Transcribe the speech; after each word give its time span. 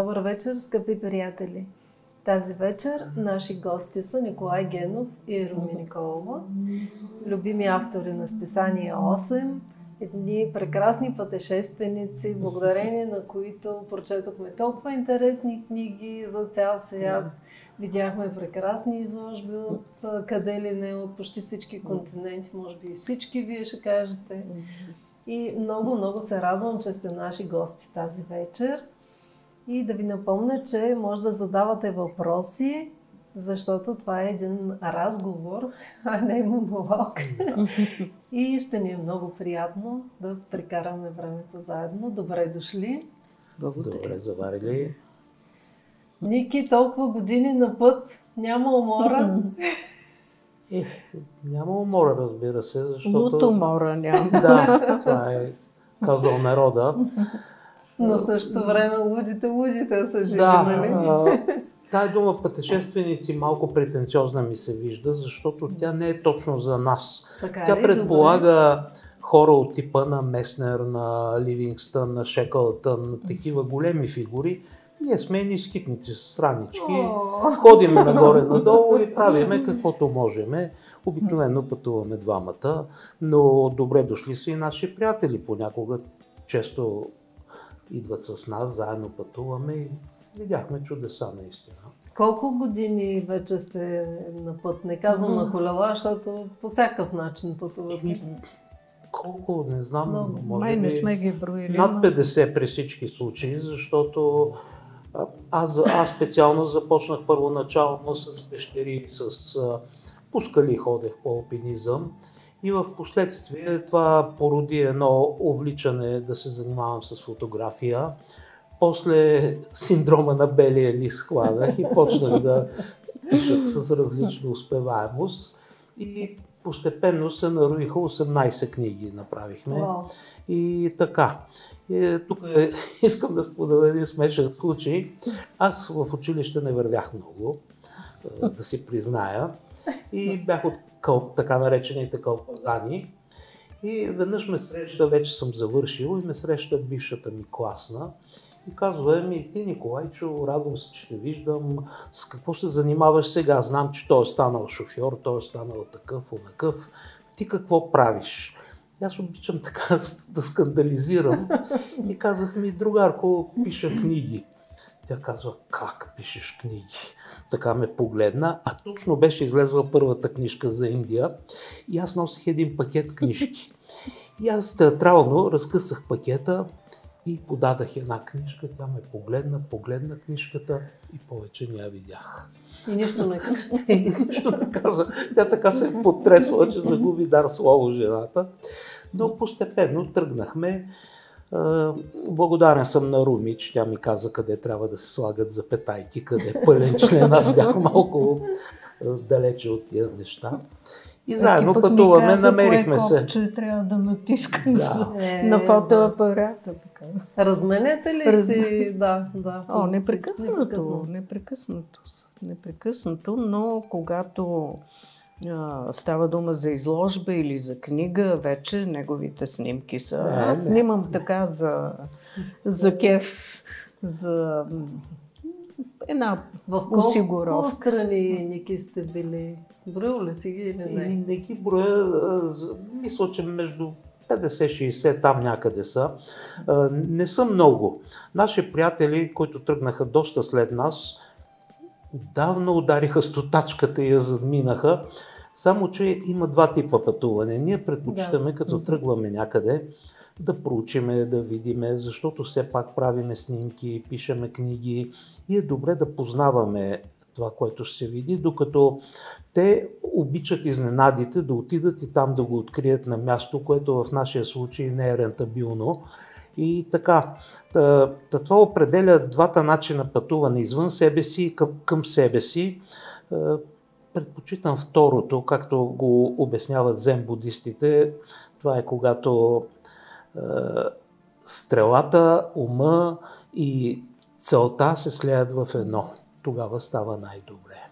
Добър 0.00 0.18
вечер, 0.18 0.56
скъпи 0.56 1.00
приятели! 1.00 1.66
Тази 2.24 2.54
вечер 2.54 3.10
наши 3.16 3.60
гости 3.60 4.02
са 4.02 4.22
Николай 4.22 4.64
Генов 4.64 5.08
и 5.28 5.50
Руми 5.50 5.72
Николова, 5.78 6.42
любими 7.26 7.66
автори 7.66 8.12
на 8.12 8.26
списание 8.26 8.92
8, 8.92 9.54
едни 10.00 10.50
прекрасни 10.52 11.14
пътешественици, 11.16 12.34
благодарение 12.34 13.06
на 13.06 13.26
които 13.26 13.84
прочетохме 13.90 14.50
толкова 14.50 14.92
интересни 14.92 15.64
книги 15.66 16.24
за 16.28 16.44
цял 16.44 16.78
свят. 16.78 17.24
Видяхме 17.80 18.34
прекрасни 18.34 19.00
изложби 19.00 19.56
от 19.56 20.26
къде 20.26 20.60
ли 20.60 20.72
не, 20.72 20.94
от 20.94 21.16
почти 21.16 21.40
всички 21.40 21.82
континенти, 21.82 22.56
може 22.56 22.76
би 22.76 22.92
и 22.92 22.94
всички 22.94 23.42
вие 23.42 23.64
ще 23.64 23.80
кажете. 23.80 24.44
И 25.26 25.54
много, 25.58 25.94
много 25.94 26.22
се 26.22 26.42
радвам, 26.42 26.78
че 26.82 26.94
сте 26.94 27.08
наши 27.08 27.48
гости 27.48 27.94
тази 27.94 28.22
вечер. 28.22 28.82
И 29.68 29.84
да 29.84 29.92
ви 29.92 30.02
напомня, 30.02 30.62
че 30.64 30.96
може 30.98 31.22
да 31.22 31.32
задавате 31.32 31.90
въпроси, 31.90 32.90
защото 33.36 33.94
това 33.94 34.22
е 34.22 34.30
един 34.30 34.72
разговор, 34.82 35.70
а 36.04 36.20
не 36.20 36.42
монолог. 36.42 37.20
И 38.32 38.60
ще 38.60 38.80
ни 38.80 38.90
е 38.90 38.96
много 38.96 39.34
приятно 39.34 40.04
да 40.20 40.36
прекараме 40.50 41.10
времето 41.10 41.60
заедно. 41.60 42.10
Добре 42.10 42.46
дошли. 42.46 43.06
Благодаря. 43.58 43.96
Добре 43.96 44.18
заварили. 44.18 44.94
Ники, 46.22 46.68
толкова 46.68 47.08
години 47.08 47.52
на 47.52 47.78
път, 47.78 48.24
няма 48.36 48.76
умора. 48.76 49.38
Е, 50.72 50.84
няма 51.44 51.78
умора, 51.78 52.16
разбира 52.18 52.62
се, 52.62 52.84
защото... 52.84 53.36
От 53.36 53.42
умора 53.42 53.96
няма. 53.96 54.30
Да, 54.30 54.98
това 55.00 55.32
е 55.32 55.52
казал 56.04 56.38
народа. 56.38 56.94
Но 57.98 58.18
също 58.18 58.66
време 58.66 58.96
лудите, 58.98 59.46
лудите 59.46 60.06
са 60.06 60.26
живи, 60.26 60.38
да, 60.38 60.62
нали? 60.62 60.88
А, 60.92 61.42
тая 61.90 62.12
дума 62.12 62.42
пътешественици 62.42 63.36
малко 63.36 63.74
претенциозна 63.74 64.42
ми 64.42 64.56
се 64.56 64.76
вижда, 64.76 65.12
защото 65.12 65.70
тя 65.78 65.92
не 65.92 66.08
е 66.08 66.22
точно 66.22 66.58
за 66.58 66.78
нас. 66.78 67.24
Така 67.40 67.64
тя 67.66 67.76
ли? 67.76 67.82
предполага 67.82 68.76
Добре. 68.76 69.00
хора 69.20 69.52
от 69.52 69.74
типа 69.74 70.04
на 70.04 70.22
Меснер, 70.22 70.80
на 70.80 71.36
Ливингстън, 71.40 72.14
на 72.14 72.24
Шекълтън, 72.24 73.10
на 73.10 73.20
такива 73.20 73.62
големи 73.62 74.06
фигури. 74.06 74.62
Ние 75.00 75.18
сме 75.18 75.44
ни 75.44 75.58
скитници 75.58 76.14
с 76.14 76.38
ранички, 76.38 76.92
О! 76.92 77.54
ходиме 77.60 78.04
нагоре-надолу 78.04 78.98
и 78.98 79.14
правиме 79.14 79.64
каквото 79.64 80.08
можеме. 80.08 80.72
Обикновено 81.06 81.68
пътуваме 81.68 82.16
двамата, 82.16 82.84
но 83.20 83.70
добре 83.76 84.02
дошли 84.02 84.34
са 84.34 84.50
и 84.50 84.56
наши 84.56 84.94
приятели. 84.94 85.38
Понякога 85.38 85.98
често 86.46 87.06
идват 87.90 88.24
с 88.24 88.46
нас, 88.48 88.76
заедно 88.76 89.08
пътуваме 89.08 89.72
и 89.72 89.88
видяхме 90.36 90.82
чудеса 90.82 91.32
наистина. 91.42 91.76
Колко 92.16 92.50
години 92.50 93.20
вече 93.20 93.58
сте 93.58 94.06
на 94.34 94.56
път? 94.58 94.84
Не 94.84 94.96
казвам 94.96 95.34
на 95.34 95.50
колела, 95.50 95.90
защото 95.94 96.48
по 96.60 96.68
всякакъв 96.68 97.12
начин 97.12 97.56
пътувате. 97.60 98.20
Колко, 99.12 99.66
не 99.70 99.82
знам, 99.82 100.08
Много. 100.08 100.38
може 100.46 100.60
Май 100.60 100.76
не 100.76 100.90
сме 100.90 101.16
ги 101.16 101.32
броили. 101.32 101.76
над 101.78 101.92
но- 101.94 102.00
50 102.00 102.54
при 102.54 102.66
всички 102.66 103.08
случаи, 103.08 103.60
защото 103.60 104.52
а, 105.14 105.26
аз, 105.50 105.78
аз 105.86 106.10
специално 106.10 106.64
започнах 106.64 107.20
първоначално 107.26 108.14
с 108.16 108.50
пещери, 108.50 109.08
с 109.10 109.20
а, 109.56 109.80
по 110.32 110.40
скали 110.40 110.76
ходех 110.76 111.12
по 111.22 111.30
алпинизъм 111.30 112.12
и 112.62 112.72
в 112.72 112.96
последствие 112.96 113.86
това 113.86 114.34
породи 114.38 114.80
едно 114.80 115.36
увличане 115.40 116.20
да 116.20 116.34
се 116.34 116.48
занимавам 116.48 117.02
с 117.02 117.22
фотография. 117.22 118.08
После 118.80 119.58
синдрома 119.74 120.34
на 120.34 120.46
белия 120.46 120.94
лист 120.94 121.26
хванах 121.26 121.78
и 121.78 121.86
почнах 121.94 122.40
да 122.40 122.68
пиша 123.30 123.68
с 123.68 123.90
различна 123.90 124.50
успеваемост. 124.50 125.58
И 125.98 126.36
постепенно 126.62 127.30
се 127.30 127.48
нароиха 127.48 127.94
18 127.94 128.70
книги 128.70 129.12
направихме. 129.14 129.80
Вау. 129.80 130.02
И 130.48 130.94
така. 130.98 131.38
И, 131.90 132.18
тук 132.28 132.38
е, 132.56 132.70
искам 133.02 133.34
да 133.34 133.44
споделя 133.44 133.88
един 133.88 134.06
смешен 134.06 134.52
случай. 134.60 135.12
Аз 135.58 135.88
в 135.88 136.14
училище 136.14 136.60
не 136.60 136.72
вървях 136.72 137.12
много, 137.14 137.56
е, 138.42 138.48
да 138.48 138.64
си 138.64 138.86
призная. 138.86 139.50
И 140.12 140.38
бях 140.38 140.64
от 140.64 140.74
къл, 141.06 141.32
така 141.36 141.58
наречените 141.58 142.20
кълпазани. 142.20 143.14
И 143.82 144.06
веднъж 144.06 144.48
ме 144.48 144.58
среща, 144.58 145.08
вече 145.08 145.38
съм 145.38 145.54
завършил, 145.54 146.20
и 146.22 146.26
ме 146.26 146.34
среща 146.34 146.78
бившата 146.78 147.30
ми 147.30 147.44
класна. 147.50 148.10
И 148.72 148.76
казва, 148.76 149.22
ми 149.22 149.52
ти 149.52 149.66
Николайчо, 149.66 150.44
радвам 150.48 150.78
се, 150.78 150.92
че 150.92 151.08
те 151.08 151.16
виждам. 151.16 151.76
С 152.12 152.24
какво 152.24 152.54
се 152.54 152.68
занимаваш 152.68 153.26
сега? 153.26 153.62
Знам, 153.62 153.90
че 153.92 154.08
той 154.08 154.22
е 154.22 154.26
станал 154.26 154.68
шофьор, 154.68 155.18
той 155.22 155.38
е 155.38 155.42
станал 155.42 155.84
такъв, 155.92 156.32
онакъв. 156.32 156.90
Ти 157.36 157.48
какво 157.48 157.92
правиш? 157.92 158.56
Аз 159.02 159.18
обичам 159.18 159.60
така 159.62 159.94
да 160.28 160.42
скандализирам. 160.42 161.48
И 162.08 162.18
казах 162.18 162.56
ми, 162.56 162.70
другарко, 162.70 163.54
пиша 163.64 163.90
книги. 163.90 164.44
Тя 165.08 165.20
казва, 165.20 165.54
как 165.70 166.12
пишеш 166.16 166.58
книги? 166.60 167.14
Така 167.50 167.74
ме 167.74 167.96
погледна, 167.96 168.60
а 168.64 168.76
точно 168.84 169.16
беше 169.16 169.44
излезла 169.44 169.90
първата 169.90 170.32
книжка 170.32 170.70
за 170.70 170.88
Индия 170.88 171.30
и 171.88 171.98
аз 171.98 172.16
носих 172.16 172.46
един 172.46 172.76
пакет 172.76 173.14
книжки. 173.14 173.72
И 174.42 174.48
аз 174.48 174.76
театрално 174.76 175.52
разкъсах 175.52 176.02
пакета 176.08 176.66
и 177.26 177.40
подадах 177.40 177.96
една 177.96 178.24
книжка. 178.24 178.68
Тя 178.78 178.86
ме 178.86 179.00
погледна, 179.12 179.60
погледна 179.70 180.18
книжката 180.18 180.80
и 181.14 181.18
повече 181.18 181.68
не 181.72 181.82
я 181.82 181.90
видях. 181.90 182.50
И 182.88 182.96
нищо 182.96 183.26
не 183.26 183.38
казвам. 183.38 183.84
И 183.88 184.14
нищо 184.28 184.50
не 184.50 184.70
каза. 184.70 185.08
Тя 185.34 185.48
така 185.48 185.70
се 185.70 185.88
е 185.88 186.02
потресла, 186.02 186.68
че 186.68 186.80
загуби 186.80 187.26
дар 187.26 187.48
слово 187.48 187.92
жената. 187.92 188.46
Но 189.14 189.38
постепенно 189.38 190.12
тръгнахме. 190.12 190.88
Благодарен 192.30 192.84
съм 192.84 193.10
на 193.10 193.18
Руми, 193.18 193.56
че 193.56 193.72
тя 193.72 193.84
ми 193.84 193.96
каза 193.96 194.32
къде 194.32 194.56
трябва 194.56 194.88
да 194.88 194.96
се 194.96 195.12
слагат 195.12 195.50
запетайки, 195.50 196.24
къде 196.24 196.48
е 196.48 196.64
пълен 196.64 196.94
член. 196.96 197.32
Аз 197.32 197.54
бях 197.54 197.76
малко 197.76 198.40
далече 199.04 199.70
от 199.70 199.88
тия 199.88 200.08
неща. 200.18 200.50
И 201.28 201.34
А 201.34 201.38
заедно 201.38 201.74
ти 201.74 201.74
пък 201.74 201.82
ми 201.82 201.90
пътуваме, 201.90 202.26
каза 202.26 202.40
намерихме 202.42 202.96
кое 202.96 203.00
се. 203.00 203.18
копче 203.18 203.54
трябва 203.54 203.84
да 203.84 203.98
натискам 203.98 204.74
Да. 204.74 205.12
Е, 205.18 205.42
на 205.42 205.58
фотоапарата. 205.58 206.74
Така. 206.74 207.04
Разменете 207.38 208.14
ли 208.14 208.24
Раз- 208.26 208.46
си? 208.46 208.92
Да, 208.94 209.26
да. 209.34 209.64
О, 209.68 209.86
непрекъснато, 209.86 210.52
Непрекъснато. 210.52 211.06
непрекъснато. 211.08 212.00
Непрекъснато, 212.42 213.36
но 213.36 213.82
когато 213.88 214.74
става 215.92 216.28
дума 216.28 216.54
за 216.54 216.70
изложба 216.70 217.34
или 217.34 217.58
за 217.58 217.80
книга, 217.80 218.36
вече 218.36 218.86
неговите 218.86 219.46
снимки 219.46 220.00
са. 220.00 220.24
Не, 220.24 220.30
Аз 220.30 220.58
не. 220.58 220.70
снимам 220.70 221.08
така 221.12 221.48
за, 221.50 221.92
за 222.64 222.98
кеф, 222.98 223.62
за 224.02 224.64
една 226.08 226.42
В 226.68 226.78
колко 226.80 227.08
осигуровка. 227.08 227.70
страни, 227.70 228.20
Ники, 228.40 228.78
сте 228.78 229.02
били? 229.02 229.58
Сброил 229.86 230.24
ли 230.24 230.34
си 230.34 230.50
ги 230.50 230.60
или 230.60 230.84
не? 230.94 231.24
не 231.28 231.36
ги 231.36 231.54
броя, 231.54 232.06
мисля, 232.92 233.30
че 233.32 233.42
между 233.42 233.90
50-60 234.30 235.22
там 235.22 235.40
някъде 235.40 235.84
са. 235.84 236.10
Не 236.92 237.26
са 237.26 237.44
много. 237.44 238.02
Наши 238.34 238.72
приятели, 238.72 239.34
които 239.34 239.60
тръгнаха 239.60 240.04
доста 240.04 240.42
след 240.42 240.70
нас, 240.70 241.18
давно 242.14 242.76
удариха 242.76 243.22
стотачката 243.22 244.04
и 244.04 244.12
я 244.12 244.20
задминаха. 244.20 245.04
Само, 245.54 245.90
че 245.90 246.22
има 246.26 246.46
два 246.48 246.72
типа 246.72 247.04
пътуване. 247.04 247.58
Ние 247.58 247.84
предпочитаме, 247.84 248.54
като 248.54 248.82
тръгваме 248.82 249.30
някъде, 249.30 249.84
да 250.40 250.62
проучиме, 250.62 251.24
да 251.24 251.42
видиме, 251.42 251.98
защото 251.98 252.44
все 252.44 252.72
пак 252.72 252.96
правиме 252.96 253.36
снимки, 253.36 254.02
пишеме 254.08 254.48
книги 254.48 255.12
и 255.48 255.56
е 255.56 255.62
добре 255.62 255.94
да 255.94 256.16
познаваме 256.16 257.02
това, 257.34 257.50
което 257.58 257.84
ще 257.84 258.04
се 258.04 258.10
види, 258.10 258.36
докато 258.36 259.00
те 259.52 259.88
обичат 260.02 260.64
изненадите 260.64 261.42
да 261.42 261.54
отидат 261.54 262.02
и 262.02 262.12
там 262.12 262.34
да 262.34 262.42
го 262.44 262.58
открият 262.58 263.06
на 263.06 263.16
място, 263.16 263.64
което 263.64 264.04
в 264.04 264.12
нашия 264.12 264.44
случай 264.44 264.86
не 264.86 265.08
е 265.08 265.18
рентабилно. 265.18 266.02
И 266.56 266.86
така, 266.90 267.34
та, 267.72 268.12
та 268.30 268.38
това 268.38 268.60
определя 268.60 269.18
двата 269.18 269.62
начина 269.62 270.12
пътуване 270.12 270.60
извън 270.60 270.90
себе 270.90 271.22
си 271.22 271.42
и 271.42 271.56
към, 271.56 271.68
към 271.84 272.04
себе 272.04 272.40
си. 272.40 272.80
Е, 273.32 273.36
Предпочитам 274.14 274.76
второто, 274.76 275.44
както 275.44 275.84
го 275.84 276.34
обясняват 276.42 276.98
зен-будистите. 276.98 278.12
Това 278.58 278.78
е 278.78 278.84
когато 278.84 279.62
е, 280.36 280.40
стрелата, 281.44 282.46
ума 282.54 283.18
и 283.54 284.02
целта 284.38 284.96
се 284.96 285.10
слеят 285.10 285.52
в 285.52 285.68
едно. 285.74 286.10
Тогава 286.42 286.80
става 286.80 287.16
най-добре. 287.16 287.90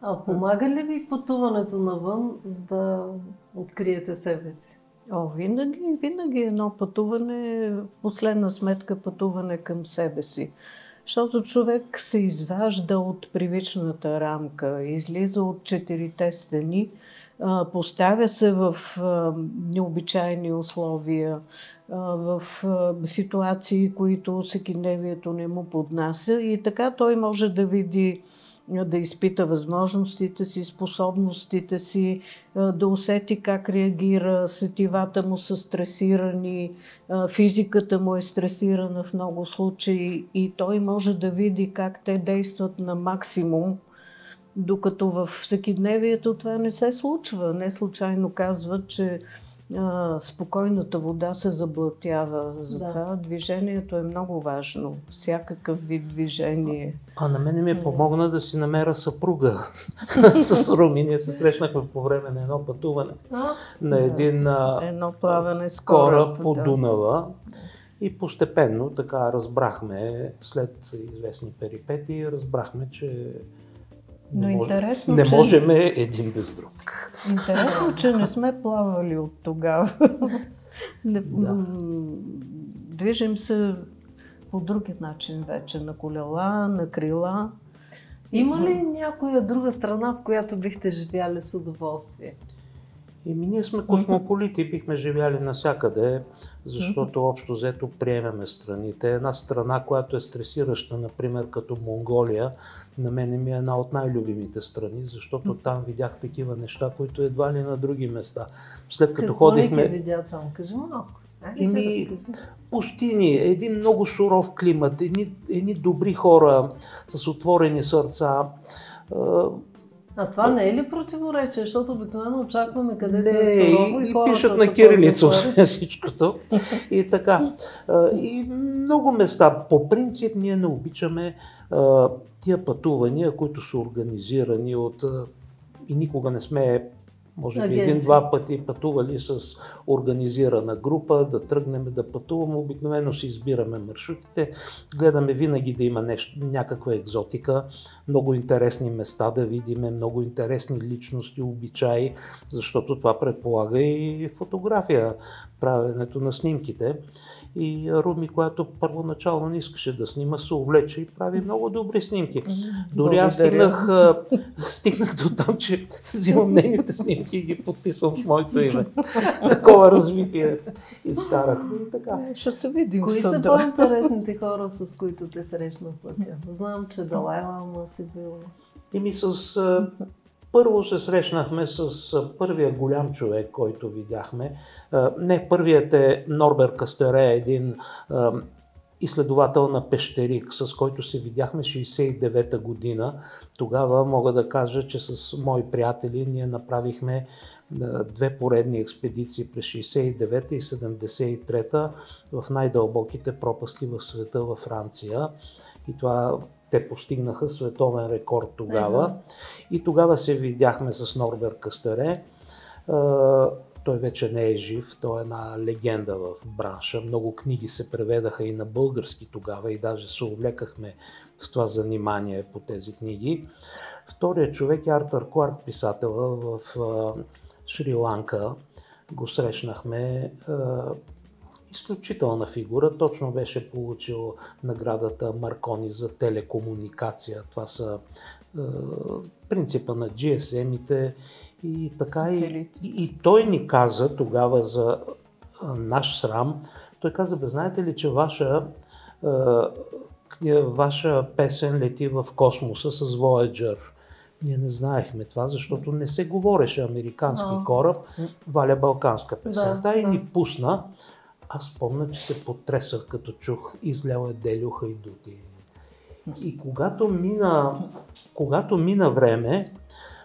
А 0.00 0.24
помага 0.24 0.68
ли 0.68 0.82
ви 0.82 1.06
пътуването 1.10 1.78
навън 1.78 2.32
да 2.44 3.06
откриете 3.56 4.16
себе 4.16 4.54
си? 4.54 4.83
О, 5.12 5.28
винаги, 5.28 5.98
винаги 6.00 6.40
едно 6.40 6.76
пътуване, 6.78 7.72
последна 8.02 8.50
сметка 8.50 8.96
пътуване 8.96 9.56
към 9.56 9.86
себе 9.86 10.22
си. 10.22 10.50
Защото 11.06 11.42
човек 11.42 11.98
се 11.98 12.18
изважда 12.18 12.98
от 12.98 13.32
привичната 13.32 14.20
рамка, 14.20 14.82
излиза 14.82 15.42
от 15.42 15.64
четирите 15.64 16.32
стени, 16.32 16.90
поставя 17.72 18.28
се 18.28 18.52
в 18.52 18.76
необичайни 19.70 20.52
условия, 20.52 21.40
в 21.88 22.42
ситуации, 23.04 23.94
които 23.94 24.42
всекидневието 24.42 25.32
не 25.32 25.48
му 25.48 25.64
поднася 25.64 26.40
и 26.40 26.62
така 26.62 26.90
той 26.90 27.16
може 27.16 27.48
да 27.48 27.66
види 27.66 28.22
да 28.68 28.98
изпита 28.98 29.46
възможностите 29.46 30.44
си, 30.44 30.64
способностите 30.64 31.78
си, 31.78 32.20
да 32.56 32.88
усети 32.88 33.40
как 33.40 33.68
реагира, 33.68 34.48
сетивата 34.48 35.22
му 35.22 35.38
са 35.38 35.56
стресирани, 35.56 36.72
физиката 37.30 37.98
му 37.98 38.16
е 38.16 38.22
стресирана 38.22 39.04
в 39.04 39.14
много 39.14 39.46
случаи 39.46 40.24
и 40.34 40.52
той 40.56 40.80
може 40.80 41.18
да 41.18 41.30
види 41.30 41.72
как 41.72 42.00
те 42.04 42.18
действат 42.18 42.78
на 42.78 42.94
максимум, 42.94 43.78
докато 44.56 45.10
в 45.10 45.26
всекидневието 45.26 46.34
това 46.34 46.58
не 46.58 46.70
се 46.70 46.92
случва. 46.92 47.54
Не 47.54 47.70
случайно 47.70 48.30
казват, 48.30 48.88
че 48.88 49.20
а, 49.76 50.18
спокойната 50.20 50.98
вода 50.98 51.34
се 51.34 51.50
заблатява. 51.50 52.52
Затова 52.60 53.04
да. 53.04 53.16
движението 53.16 53.96
е 53.96 54.02
много 54.02 54.40
важно. 54.40 54.96
Всякакъв 55.10 55.86
вид 55.86 56.08
движение. 56.08 56.96
А 57.16 57.28
на 57.28 57.38
мене 57.38 57.62
ми 57.62 57.70
е 57.70 57.82
помогна 57.82 58.30
да 58.30 58.40
си 58.40 58.56
намеря 58.56 58.94
съпруга 58.94 59.58
с 60.40 60.76
Руми. 60.76 61.02
Ние 61.02 61.18
се 61.18 61.30
срещнахме 61.30 61.88
по 61.92 62.02
време 62.02 62.30
на 62.30 62.42
едно 62.42 62.66
пътуване 62.66 63.12
а? 63.32 63.48
на 63.80 64.00
един 64.00 64.46
едно 64.82 65.12
плаване 65.20 65.70
с 65.70 65.80
кораб, 65.80 66.36
кораб 66.36 66.42
по 66.42 66.54
да. 66.54 66.62
Дунава. 66.62 67.26
И 68.00 68.18
постепенно 68.18 68.90
така 68.90 69.32
разбрахме, 69.32 70.32
след 70.40 70.92
известни 70.94 71.52
перипети, 71.60 72.32
разбрахме, 72.32 72.88
че 72.92 73.32
но 74.32 74.46
не, 74.46 74.52
интересно, 74.52 75.14
не 75.14 75.24
че... 75.24 75.36
можем 75.36 75.70
един 75.70 76.30
без 76.30 76.54
друг. 76.54 77.10
Интересно, 77.30 77.96
че 77.96 78.12
не 78.12 78.26
сме 78.26 78.62
плавали 78.62 79.18
от 79.18 79.32
тогава. 79.42 79.90
не, 81.04 81.20
да. 81.26 81.54
Движим 82.76 83.36
се 83.36 83.74
по 84.50 84.60
друг 84.60 85.00
начин 85.00 85.44
вече, 85.48 85.80
на 85.80 85.96
колела, 85.96 86.68
на 86.68 86.90
крила. 86.90 87.50
Има 88.32 88.60
ли 88.60 88.82
някоя 88.82 89.42
друга 89.42 89.72
страна, 89.72 90.12
в 90.12 90.22
която 90.24 90.56
бихте 90.56 90.90
живяли 90.90 91.42
с 91.42 91.54
удоволствие? 91.54 92.34
Еми, 93.26 93.46
ние 93.46 93.64
сме 93.64 93.86
космополити, 93.86 94.70
бихме 94.70 94.96
живяли 94.96 95.38
навсякъде, 95.38 96.22
защото 96.66 97.24
общо 97.24 97.52
взето 97.52 97.90
приемаме 97.98 98.46
страните. 98.46 99.14
Една 99.14 99.34
страна, 99.34 99.84
която 99.86 100.16
е 100.16 100.20
стресираща, 100.20 100.98
например, 100.98 101.50
като 101.50 101.76
Монголия, 101.86 102.50
на 102.98 103.10
мен 103.10 103.44
ми 103.44 103.52
е 103.52 103.56
една 103.56 103.78
от 103.78 103.92
най-любимите 103.92 104.60
страни, 104.60 105.06
защото 105.06 105.54
там 105.54 105.82
видях 105.86 106.18
такива 106.20 106.56
неща, 106.56 106.90
които 106.96 107.22
едва 107.22 107.52
ли 107.52 107.62
на 107.62 107.76
други 107.76 108.06
места. 108.06 108.46
След 108.88 109.14
като 109.14 109.32
Какво 109.32 109.50
ходихме... 109.50 109.88
видя 109.88 110.24
там? 110.30 110.42
Кажи 110.52 110.74
малко. 110.74 111.20
Еми, 111.60 112.18
пустини, 112.70 113.34
един 113.34 113.78
много 113.78 114.06
суров 114.06 114.54
климат, 114.60 115.00
едни, 115.00 115.34
едни 115.50 115.74
добри 115.74 116.12
хора 116.12 116.70
с 117.08 117.28
отворени 117.28 117.82
сърца. 117.82 118.48
А 120.16 120.30
това 120.30 120.50
не 120.50 120.68
е 120.68 120.74
ли 120.74 120.90
противоречие? 120.90 121.62
Защото 121.62 121.92
обикновено 121.92 122.40
очакваме 122.40 122.98
където 122.98 123.32
не, 123.32 123.40
е 123.40 123.70
сурово 123.70 124.00
и, 124.00 124.10
и 124.10 124.32
пишат 124.32 124.58
на 124.58 124.72
кирилица 124.72 125.26
освен 125.26 125.64
всичкото. 125.64 126.38
И 126.90 127.10
така. 127.10 127.54
И 128.16 128.46
много 128.52 129.12
места. 129.12 129.66
По 129.70 129.88
принцип 129.88 130.32
ние 130.36 130.56
не 130.56 130.66
обичаме 130.66 131.34
тия 132.40 132.64
пътувания, 132.64 133.36
които 133.36 133.68
са 133.68 133.78
организирани 133.78 134.76
от 134.76 135.04
и 135.88 135.94
никога 135.94 136.30
не 136.30 136.40
сме 136.40 136.88
може 137.36 137.68
би 137.68 137.80
един-два 137.80 138.30
пъти 138.30 138.66
пътували 138.66 139.20
с 139.20 139.38
организирана 139.86 140.76
група, 140.76 141.24
да 141.24 141.46
тръгнем 141.46 141.84
да 141.84 142.12
пътуваме. 142.12 142.56
Обикновено 142.56 143.12
си 143.12 143.26
избираме 143.26 143.78
маршрутите, 143.78 144.50
гледаме 144.98 145.34
винаги 145.34 145.72
да 145.72 145.84
има 145.84 146.02
нещо, 146.02 146.38
някаква 146.46 146.94
екзотика, 146.94 147.64
много 148.08 148.34
интересни 148.34 148.90
места 148.90 149.30
да 149.30 149.46
видиме, 149.46 149.90
много 149.90 150.22
интересни 150.22 150.80
личности, 150.80 151.42
обичаи, 151.42 152.14
защото 152.50 152.96
това 152.96 153.20
предполага 153.20 153.80
и 153.80 154.30
фотография, 154.36 155.14
правенето 155.60 156.20
на 156.20 156.32
снимките. 156.32 156.96
И 157.56 157.92
Руми, 157.92 158.28
която 158.28 158.64
първоначално 158.64 159.48
не 159.48 159.58
искаше 159.58 159.96
да 159.96 160.06
снима, 160.06 160.38
се 160.38 160.54
увлече 160.54 161.00
и 161.00 161.06
прави 161.06 161.40
много 161.40 161.70
добри 161.70 162.02
снимки. 162.02 162.42
Дори 162.94 163.16
аз 163.16 163.34
стигнах, 163.34 163.88
стигнах 164.58 165.14
до 165.14 165.34
там, 165.44 165.56
че 165.56 165.86
взимам 166.14 166.52
нейните 166.52 166.92
снимки 166.92 167.38
и 167.38 167.42
ги 167.42 167.62
подписвам 167.62 168.16
с 168.16 168.24
моето 168.24 168.60
име. 168.60 168.86
Такова 169.50 169.92
развитие 169.92 170.58
изкарах. 171.04 171.58
И 171.86 171.90
така. 171.90 172.18
Е, 172.30 172.34
ще 172.34 172.50
се 172.50 172.68
видим. 172.68 173.02
Кои 173.02 173.20
са 173.20 173.42
по-интересните 173.42 174.36
хора, 174.36 174.70
с 174.70 174.96
които 174.96 175.28
те 175.28 175.44
срещна 175.44 175.88
в 175.90 176.02
пътя? 176.02 176.36
Знам, 176.48 176.86
че 176.90 177.04
Далай 177.04 177.42
Лама 177.42 177.88
си 177.88 178.08
бил. 178.14 178.38
Ими 178.92 179.12
с 179.14 179.56
първо 180.54 180.84
се 180.84 180.98
срещнахме 180.98 181.66
с 181.66 181.88
първия 182.38 182.72
голям 182.72 183.12
човек, 183.12 183.50
който 183.50 183.90
видяхме. 183.90 184.56
Не, 185.18 185.48
първият 185.48 185.92
е 185.92 186.24
Норбер 186.28 186.76
Кастере, 186.76 187.34
един 187.34 187.76
изследовател 189.00 189.68
на 189.68 189.90
Пещерик, 189.90 190.54
с 190.54 190.74
който 190.74 191.02
се 191.02 191.20
видяхме 191.20 191.62
69-та 191.62 192.58
година. 192.58 193.20
Тогава 193.58 194.04
мога 194.04 194.32
да 194.32 194.48
кажа, 194.48 194.86
че 194.86 195.00
с 195.00 195.36
мои 195.38 195.62
приятели 195.70 196.26
ние 196.26 196.46
направихме 196.46 197.26
две 198.14 198.38
поредни 198.38 198.78
експедиции 198.78 199.50
през 199.54 199.64
69-та 199.64 200.54
и 200.54 200.60
73-та 200.60 201.90
в 202.32 202.50
най-дълбоките 202.50 203.32
пропасти 203.32 203.86
в 203.86 204.00
света 204.00 204.44
във 204.44 204.58
Франция. 204.58 205.28
И 205.88 205.96
това 205.96 206.38
те 206.74 206.88
постигнаха 206.88 207.48
световен 207.48 208.06
рекорд 208.06 208.48
тогава. 208.56 209.04
Ега. 209.04 209.16
И 209.70 209.84
тогава 209.84 210.18
се 210.18 210.34
видяхме 210.34 210.92
с 210.92 211.16
Норбер 211.16 211.58
Кастере. 211.58 212.24
Той 213.84 213.98
вече 213.98 214.32
не 214.32 214.46
е 214.50 214.56
жив, 214.56 214.96
той 215.00 215.20
е 215.20 215.22
една 215.22 215.58
легенда 215.58 216.18
в 216.18 216.34
бранша. 216.46 217.00
Много 217.00 217.34
книги 217.34 217.68
се 217.68 217.90
преведаха 217.90 218.44
и 218.44 218.52
на 218.52 218.64
български 218.64 219.28
тогава 219.32 219.72
и 219.72 219.78
даже 219.78 220.08
се 220.08 220.24
увлекахме 220.24 220.94
в 221.38 221.52
това 221.52 221.66
занимание 221.66 222.44
по 222.52 222.60
тези 222.60 222.96
книги. 222.96 223.48
Вторият 224.08 224.54
човек 224.54 224.86
е 224.86 224.90
Артър 224.90 225.28
Кларк, 225.30 225.54
писателя 225.66 226.36
в 226.36 226.60
Шри-Ланка. 227.66 228.54
Го 229.12 229.28
срещнахме 229.28 230.32
изключителна 231.74 232.46
фигура. 232.46 232.98
Точно 232.98 233.30
беше 233.30 233.70
получил 233.70 234.34
наградата 234.64 235.32
Маркони 235.40 235.90
за 235.90 236.14
телекомуникация. 236.14 237.42
Това 237.50 237.66
са 237.66 237.98
е, 238.58 238.60
принципа 239.48 239.94
на 239.94 240.08
GSM-ите 240.08 241.14
и 241.62 241.92
така. 241.98 242.30
И, 242.32 242.68
и, 242.82 243.18
той 243.22 243.44
ни 243.44 243.66
каза 243.66 244.16
тогава 244.16 244.62
за 244.62 244.98
е, 244.98 245.66
наш 245.78 246.20
срам, 246.20 246.62
той 247.00 247.12
каза, 247.12 247.36
бе, 247.36 247.48
знаете 247.48 247.84
ли, 247.84 247.96
че 247.96 248.08
ваша, 248.08 248.66
е, 250.44 250.62
ваша 250.62 251.26
песен 251.36 251.78
лети 251.78 252.08
в 252.08 252.26
космоса 252.36 252.92
с 252.92 253.04
Voyager. 253.04 253.78
Ние 254.42 254.58
не 254.58 254.70
знаехме 254.70 255.24
това, 255.24 255.48
защото 255.48 255.92
не 255.92 256.08
се 256.08 256.26
говореше 256.26 256.82
американски 256.82 257.54
кораб, 257.64 257.96
валя 258.48 258.76
балканска 258.76 259.36
песен. 259.36 259.80
Да, 259.80 259.94
и 259.94 260.04
ни 260.04 260.26
пусна. 260.26 260.84
Аз 261.48 261.74
помня, 261.78 262.10
че 262.10 262.26
се 262.26 262.44
потресах 262.44 263.06
като 263.10 263.32
чух 263.32 263.74
изляла 263.82 264.32
Делюха 264.32 264.88
и 264.88 264.94
Дути. 264.94 265.36
И 266.42 266.58
когато 266.58 267.08
мина, 267.08 267.84
когато 268.34 268.76
мина 268.76 269.10
време, 269.10 269.72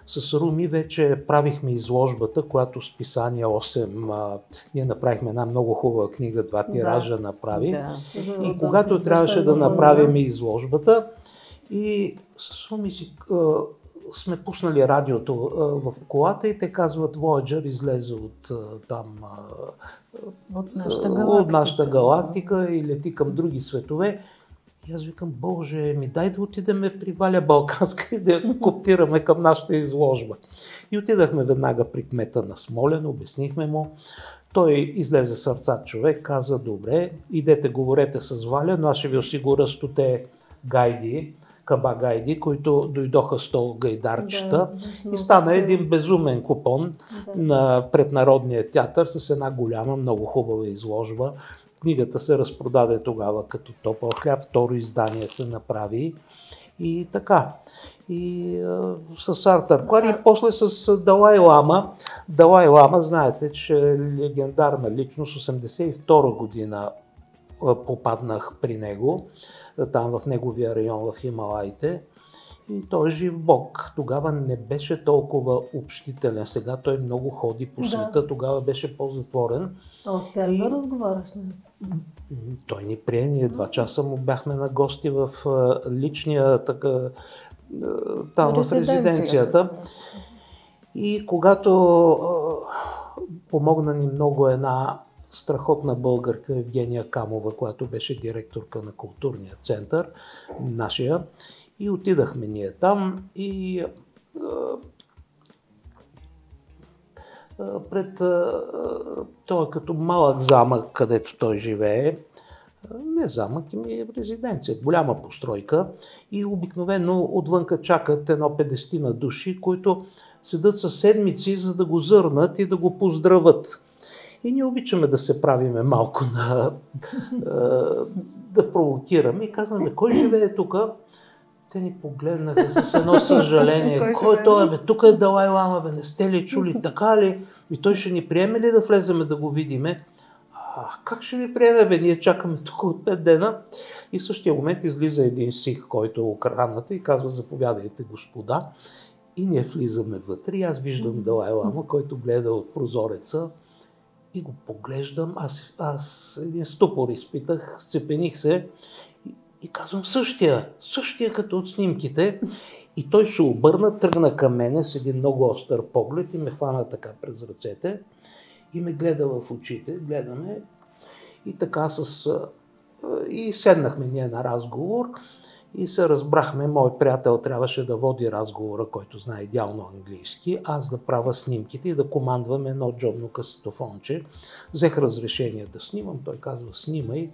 с 0.07 0.33
Руми 0.33 0.67
вече 0.67 1.23
правихме 1.27 1.71
изложбата, 1.71 2.41
която 2.41 2.81
с 2.81 2.97
писание 2.97 3.45
8, 3.45 4.13
а, 4.13 4.39
ние 4.75 4.85
направихме 4.85 5.29
една 5.29 5.45
много 5.45 5.73
хубава 5.73 6.11
книга, 6.11 6.43
два 6.43 6.67
тиража 6.67 7.17
да, 7.17 7.23
направи. 7.23 7.71
Да. 7.71 7.93
И 8.43 8.57
когато 8.57 8.97
да, 8.97 9.03
трябваше 9.03 9.43
да 9.43 9.55
направим 9.55 10.15
изложбата, 10.15 11.07
и 11.71 12.17
с 12.37 12.71
Руми 12.71 12.91
си 12.91 13.15
сме 14.13 14.43
пуснали 14.43 14.87
радиото 14.87 15.35
в 15.85 15.93
колата 16.07 16.47
и 16.47 16.57
те 16.57 16.71
казват 16.71 17.17
Voyager 17.17 17.65
излезе 17.65 18.13
от 18.13 18.51
там 18.87 19.05
от 20.55 20.75
нашата 20.75 21.09
галактика, 21.09 21.41
от 21.41 21.51
нашата 21.51 21.85
галактика 21.85 22.67
и 22.71 22.87
лети 22.87 23.15
към 23.15 23.35
други 23.35 23.61
светове. 23.61 24.21
И 24.87 24.93
аз 24.93 25.03
викам, 25.03 25.29
Боже, 25.29 25.95
ми 25.97 26.07
дай 26.07 26.29
да 26.29 26.41
отидеме 26.41 26.99
при 26.99 27.11
Валя 27.11 27.41
Балканска 27.41 28.15
и 28.15 28.19
да 28.19 28.33
я 28.33 28.59
коптираме 28.59 29.23
към 29.23 29.41
нашата 29.41 29.75
изложба. 29.75 30.35
И 30.91 30.97
отидахме 30.97 31.43
веднага 31.43 31.91
при 31.91 32.03
кмета 32.03 32.43
на 32.43 32.57
Смолен, 32.57 33.05
обяснихме 33.05 33.67
му. 33.67 33.91
Той 34.53 34.73
излезе 34.73 35.35
сърца 35.35 35.83
човек, 35.85 36.21
каза, 36.21 36.59
добре, 36.59 37.11
идете, 37.31 37.69
говорете 37.69 38.21
с 38.21 38.45
Валя, 38.45 38.77
но 38.79 38.87
аз 38.87 38.97
ще 38.97 39.07
ви 39.07 39.17
осигуря 39.17 39.67
стоте 39.67 40.25
гайди, 40.65 41.33
каба 41.69 41.95
гайди, 41.95 42.39
които 42.39 42.87
дойдоха 42.87 43.39
с 43.39 43.51
то 43.51 43.73
гайдарчета 43.79 44.69
Да, 45.05 45.13
и 45.13 45.17
стана 45.17 45.55
един 45.55 45.89
безумен 45.89 46.43
купон 46.43 46.93
Да. 47.25 47.33
на 47.35 47.87
преднародния 47.91 48.71
театър 48.71 49.05
с 49.05 49.29
една 49.29 49.51
голяма, 49.51 49.95
много 49.95 50.25
хубава 50.25 50.67
изложба. 50.67 51.33
Книгата 51.81 52.19
се 52.19 52.37
разпродаде 52.37 53.03
тогава 53.03 53.47
като 53.47 53.73
топъл 53.83 54.09
хляб, 54.21 54.43
второ 54.43 54.73
издание 54.73 55.27
се 55.27 55.45
направи 55.45 56.13
и 56.79 57.07
така. 57.11 57.53
И 58.09 58.55
а, 58.61 58.95
с 59.17 59.45
Артър 59.45 59.87
Клар 59.87 60.03
и 60.03 60.23
после 60.23 60.51
с 60.51 60.97
Далай 60.97 61.37
Лама. 61.37 61.91
Далай 62.29 62.67
Лама, 62.67 63.01
знаете, 63.01 63.51
че 63.51 63.79
е 63.79 63.99
легендарна 63.99 64.91
личност, 64.91 65.49
82 65.49 66.37
година 66.37 66.91
попаднах 67.59 68.53
при 68.61 68.77
него, 68.77 69.27
там 69.85 70.11
в 70.11 70.25
неговия 70.25 70.75
район 70.75 70.99
в 71.01 71.17
Хималаите. 71.17 72.01
И 72.69 72.83
той 72.83 73.07
е 73.07 73.11
жив 73.11 73.37
бог. 73.37 73.93
Тогава 73.95 74.31
не 74.31 74.57
беше 74.57 75.03
толкова 75.03 75.61
общителен. 75.75 76.45
Сега 76.45 76.77
той 76.77 76.97
много 76.97 77.29
ходи 77.29 77.65
по 77.65 77.81
Да. 77.81 77.87
света. 77.87 78.27
Тогава 78.27 78.61
беше 78.61 78.97
по-затворен. 78.97 79.75
А 80.07 80.11
успя 80.11 80.45
И- 80.45 80.57
да 80.57 80.69
разговаряш 80.69 81.29
с 81.29 81.35
него? 81.35 81.51
М, 81.83 81.97
Той 82.67 82.83
ни 82.83 82.95
прие, 82.97 83.21
ние 83.21 83.49
два 83.49 83.69
часа 83.69 84.03
му 84.03 84.17
бяхме 84.17 84.55
на 84.55 84.69
гости 84.69 85.09
в 85.09 85.29
личния 85.91 86.63
така, 86.63 87.09
там 88.35 88.63
в 88.63 88.71
резиденцията. 88.71 89.69
И 90.95 91.25
когато 91.25 92.59
помогна 93.49 93.93
ни 93.93 94.07
много 94.07 94.47
една 94.47 94.99
страхотна 95.29 95.95
българка 95.95 96.57
Евгения 96.57 97.09
Камова, 97.09 97.55
която 97.55 97.87
беше 97.87 98.19
директорка 98.19 98.81
на 98.81 98.91
културния 98.91 99.55
център, 99.63 100.09
нашия, 100.61 101.23
и 101.79 101.89
отидахме 101.89 102.47
ние 102.47 102.71
там 102.71 103.23
и 103.35 103.85
пред 107.89 108.17
той 109.45 109.65
е 109.65 109.69
като 109.71 109.93
малък 109.93 110.39
замък, 110.39 110.93
където 110.93 111.37
той 111.37 111.59
живее, 111.59 112.17
не 113.05 113.27
замък, 113.27 113.65
ами 113.73 114.05
резиденция, 114.17 114.77
голяма 114.83 115.21
постройка. 115.21 115.87
И 116.31 116.45
обикновено 116.45 117.29
отвънка 117.33 117.81
чакат 117.81 118.29
едно 118.29 118.49
50 118.49 118.99
на 118.99 119.13
души, 119.13 119.61
които 119.61 120.05
седат 120.43 120.79
със 120.79 120.99
седмици, 120.99 121.55
за 121.55 121.75
да 121.75 121.85
го 121.85 121.99
зърнат 121.99 122.59
и 122.59 122.65
да 122.65 122.77
го 122.77 122.97
поздрават. 122.97 123.81
И 124.43 124.51
ние 124.51 124.65
обичаме 124.65 125.07
да 125.07 125.17
се 125.17 125.41
правиме 125.41 125.83
малко 125.83 126.23
на... 126.33 126.73
да 128.51 128.71
провокираме 128.73 129.43
и 129.43 129.51
казваме, 129.51 129.95
кой 129.95 130.13
живее 130.13 130.55
тук? 130.55 130.75
Те 131.71 131.79
ни 131.79 131.95
погледнаха 132.01 132.83
с 132.83 132.93
едно 132.93 133.19
съжаление. 133.19 133.99
Кой 133.99 134.13
Кой 134.13 134.43
той 134.43 134.67
е, 134.67 134.69
бе? 134.69 134.77
Тук 134.77 135.03
е 135.03 135.11
Далай 135.11 135.49
Лама, 135.49 135.81
бе, 135.81 135.91
не 135.91 136.03
сте 136.03 136.29
ли 136.29 136.47
чули? 136.47 136.81
Така 136.81 137.17
ли? 137.17 137.45
И 137.71 137.77
той 137.77 137.95
ще 137.95 138.11
ни 138.11 138.27
приеме 138.27 138.59
ли 138.59 138.71
да 138.71 138.79
влеземе 138.79 139.25
да 139.25 139.35
го 139.35 139.49
видиме? 139.49 140.05
А, 140.53 140.89
как 141.05 141.23
ще 141.23 141.37
ви 141.37 141.53
приеме, 141.53 141.85
бе? 141.89 141.97
Ние 141.97 142.19
чакаме 142.19 142.57
тук 142.57 142.83
от 142.83 143.03
5 143.03 143.15
дена. 143.15 143.61
И 144.11 144.19
в 144.19 144.25
същия 144.25 144.53
момент 144.53 144.83
излиза 144.83 145.25
един 145.25 145.51
сих, 145.51 145.87
който 145.87 146.21
е 146.21 146.23
охраната 146.23 146.93
и 146.93 147.03
казва, 147.03 147.29
заповядайте, 147.29 148.03
господа. 148.03 148.69
И 149.37 149.45
ние 149.45 149.61
влизаме 149.61 150.17
вътре 150.17 150.57
и 150.57 150.63
аз 150.63 150.79
виждам 150.79 151.23
Далай 151.23 151.51
Лама, 151.51 151.87
който 151.87 152.17
гледа 152.17 152.53
от 152.53 152.73
прозореца 152.73 153.49
и 154.39 154.41
го 154.41 154.53
поглеждам. 154.65 155.33
Аз, 155.35 155.73
аз 155.77 156.39
един 156.43 156.65
ступор 156.65 157.09
изпитах, 157.09 157.77
сцепених 157.79 158.37
се 158.37 158.67
и, 159.25 159.35
и 159.61 159.67
казвам 159.67 160.05
същия, 160.05 160.69
същия 160.79 161.33
като 161.33 161.57
от 161.57 161.69
снимките. 161.69 162.41
И 162.97 163.09
той 163.09 163.27
се 163.27 163.41
обърна, 163.41 163.99
тръгна 163.99 164.35
към 164.35 164.55
мене 164.55 164.83
с 164.83 164.95
един 164.95 165.17
много 165.17 165.49
остър 165.49 165.85
поглед 165.85 166.33
и 166.33 166.37
ме 166.37 166.51
хвана 166.51 166.89
така 166.89 167.09
през 167.21 167.43
ръцете 167.43 168.01
и 168.73 168.81
ме 168.81 168.93
гледа 168.93 169.27
в 169.27 169.51
очите, 169.51 169.91
гледаме 169.91 170.61
и 171.45 171.53
така 171.53 171.89
с... 171.89 172.29
И 173.29 173.53
седнахме 173.53 174.07
ние 174.07 174.27
на 174.27 174.43
разговор 174.43 175.07
и 175.77 175.87
се 175.87 176.09
разбрахме, 176.09 176.67
мой 176.67 176.97
приятел 176.99 177.37
трябваше 177.37 177.85
да 177.85 177.95
води 177.95 178.31
разговора, 178.31 178.85
който 178.85 179.19
знае 179.19 179.43
идеално 179.43 179.89
английски, 179.95 180.59
аз 180.63 180.89
да 180.89 180.97
правя 180.97 181.33
снимките 181.33 181.89
и 181.89 181.95
да 181.95 182.09
командвам 182.09 182.67
едно 182.67 182.91
джобно 182.91 183.27
касетофонче. 183.27 184.23
Взех 184.73 184.97
разрешение 184.97 185.65
да 185.65 185.79
снимам, 185.79 186.19
той 186.25 186.37
казва 186.37 186.69
снимай. 186.73 187.29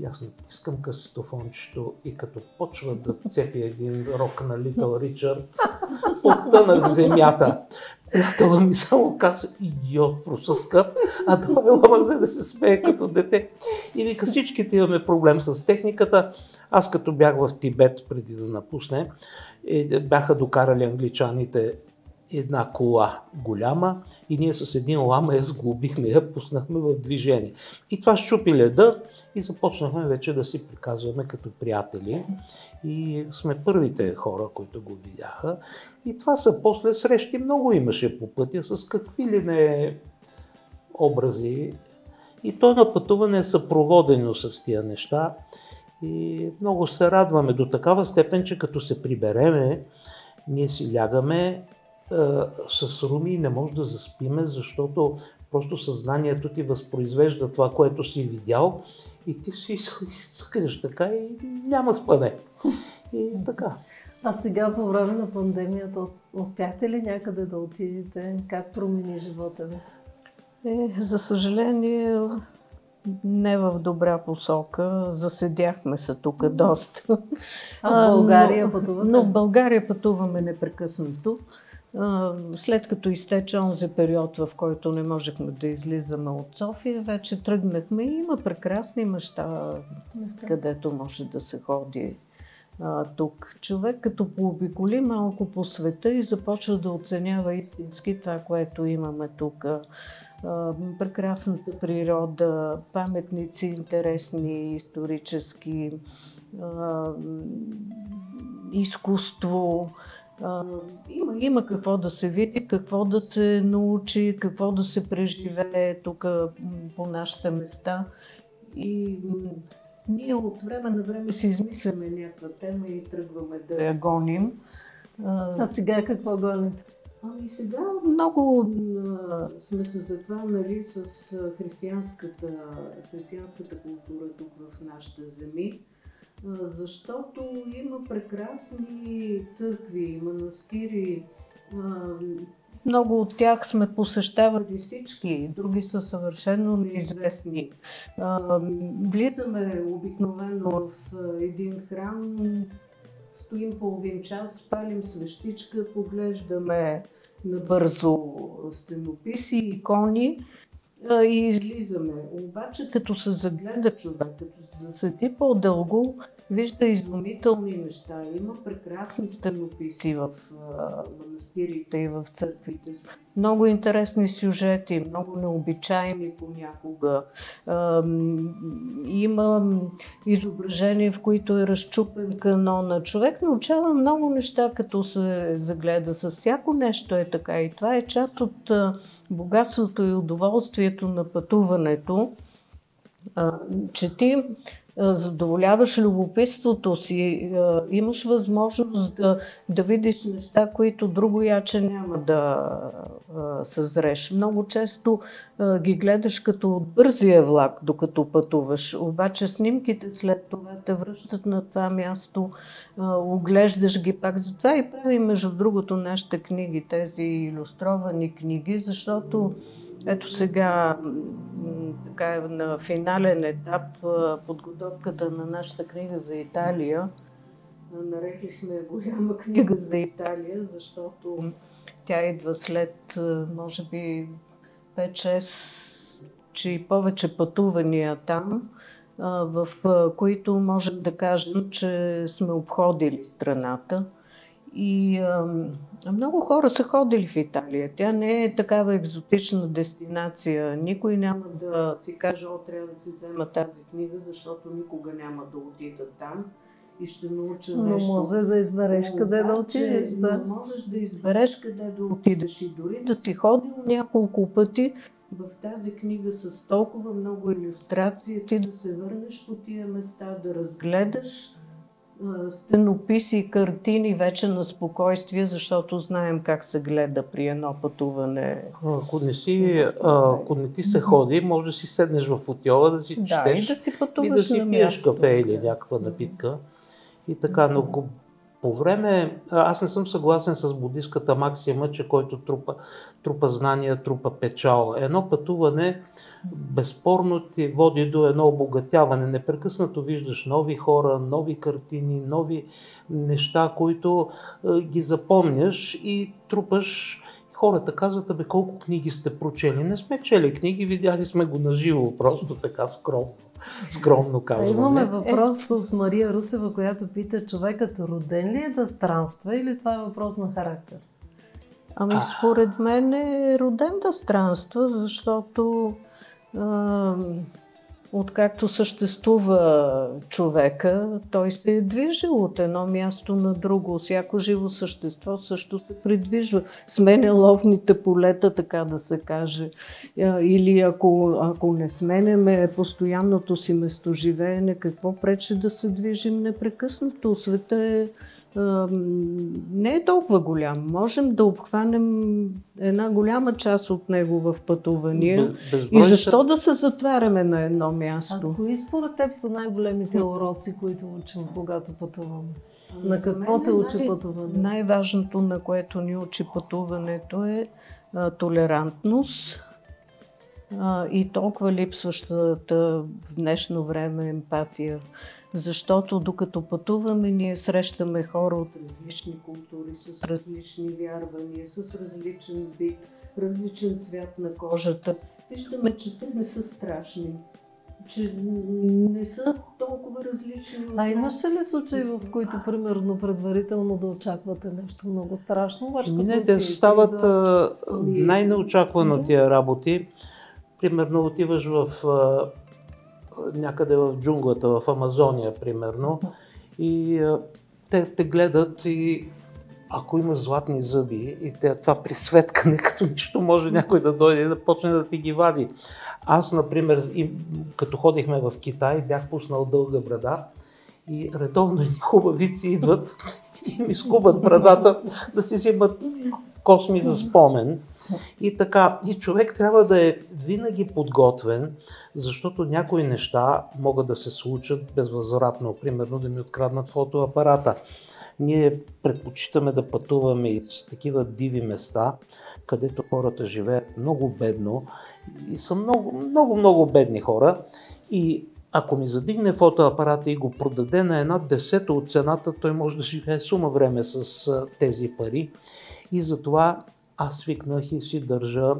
И 0.00 0.04
аз 0.04 0.20
натискам 0.20 0.82
касетофончето 0.82 1.92
и 2.04 2.16
като 2.16 2.40
почва 2.58 2.94
да 2.94 3.14
цепи 3.30 3.62
един 3.62 4.06
рок 4.18 4.44
на 4.48 4.58
Литъл 4.58 4.98
Ричард, 5.00 5.56
потънах 6.22 6.92
земята. 6.92 7.60
Приятела 8.12 8.60
ми 8.60 8.74
само 8.74 9.18
каза, 9.18 9.48
идиот, 9.60 10.24
просъска, 10.24 10.92
а 11.26 11.40
той 11.40 11.54
лама 11.54 12.02
за 12.02 12.18
да 12.18 12.26
се 12.26 12.44
смее 12.44 12.82
като 12.82 13.08
дете. 13.08 13.50
И 13.94 14.04
вика, 14.04 14.26
всичките 14.26 14.76
имаме 14.76 15.04
проблем 15.04 15.40
с 15.40 15.66
техниката. 15.66 16.32
Аз 16.76 16.90
като 16.90 17.12
бях 17.12 17.36
в 17.36 17.58
Тибет 17.60 18.06
преди 18.08 18.34
да 18.34 18.44
напусне, 18.44 19.10
е, 19.68 20.00
бяха 20.00 20.34
докарали 20.34 20.84
англичаните 20.84 21.74
една 22.32 22.70
кола 22.72 23.20
голяма 23.34 24.02
и 24.30 24.38
ние 24.38 24.54
с 24.54 24.74
един 24.74 25.00
лама 25.02 25.34
я 25.34 25.42
сглобихме, 25.42 26.08
я 26.08 26.32
пуснахме 26.32 26.80
в 26.80 27.00
движение. 27.00 27.52
И 27.90 28.00
това 28.00 28.16
щупи 28.16 28.54
леда 28.54 29.02
и 29.34 29.42
започнахме 29.42 30.06
вече 30.06 30.32
да 30.32 30.44
си 30.44 30.66
приказваме 30.66 31.24
като 31.24 31.50
приятели. 31.60 32.24
И 32.84 33.26
сме 33.32 33.64
първите 33.64 34.14
хора, 34.14 34.48
които 34.54 34.82
го 34.82 34.94
видяха. 35.04 35.56
И 36.06 36.18
това 36.18 36.36
са 36.36 36.62
после 36.62 36.94
срещи. 36.94 37.38
Много 37.38 37.72
имаше 37.72 38.18
по 38.18 38.26
пътя 38.26 38.62
с 38.62 38.84
какви 38.84 39.24
ли 39.24 39.42
не 39.42 39.96
образи. 40.94 41.72
И 42.44 42.58
то 42.58 42.74
на 42.74 42.92
пътуване 42.92 43.38
е 43.38 43.42
съпроводено 43.42 44.34
с 44.34 44.64
тия 44.64 44.82
неща. 44.82 45.34
И 46.04 46.50
много 46.60 46.86
се 46.86 47.10
радваме 47.10 47.52
до 47.52 47.68
такава 47.68 48.04
степен, 48.04 48.44
че 48.44 48.58
като 48.58 48.80
се 48.80 49.02
прибереме, 49.02 49.84
ние 50.48 50.68
си 50.68 50.94
лягаме 50.94 51.46
е, 51.46 51.62
с 52.68 53.02
руми 53.02 53.30
и 53.30 53.38
не 53.38 53.48
може 53.48 53.74
да 53.74 53.84
заспиме, 53.84 54.46
защото 54.46 55.16
просто 55.50 55.78
съзнанието 55.78 56.48
ти 56.48 56.62
възпроизвежда 56.62 57.52
това, 57.52 57.70
което 57.70 58.04
си 58.04 58.22
видял 58.22 58.82
и 59.26 59.42
ти 59.42 59.52
си 59.52 59.72
изцъкляш 60.08 60.80
така 60.80 61.04
и 61.06 61.46
няма 61.66 61.94
спане. 61.94 62.34
И 63.12 63.30
така. 63.46 63.76
А 64.22 64.32
сега 64.32 64.74
по 64.74 64.86
време 64.86 65.12
на 65.12 65.30
пандемията 65.30 66.00
ус- 66.00 66.14
успяхте 66.32 66.90
ли 66.90 67.02
някъде 67.02 67.46
да 67.46 67.58
отидете? 67.58 68.36
Как 68.48 68.72
промени 68.74 69.20
живота 69.20 69.64
ви? 69.64 69.76
Е, 70.66 70.94
за 71.04 71.18
съжаление, 71.18 72.20
не 73.24 73.58
в 73.58 73.78
добра 73.78 74.18
посока. 74.18 75.10
Заседяхме 75.12 75.96
се 75.96 76.14
тук 76.14 76.48
доста. 76.48 77.18
А 77.82 78.10
в 78.10 78.16
България 78.16 78.66
но, 78.66 78.72
пътувате? 78.72 79.10
Но 79.10 79.22
в 79.22 79.28
България 79.28 79.88
пътуваме 79.88 80.40
непрекъснато. 80.40 81.38
След 82.56 82.88
като 82.88 83.08
изтече 83.08 83.58
онзи 83.58 83.88
период, 83.88 84.36
в 84.36 84.48
който 84.56 84.92
не 84.92 85.02
можехме 85.02 85.50
да 85.50 85.66
излизаме 85.66 86.30
от 86.30 86.46
София, 86.56 87.02
вече 87.02 87.42
тръгнахме 87.42 88.02
и 88.02 88.14
има 88.14 88.36
прекрасни 88.36 89.04
Места. 89.04 89.70
където 90.48 90.92
може 90.92 91.24
да 91.24 91.40
се 91.40 91.60
ходи 91.60 92.16
а, 92.80 93.04
тук. 93.04 93.56
Човек 93.60 94.00
като 94.00 94.34
пообиколи 94.34 95.00
малко 95.00 95.50
по 95.50 95.64
света 95.64 96.12
и 96.12 96.22
започва 96.22 96.78
да 96.78 96.90
оценява 96.90 97.54
истински 97.54 98.20
това, 98.20 98.38
което 98.38 98.84
имаме 98.84 99.28
тук. 99.28 99.64
Прекрасната 100.98 101.78
природа, 101.78 102.78
паметници 102.92 103.66
интересни, 103.66 104.76
исторически, 104.76 105.92
изкуство. 108.72 109.90
Има, 111.08 111.32
има 111.38 111.66
какво 111.66 111.98
да 111.98 112.10
се 112.10 112.28
види, 112.28 112.66
какво 112.66 113.04
да 113.04 113.20
се 113.20 113.62
научи, 113.64 114.36
какво 114.40 114.72
да 114.72 114.82
се 114.82 115.08
преживее 115.08 116.02
тук 116.02 116.26
по 116.96 117.06
нашите 117.06 117.50
места. 117.50 118.04
И 118.76 119.18
ние 120.08 120.34
от 120.34 120.62
време 120.62 120.90
на 120.90 121.02
време 121.02 121.32
си 121.32 121.46
измисляме 121.46 122.10
някаква 122.10 122.48
тема 122.48 122.86
и 122.86 123.04
тръгваме 123.04 123.58
да 123.68 123.84
я 123.84 123.94
гоним. 123.94 124.52
А 125.24 125.66
сега 125.66 126.04
какво 126.04 126.36
гоните? 126.36 126.84
Ами 127.24 127.48
сега 127.48 127.80
много 128.04 128.70
сме 129.60 129.84
се 129.84 129.98
захванали 129.98 130.84
с 130.84 131.32
а, 131.32 131.50
християнската, 131.56 132.52
християнската 133.10 133.78
култура 133.78 134.28
тук 134.38 134.52
в 134.58 134.80
нашите 134.84 135.22
земи, 135.38 135.80
защото 136.70 137.40
има 137.74 138.04
прекрасни 138.04 139.40
църкви, 139.56 140.20
манастири, 140.22 141.24
много 142.86 143.20
от 143.20 143.36
тях 143.36 143.66
сме 143.66 143.94
посещавали 143.94 144.78
всички, 144.78 145.50
други 145.56 145.82
са 145.82 146.02
съвършено 146.02 146.76
неизвестни. 146.76 147.70
Влизаме 149.10 149.82
обикновено 149.86 150.70
в 150.70 150.92
един 151.40 151.86
храм, 151.88 152.36
стоим 153.54 153.78
половин 153.78 154.22
час, 154.22 154.62
палим 154.70 155.04
свещичка, 155.04 155.86
поглеждаме 155.94 157.02
набързо 157.44 158.18
стенописи, 158.72 159.56
икони 159.56 160.38
и 161.24 161.46
излизаме. 161.48 162.12
Обаче, 162.32 162.90
като 162.90 163.14
се 163.14 163.32
загледа 163.32 163.96
човек, 163.96 164.28
като 164.38 164.78
се 164.78 164.86
засети 164.86 165.34
по-дълго, 165.38 166.18
вижда 166.50 166.86
изумителни 166.86 167.76
неща. 167.76 168.22
Има 168.40 168.54
прекрасни 168.64 169.28
стенописи 169.28 170.14
в 170.14 170.30
манастирите 171.18 171.98
и 171.98 172.08
в 172.08 172.26
църквите. 172.34 172.94
Много 173.36 173.66
интересни 173.66 174.28
сюжети, 174.28 175.04
много 175.08 175.36
необичайни 175.36 176.30
понякога. 176.30 177.24
Има 179.06 179.72
изображения, 180.26 181.12
в 181.12 181.20
които 181.20 181.58
е 181.58 181.66
разчупен 181.66 182.38
канона. 182.38 183.02
Човек 183.02 183.42
научава 183.42 183.94
много 183.94 184.30
неща, 184.30 184.70
като 184.74 185.04
се 185.04 185.58
загледа. 185.60 186.14
С 186.14 186.30
всяко 186.30 186.72
нещо 186.72 187.16
е 187.16 187.30
така. 187.30 187.60
И 187.60 187.70
това 187.70 187.96
е 187.96 188.06
част 188.06 188.40
от 188.40 188.70
богатството 189.30 190.02
и 190.02 190.14
удоволствието 190.14 191.08
на 191.08 191.24
пътуването 191.24 192.32
че 193.92 194.16
ти 194.16 194.44
задоволяваш 194.96 195.98
любопитството 195.98 196.96
си, 196.96 197.52
имаш 197.90 198.24
възможност 198.24 199.14
да, 199.14 199.38
да 199.68 199.82
видиш 199.82 200.24
неща, 200.24 200.70
които 200.74 201.08
друго 201.08 201.42
яче 201.42 201.80
няма 201.80 202.18
да 202.18 202.70
съзреш. 203.62 204.30
Много 204.30 204.66
често 204.66 205.20
ги 205.80 205.94
гледаш 205.94 206.40
като 206.40 206.82
бързия 206.96 207.44
влак, 207.44 207.78
докато 207.82 208.24
пътуваш. 208.24 208.94
Обаче 208.94 209.48
снимките 209.48 210.14
след 210.14 210.46
това 210.50 210.70
те 210.84 210.94
връщат 210.94 211.46
на 211.46 211.64
това 211.64 211.90
място, 211.90 212.50
оглеждаш 212.98 214.02
ги 214.02 214.12
пак. 214.12 214.38
Затова 214.38 214.76
и 214.76 214.90
правим, 214.90 215.24
между 215.24 215.50
другото, 215.50 215.96
нашите 215.96 216.38
книги, 216.38 216.86
тези 216.90 217.22
иллюстровани 217.22 218.34
книги, 218.34 218.82
защото 218.86 219.52
ето 220.06 220.32
сега 220.32 220.98
така, 222.04 222.40
на 222.40 222.78
финален 222.78 223.44
етап 223.44 223.82
подготовката 224.46 225.30
на 225.30 225.44
нашата 225.44 225.84
книга 225.84 226.18
за 226.18 226.36
Италия. 226.36 227.08
Нарекли 227.92 228.52
сме 228.52 228.80
голяма 228.90 229.36
книга 229.38 229.76
за 229.76 229.98
Италия, 229.98 230.64
защото 230.64 231.52
тя 232.04 232.22
идва 232.22 232.54
след, 232.54 233.18
може 233.56 233.88
би, 233.88 234.28
5-6, 234.96 236.24
че 236.52 236.70
и 236.70 236.84
повече 236.88 237.36
пътувания 237.36 238.16
там, 238.16 238.70
в 239.18 239.68
които 240.16 240.54
можем 240.54 241.02
да 241.02 241.16
кажем, 241.16 241.70
че 241.70 242.24
сме 242.28 242.52
обходили 242.52 243.24
страната. 243.24 244.04
И 244.74 245.18
а, 245.18 245.46
много 246.12 246.40
хора 246.40 246.70
са 246.70 246.82
ходили 246.82 247.26
в 247.26 247.36
Италия. 247.36 247.90
Тя 247.96 248.12
не 248.12 248.44
е 248.44 248.56
такава 248.56 248.94
екзотична 248.94 249.68
дестинация. 249.68 250.76
Никой 250.76 251.16
няма 251.16 251.44
да 251.60 251.98
си 252.02 252.18
каже, 252.18 252.46
о, 252.46 252.58
трябва 252.58 252.86
да 252.86 253.00
си 253.00 253.10
взема 253.16 253.46
тази 253.46 253.70
книга, 253.90 254.16
защото 254.26 254.70
никога 254.74 255.12
няма 255.12 255.42
да 255.52 255.58
отида 255.58 256.06
там 256.18 256.44
и 257.00 257.06
ще 257.06 257.30
науча 257.30 257.76
нещо. 257.76 258.08
Но 258.08 258.16
може 258.16 258.46
да 258.46 258.58
избереш 258.58 259.10
Но, 259.10 259.16
къде 259.16 259.42
да 259.42 259.54
отидеш. 259.54 260.14
Да. 260.14 260.44
можеш 260.46 260.82
да 260.82 260.98
избереш 260.98 261.60
къде 261.60 261.90
да 261.90 262.04
отидеш 262.04 262.62
и 262.62 262.68
дори 262.68 263.04
да 263.04 263.16
си 263.16 263.34
ходил 263.34 263.74
няколко 263.86 264.52
пъти 264.52 264.94
в 265.32 265.44
тази 265.62 265.96
книга 265.96 266.32
с 266.32 266.66
толкова 266.66 267.14
много 267.14 267.50
иллюстрации, 267.50 268.46
ти 268.46 268.58
да 268.58 268.72
се 268.72 268.92
върнеш 268.92 269.46
по 269.46 269.54
тия 269.54 269.86
места, 269.86 270.36
да 270.44 270.54
разгледаш 270.54 271.56
стенописи 272.50 273.36
и 273.36 273.50
картини 273.50 274.14
вече 274.14 274.48
на 274.48 274.64
спокойствие, 274.64 275.46
защото 275.46 276.00
знаем 276.00 276.40
как 276.42 276.64
се 276.64 276.80
гледа 276.80 277.22
при 277.22 277.48
едно 277.48 277.74
пътуване. 277.82 278.64
Ако 278.84 279.20
не, 279.20 279.32
си, 279.32 279.86
ако 280.02 280.54
не 280.54 280.68
ти 280.68 280.82
се 280.82 281.00
ходи, 281.00 281.40
може 281.40 281.66
да 281.66 281.72
си 281.72 281.86
седнеш 281.86 282.26
в 282.26 282.40
отела, 282.48 282.90
да 282.90 283.00
си 283.00 283.24
четеш 283.26 283.66
да, 283.66 283.74
и 284.24 284.30
да 284.30 284.42
си, 284.42 284.54
и 284.54 284.58
да 284.58 284.64
си 284.64 284.70
пиеш 284.70 284.98
кафе 284.98 285.28
или 285.28 285.58
някаква 285.58 285.98
напитка. 285.98 286.56
И 287.28 287.34
така, 287.34 287.68
но 287.68 287.86
по 288.64 288.72
време, 288.72 289.40
аз 289.50 289.82
не 289.82 289.88
съм 289.88 290.06
съгласен 290.06 290.54
с 290.54 290.74
буддийската 290.74 291.34
максима, 291.34 291.90
че 291.90 292.08
който 292.08 292.38
трупа, 292.38 292.74
трупа 293.22 293.48
знания, 293.48 294.02
трупа 294.02 294.30
печал. 294.30 294.94
Едно 294.98 295.30
пътуване 295.30 296.02
безспорно 296.54 297.48
ти 297.48 297.68
води 297.68 298.10
до 298.10 298.26
едно 298.26 298.46
обогатяване. 298.46 299.26
Непрекъснато 299.26 300.02
виждаш 300.02 300.46
нови 300.46 300.74
хора, 300.74 301.18
нови 301.18 301.60
картини, 301.60 302.20
нови 302.20 302.66
неща, 303.10 303.72
които 303.76 304.28
ги 304.80 305.00
запомняш 305.00 305.94
и 305.94 306.32
трупаш 306.48 307.20
хората 307.64 307.94
казват, 307.94 308.30
абе 308.30 308.44
колко 308.44 308.78
книги 308.78 309.10
сте 309.10 309.38
прочели. 309.38 309.84
Не 309.84 309.96
сме 309.96 310.22
чели 310.22 310.54
книги, 310.54 310.86
видяли 310.86 311.26
сме 311.26 311.44
го 311.44 311.58
наживо, 311.58 312.18
просто 312.18 312.54
така 312.54 312.86
скромно, 312.86 313.32
скромно 313.90 314.40
казваме. 314.40 314.78
Имаме 314.78 315.04
въпрос 315.04 315.70
от 315.70 315.92
Мария 315.92 316.32
Русева, 316.32 316.74
която 316.74 317.08
пита, 317.08 317.46
човекът 317.46 317.98
роден 317.98 318.50
ли 318.50 318.58
е 318.58 318.74
да 318.74 318.86
странства 318.86 319.56
или 319.56 319.78
това 319.78 319.94
е 319.94 319.98
въпрос 319.98 320.38
на 320.38 320.52
характер? 320.54 320.98
Ами 321.96 322.14
според 322.38 322.78
мен 322.78 323.14
е 323.14 323.58
роден 323.58 323.92
да 324.02 324.12
странства, 324.12 324.88
защото 324.88 325.94
а, 326.58 327.14
откакто 328.14 328.68
съществува 328.68 330.08
човека, 330.28 331.20
той 331.30 331.52
се 331.52 331.72
е 331.72 331.82
движил 331.82 332.44
от 332.44 332.58
едно 332.58 332.86
място 332.86 333.36
на 333.36 333.52
друго. 333.52 333.98
Всяко 333.98 334.38
живо 334.38 334.68
същество 334.68 335.38
също 335.38 335.78
се 335.78 335.94
придвижва. 336.04 336.62
Сменя 336.86 337.32
ловните 337.32 338.02
полета, 338.02 338.54
така 338.54 338.84
да 338.84 338.98
се 338.98 339.20
каже. 339.20 339.70
Или 340.40 340.80
ако, 340.80 341.38
ако 341.40 341.72
не 341.72 341.88
сменяме 341.88 342.70
постоянното 342.76 343.56
си 343.56 343.74
местоживеене, 343.74 344.74
какво 344.74 345.16
пречи 345.16 345.58
да 345.58 345.70
се 345.70 345.88
движим 345.88 346.42
непрекъснато? 346.42 347.34
Света 347.34 347.76
е 347.76 348.08
не 348.56 349.94
е 349.94 350.04
толкова 350.04 350.40
голям. 350.40 350.86
Можем 350.90 351.34
да 351.34 351.44
обхванем 351.44 352.22
една 352.80 353.10
голяма 353.10 353.52
част 353.52 353.90
от 353.90 354.08
него 354.08 354.40
в 354.40 354.56
пътувания. 354.66 355.54
И 355.92 356.02
защо 356.02 356.44
да 356.44 356.56
се 356.56 356.74
затваряме 356.74 357.44
на 357.44 357.60
едно 357.60 357.92
място? 357.92 358.50
А 358.52 358.56
кои 358.56 358.76
според 358.76 359.16
теб 359.16 359.34
са 359.34 359.48
най-големите 359.48 360.22
уроци, 360.22 360.76
които 360.80 361.06
учим, 361.06 361.42
когато 361.54 361.92
пътуваме? 361.92 362.48
На 363.02 363.22
какво 363.22 363.62
те 363.62 363.72
учи 363.72 363.96
най- 363.96 364.08
пътуване? 364.08 364.52
Най-важното, 364.56 365.40
на 365.40 365.60
което 365.60 366.00
ни 366.00 366.16
учи 366.16 366.46
пътуването 366.54 367.44
е 367.44 367.68
а, 368.14 368.30
толерантност 368.30 369.60
а, 370.80 371.06
и 371.06 371.28
толкова 371.32 371.72
липсващата 371.72 372.76
в 372.76 373.34
днешно 373.36 373.84
време 373.84 374.28
емпатия 374.28 374.98
защото 375.54 376.20
докато 376.20 376.62
пътуваме, 376.62 377.30
ние 377.30 377.56
срещаме 377.56 378.22
хора 378.22 378.56
от 378.56 378.68
различни 378.76 379.34
култури, 379.44 379.96
с 379.98 380.24
различни 380.24 380.88
вярвания, 380.88 381.68
с 381.68 381.94
различен 381.94 382.66
вид, 382.78 383.08
различен 383.38 383.98
цвят 383.98 384.38
на 384.38 384.54
кожата. 384.54 385.16
Виждаме, 385.50 385.96
че 385.96 386.18
те 386.18 386.26
не 386.34 386.44
са 386.44 386.62
страшни, 386.62 387.32
че 388.08 388.34
не 388.38 389.24
са 389.24 389.54
толкова 389.78 390.24
различни. 390.32 390.84
А 390.96 391.08
имаш 391.08 391.34
ли 391.44 391.64
случаи, 391.64 392.02
в 392.02 392.20
които, 392.30 392.60
примерно, 392.64 393.18
предварително 393.18 393.96
да 393.96 394.06
очаквате 394.06 394.68
нещо 394.82 395.08
много 395.08 395.36
страшно? 395.36 396.02
Не, 396.08 396.42
те 396.42 396.60
стават 396.60 397.10
да... 397.10 397.76
най-неочаквано 398.02 399.22
тия 399.22 399.50
работи. 399.50 400.08
Примерно 400.80 401.20
отиваш 401.20 401.66
в 401.66 401.88
някъде 403.54 403.96
в 403.96 404.16
джунглата, 404.20 404.68
в 404.68 404.82
Амазония, 404.88 405.54
примерно, 405.54 406.20
и 406.78 407.22
те 407.90 408.14
те 408.14 408.24
гледат 408.24 408.84
и 408.84 409.28
ако 409.96 410.18
имаш 410.18 410.38
златни 410.38 410.82
зъби 410.82 411.36
и 411.42 411.52
те, 411.60 411.74
това 411.74 412.02
присветкане, 412.02 412.76
като 412.84 413.06
нищо 413.06 413.40
може 413.40 413.70
някой 413.70 414.00
да 414.00 414.12
дойде 414.12 414.42
и 414.42 414.48
да 414.48 414.64
почне 414.64 414.90
да 414.90 415.08
ти 415.08 415.18
ги 415.18 415.32
вади. 415.32 415.68
Аз, 416.26 416.52
например, 416.52 417.10
и, 417.14 417.30
като 417.76 417.96
ходихме 417.96 418.40
в 418.40 418.52
Китай, 418.60 419.02
бях 419.08 419.28
пуснал 419.28 419.64
дълга 419.64 420.00
брада 420.00 420.44
и 421.10 421.30
редовно 421.34 421.82
хубавици 422.00 422.68
идват 422.68 423.16
и 423.66 423.82
ми 423.82 423.94
скубат 423.94 424.40
брадата 424.40 425.00
да 425.34 425.42
си 425.42 425.54
взимат 425.54 426.02
косми 426.64 427.00
за 427.00 427.16
спомен. 427.16 427.80
И 428.40 428.56
така, 428.56 429.00
и 429.06 429.14
човек 429.14 429.54
трябва 429.56 429.84
да 429.84 430.06
е 430.06 430.16
винаги 430.32 430.86
подготвен, 430.86 431.72
защото 432.14 432.64
някои 432.64 433.02
неща 433.02 433.64
могат 433.78 434.06
да 434.06 434.16
се 434.16 434.30
случат 434.30 434.92
безвъзвратно. 434.96 435.76
Примерно 435.82 436.18
да 436.18 436.28
ми 436.28 436.40
откраднат 436.40 436.88
фотоапарата. 436.88 437.74
Ние 438.40 438.80
предпочитаме 439.02 439.72
да 439.72 439.90
пътуваме 439.90 440.48
и 440.48 440.64
с 440.68 440.86
такива 440.86 441.24
диви 441.24 441.60
места, 441.60 442.14
където 442.66 443.04
хората 443.10 443.46
живеят 443.46 443.84
много 443.98 444.28
бедно 444.28 444.86
и 445.52 445.58
са 445.58 445.74
много, 445.74 446.12
много, 446.12 446.56
много 446.56 446.86
бедни 446.86 447.20
хора. 447.20 447.60
И 448.10 448.44
ако 448.72 448.96
ми 448.96 449.08
задигне 449.08 449.52
фотоапарата 449.52 450.30
и 450.30 450.36
го 450.36 450.50
продаде 450.50 451.02
на 451.02 451.18
една 451.18 451.38
десета 451.38 451.92
от 451.92 452.10
цената, 452.10 452.52
той 452.52 452.72
може 452.72 452.96
да 452.96 453.02
живее 453.02 453.40
сума 453.40 453.68
време 453.68 454.02
с 454.02 454.50
тези 454.78 455.12
пари. 455.18 455.50
И 456.12 456.22
затова 456.22 456.84
аз 457.16 457.38
свикнах 457.38 457.92
и 457.92 458.00
си 458.00 458.20
държа 458.20 458.74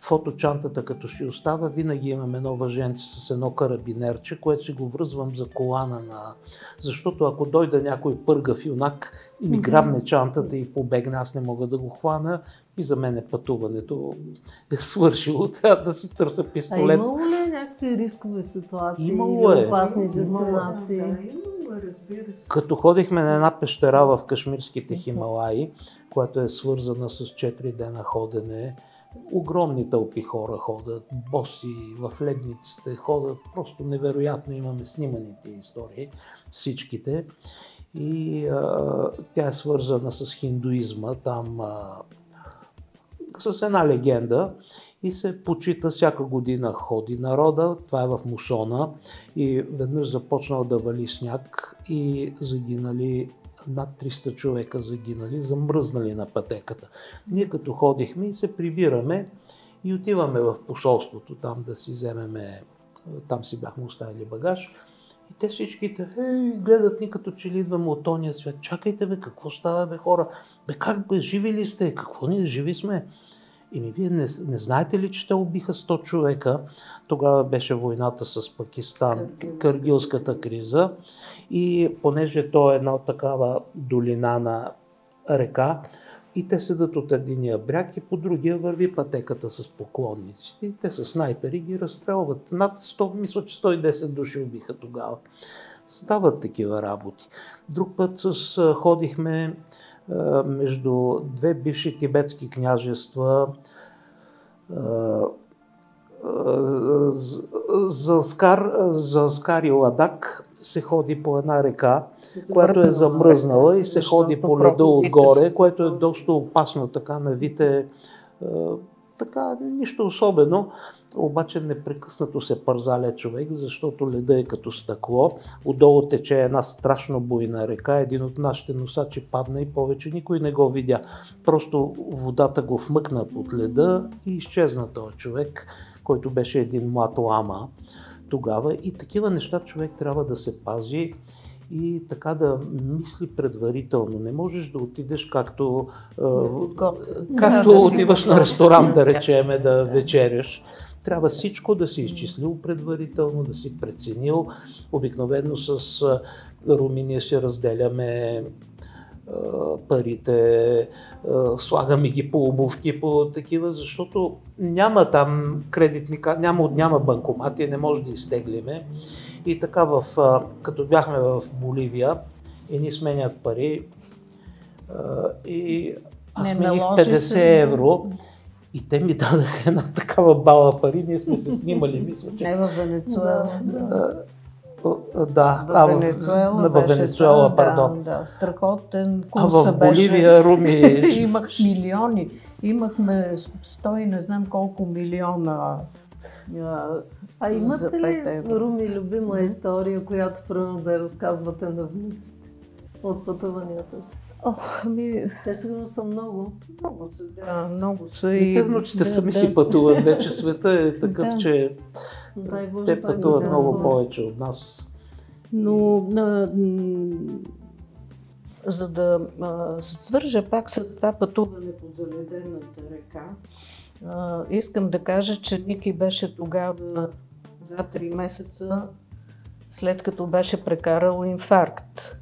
фоточантата, 0.00 0.84
като 0.84 1.08
си 1.08 1.24
остава, 1.24 1.68
винаги 1.68 2.10
имам 2.10 2.34
едно 2.34 2.56
въженце 2.56 3.04
с 3.04 3.30
едно 3.30 3.50
карабинерче, 3.50 4.40
което 4.40 4.64
си 4.64 4.72
го 4.72 4.88
връзвам 4.88 5.36
за 5.36 5.46
колана 5.46 6.00
на... 6.00 6.34
Защото 6.78 7.24
ако 7.24 7.46
дойде 7.46 7.82
някой 7.82 8.16
пъргав 8.26 8.66
юнак 8.66 9.12
и 9.42 9.48
ми 9.48 9.60
грабне 9.60 10.04
чантата 10.04 10.56
и 10.56 10.72
побегне, 10.72 11.16
аз 11.16 11.34
не 11.34 11.40
мога 11.40 11.66
да 11.66 11.78
го 11.78 11.88
хвана 11.88 12.42
и 12.78 12.84
за 12.84 12.96
мен 12.96 13.16
е 13.16 13.24
пътуването 13.24 14.14
е 14.72 14.76
свършило. 14.76 15.48
Трябва 15.62 15.82
да 15.82 15.94
си 15.94 16.14
търся 16.16 16.44
пистолет. 16.44 17.00
А 17.00 17.02
имало 17.02 17.18
ли 17.18 17.50
някакви 17.50 17.98
рискови 17.98 18.44
ситуации 18.44 19.08
имало 19.08 19.52
или 19.52 19.62
е. 19.62 19.66
опасни 19.66 20.08
дестинации? 20.08 20.98
Да, 20.98 21.18
Като 22.48 22.76
ходихме 22.76 23.22
на 23.22 23.34
една 23.34 23.60
пещера 23.60 24.06
в 24.06 24.20
Кашмирските 24.26 24.96
Хималаи, 24.96 25.70
която 26.10 26.40
е 26.40 26.48
свързана 26.48 27.10
с 27.10 27.24
4 27.24 27.76
дена 27.76 28.02
ходене, 28.02 28.76
огромни 29.32 29.90
тълпи 29.90 30.22
хора 30.22 30.56
ходят, 30.56 31.06
боси 31.30 31.74
в 31.98 32.22
ледниците, 32.22 32.96
ходят 32.96 33.38
просто 33.54 33.84
невероятно. 33.84 34.54
Имаме 34.54 34.84
сниманите 34.84 35.50
истории, 35.60 36.08
всичките. 36.50 37.26
И 37.94 38.46
а, 38.46 39.10
тя 39.34 39.46
е 39.46 39.52
свързана 39.52 40.12
с 40.12 40.34
хиндуизма. 40.34 41.14
Там 41.14 41.60
а, 41.60 42.02
с 43.38 43.62
една 43.62 43.88
легенда 43.88 44.54
и 45.02 45.12
се 45.12 45.42
почита 45.44 45.90
всяка 45.90 46.24
година 46.24 46.72
ходи 46.72 47.16
народа. 47.18 47.76
Това 47.86 48.02
е 48.02 48.08
в 48.08 48.20
Мусона 48.24 48.90
и 49.36 49.62
веднъж 49.62 50.08
започнал 50.08 50.64
да 50.64 50.78
вали 50.78 51.08
сняг 51.08 51.76
и 51.88 52.32
загинали 52.40 53.30
над 53.68 53.90
300 54.02 54.36
човека 54.36 54.80
загинали, 54.80 55.40
замръзнали 55.40 56.14
на 56.14 56.26
пътеката. 56.26 56.88
Ние 57.30 57.48
като 57.48 57.72
ходихме 57.72 58.26
и 58.26 58.34
се 58.34 58.56
прибираме 58.56 59.30
и 59.84 59.94
отиваме 59.94 60.40
в 60.40 60.56
посолството 60.66 61.34
там 61.34 61.64
да 61.66 61.76
си 61.76 61.90
вземеме, 61.90 62.62
там 63.28 63.44
си 63.44 63.60
бяхме 63.60 63.84
оставили 63.84 64.24
багаж. 64.24 64.74
И 65.34 65.36
те 65.38 65.48
всичките 65.48 66.02
е, 66.02 66.58
гледат 66.58 67.00
ни 67.00 67.10
като 67.10 67.30
че 67.30 67.50
ли 67.50 67.58
идваме 67.58 67.88
от 67.88 68.02
тония 68.02 68.34
свят. 68.34 68.54
Чакайте 68.60 69.06
бе, 69.06 69.20
какво 69.20 69.50
става 69.50 69.86
бе 69.86 69.96
хора? 69.96 70.28
Бе 70.66 70.74
как 70.74 71.08
бе, 71.08 71.20
живи 71.20 71.52
ли 71.52 71.66
сте? 71.66 71.94
Какво 71.94 72.26
ние 72.26 72.46
живи 72.46 72.74
сме? 72.74 73.06
ми 73.80 73.92
вие 73.92 74.10
не, 74.10 74.26
не 74.46 74.58
знаете 74.58 74.98
ли, 74.98 75.10
че 75.10 75.26
те 75.26 75.34
убиха 75.34 75.72
100 75.72 76.02
човека? 76.02 76.60
Тогава 77.06 77.44
беше 77.44 77.74
войната 77.74 78.24
с 78.24 78.56
Пакистан, 78.56 79.28
Къргилската 79.58 80.40
криза. 80.40 80.90
И 81.50 81.94
понеже 82.02 82.50
то 82.50 82.72
е 82.72 82.76
една 82.76 82.98
такава 82.98 83.60
долина 83.74 84.38
на 84.38 84.72
река, 85.30 85.82
и 86.34 86.48
те 86.48 86.58
седат 86.58 86.96
от 86.96 87.12
единия 87.12 87.58
бряг 87.58 87.96
и 87.96 88.00
по 88.00 88.16
другия 88.16 88.58
върви 88.58 88.94
пътеката 88.94 89.50
с 89.50 89.68
поклонниците. 89.68 90.72
Те 90.80 90.90
с 90.90 91.04
снайпери 91.04 91.60
ги 91.60 91.80
разстрелват. 91.80 92.52
Над 92.52 92.76
100, 92.76 93.14
мисля, 93.14 93.44
че 93.44 93.62
110 93.62 94.08
души 94.08 94.40
убиха 94.40 94.74
тогава. 94.74 95.16
Стават 95.88 96.40
такива 96.40 96.82
работи. 96.82 97.28
Друг 97.68 97.96
път 97.96 98.10
с, 98.18 98.74
ходихме 98.74 99.56
между 100.46 101.20
две 101.24 101.54
бивши 101.54 101.98
тибетски 101.98 102.50
княжества, 102.50 103.48
за 107.86 108.22
Скар, 108.22 108.72
за 108.90 109.30
Скар 109.30 109.62
и 109.62 109.70
Ладак 109.70 110.48
се 110.54 110.80
ходи 110.80 111.22
по 111.22 111.38
една 111.38 111.62
река, 111.62 112.06
която 112.52 112.80
е 112.80 112.90
замръзнала 112.90 113.78
и 113.78 113.84
се 113.84 114.02
ходи 114.02 114.40
по 114.40 114.60
леда 114.60 114.84
отгоре, 114.84 115.54
което 115.54 115.82
е 115.82 115.90
доста 115.90 116.32
опасно, 116.32 116.88
така 116.88 117.18
навите, 117.18 117.86
така 119.18 119.56
нищо 119.60 120.06
особено 120.06 120.70
обаче 121.16 121.60
непрекъснато 121.60 122.40
се 122.40 122.64
пързаля 122.64 123.16
човек, 123.16 123.48
защото 123.52 124.10
леда 124.10 124.40
е 124.40 124.44
като 124.44 124.72
стъкло. 124.72 125.30
Отдолу 125.64 126.08
тече 126.08 126.42
една 126.42 126.62
страшно 126.62 127.20
буйна 127.20 127.68
река. 127.68 127.94
Един 127.94 128.22
от 128.22 128.38
нашите 128.38 128.72
носачи 128.72 129.26
падна 129.26 129.60
и 129.60 129.66
повече 129.66 130.10
никой 130.14 130.40
не 130.40 130.52
го 130.52 130.70
видя. 130.70 131.00
Просто 131.44 131.94
водата 132.10 132.62
го 132.62 132.78
вмъкна 132.78 133.28
под 133.28 133.54
леда 133.54 134.08
и 134.26 134.32
изчезна 134.32 134.92
този 134.92 135.16
човек, 135.16 135.66
който 136.04 136.30
беше 136.30 136.60
един 136.60 136.90
млад 136.90 137.18
лама 137.18 137.68
тогава. 138.28 138.74
И 138.74 138.92
такива 138.92 139.30
неща 139.30 139.60
човек 139.60 139.90
трябва 139.98 140.24
да 140.24 140.36
се 140.36 140.64
пази 140.64 141.12
и 141.70 142.02
така 142.08 142.34
да 142.34 142.58
мисли 142.82 143.26
предварително. 143.26 144.18
Не 144.18 144.32
можеш 144.32 144.70
да 144.70 144.78
отидеш 144.78 145.26
както, 145.26 145.88
както 147.36 147.84
отиваш 147.84 148.24
на 148.24 148.40
ресторант, 148.40 148.94
да 148.94 149.06
речеме, 149.06 149.58
да 149.58 149.84
вечеряш. 149.84 150.62
Трябва 151.04 151.28
всичко 151.28 151.74
да 151.74 151.88
си 151.88 152.02
изчислил 152.02 152.58
предварително, 152.62 153.42
да 153.42 153.54
си 153.54 153.80
преценил. 153.80 154.46
Обикновено 154.92 155.56
с 155.56 156.02
Руминия 156.68 157.20
си 157.20 157.42
разделяме 157.42 158.44
парите, 159.88 160.88
слагаме 161.58 162.08
ги 162.08 162.30
по 162.30 162.48
обувки, 162.48 163.00
по 163.00 163.30
такива, 163.34 163.72
защото 163.72 164.36
няма 164.58 165.10
там 165.10 165.62
кредитни, 165.70 166.18
няма, 166.38 166.70
няма 166.74 166.98
банкомати, 166.98 167.66
не 167.66 167.76
може 167.76 168.02
да 168.02 168.10
изтеглиме. 168.10 168.86
И 169.46 169.58
така, 169.58 169.84
в, 169.84 170.04
като 170.62 170.86
бяхме 170.86 171.18
в 171.18 171.42
Боливия, 171.52 172.16
и 172.70 172.78
ни 172.78 172.92
сменят 172.92 173.36
пари, 173.36 173.86
и 175.46 175.94
аз 176.34 176.50
смених 176.50 176.82
50 176.82 177.62
евро. 177.62 178.06
И 178.74 178.88
те 178.88 179.00
ми 179.00 179.14
дадаха 179.14 179.68
една 179.68 179.82
такава 179.94 180.34
бала 180.34 180.80
пари, 180.80 181.04
ние 181.08 181.18
сме 181.18 181.36
се 181.36 181.56
снимали, 181.56 182.00
мисля, 182.00 182.28
че... 182.38 182.44
Не 182.44 182.56
в 182.56 182.76
Венецуела. 182.76 183.48
Да, 185.28 185.66
а, 185.68 185.86
в 185.86 185.88
Венецуела, 185.88 186.68
в 186.68 186.86
Венецуела, 186.88 187.48
да, 187.48 187.56
пардон. 187.56 188.02
Да, 188.02 188.24
страхотен 188.36 189.24
курс 189.30 189.44
А 189.44 189.46
в 189.46 189.78
Боливия, 189.78 190.30
беше... 190.30 190.44
Руми... 190.44 190.70
Имах 191.16 191.48
милиони. 191.64 192.30
Имахме 192.62 193.36
сто 193.62 193.92
не 193.92 194.20
знам 194.20 194.46
колко 194.46 194.86
милиона 194.86 195.78
а 197.40 197.52
имате 197.52 198.00
ли, 198.00 198.42
Руми, 198.50 198.94
любима 198.94 199.40
история, 199.40 200.04
която 200.04 200.40
примерно 200.48 200.78
да 200.78 200.98
разказвате 200.98 201.64
на 201.64 201.84
внуците 201.84 202.50
от 203.02 203.26
пътуванията 203.26 204.02
си? 204.10 204.18
Ох, 204.44 204.84
ами... 204.84 205.24
Те 205.44 205.54
сигурно 205.54 205.86
са 205.86 206.04
много. 206.04 206.52
Много 206.80 207.10
са, 207.16 207.22
да, 207.24 207.68
много 207.68 208.08
са. 208.08 208.34
И, 208.34 208.54
те 208.54 208.62
внучите 208.62 208.98
да, 208.98 209.04
сами 209.04 209.30
да. 209.30 209.38
си 209.38 209.54
пътуват. 209.54 210.00
Вече 210.00 210.30
света 210.30 210.70
е 210.70 210.98
такъв, 210.98 211.28
да. 211.28 211.38
че 211.38 211.76
Дай 212.36 212.66
Боже, 212.66 212.84
те 212.84 213.02
пътуват 213.02 213.42
да 213.42 213.48
много 213.48 213.82
повече 213.82 214.20
от 214.20 214.38
нас. 214.38 214.88
Но 215.52 216.06
на, 216.10 216.52
за 218.66 218.88
да 218.88 219.20
а, 219.40 219.76
свържа 220.02 220.48
пак 220.50 220.70
с 220.70 220.96
това 220.96 221.12
пътуване 221.12 221.72
по 221.72 221.86
заледената 222.02 222.82
река, 222.92 223.24
искам 224.50 224.90
да 224.90 224.98
кажа, 224.98 225.40
че 225.40 225.58
Ники 225.58 225.92
беше 225.92 226.36
тогава 226.36 227.08
2-3 227.72 228.14
месеца 228.14 228.88
след 229.70 230.02
като 230.02 230.26
беше 230.26 230.64
прекарал 230.64 231.24
инфаркт 231.24 232.16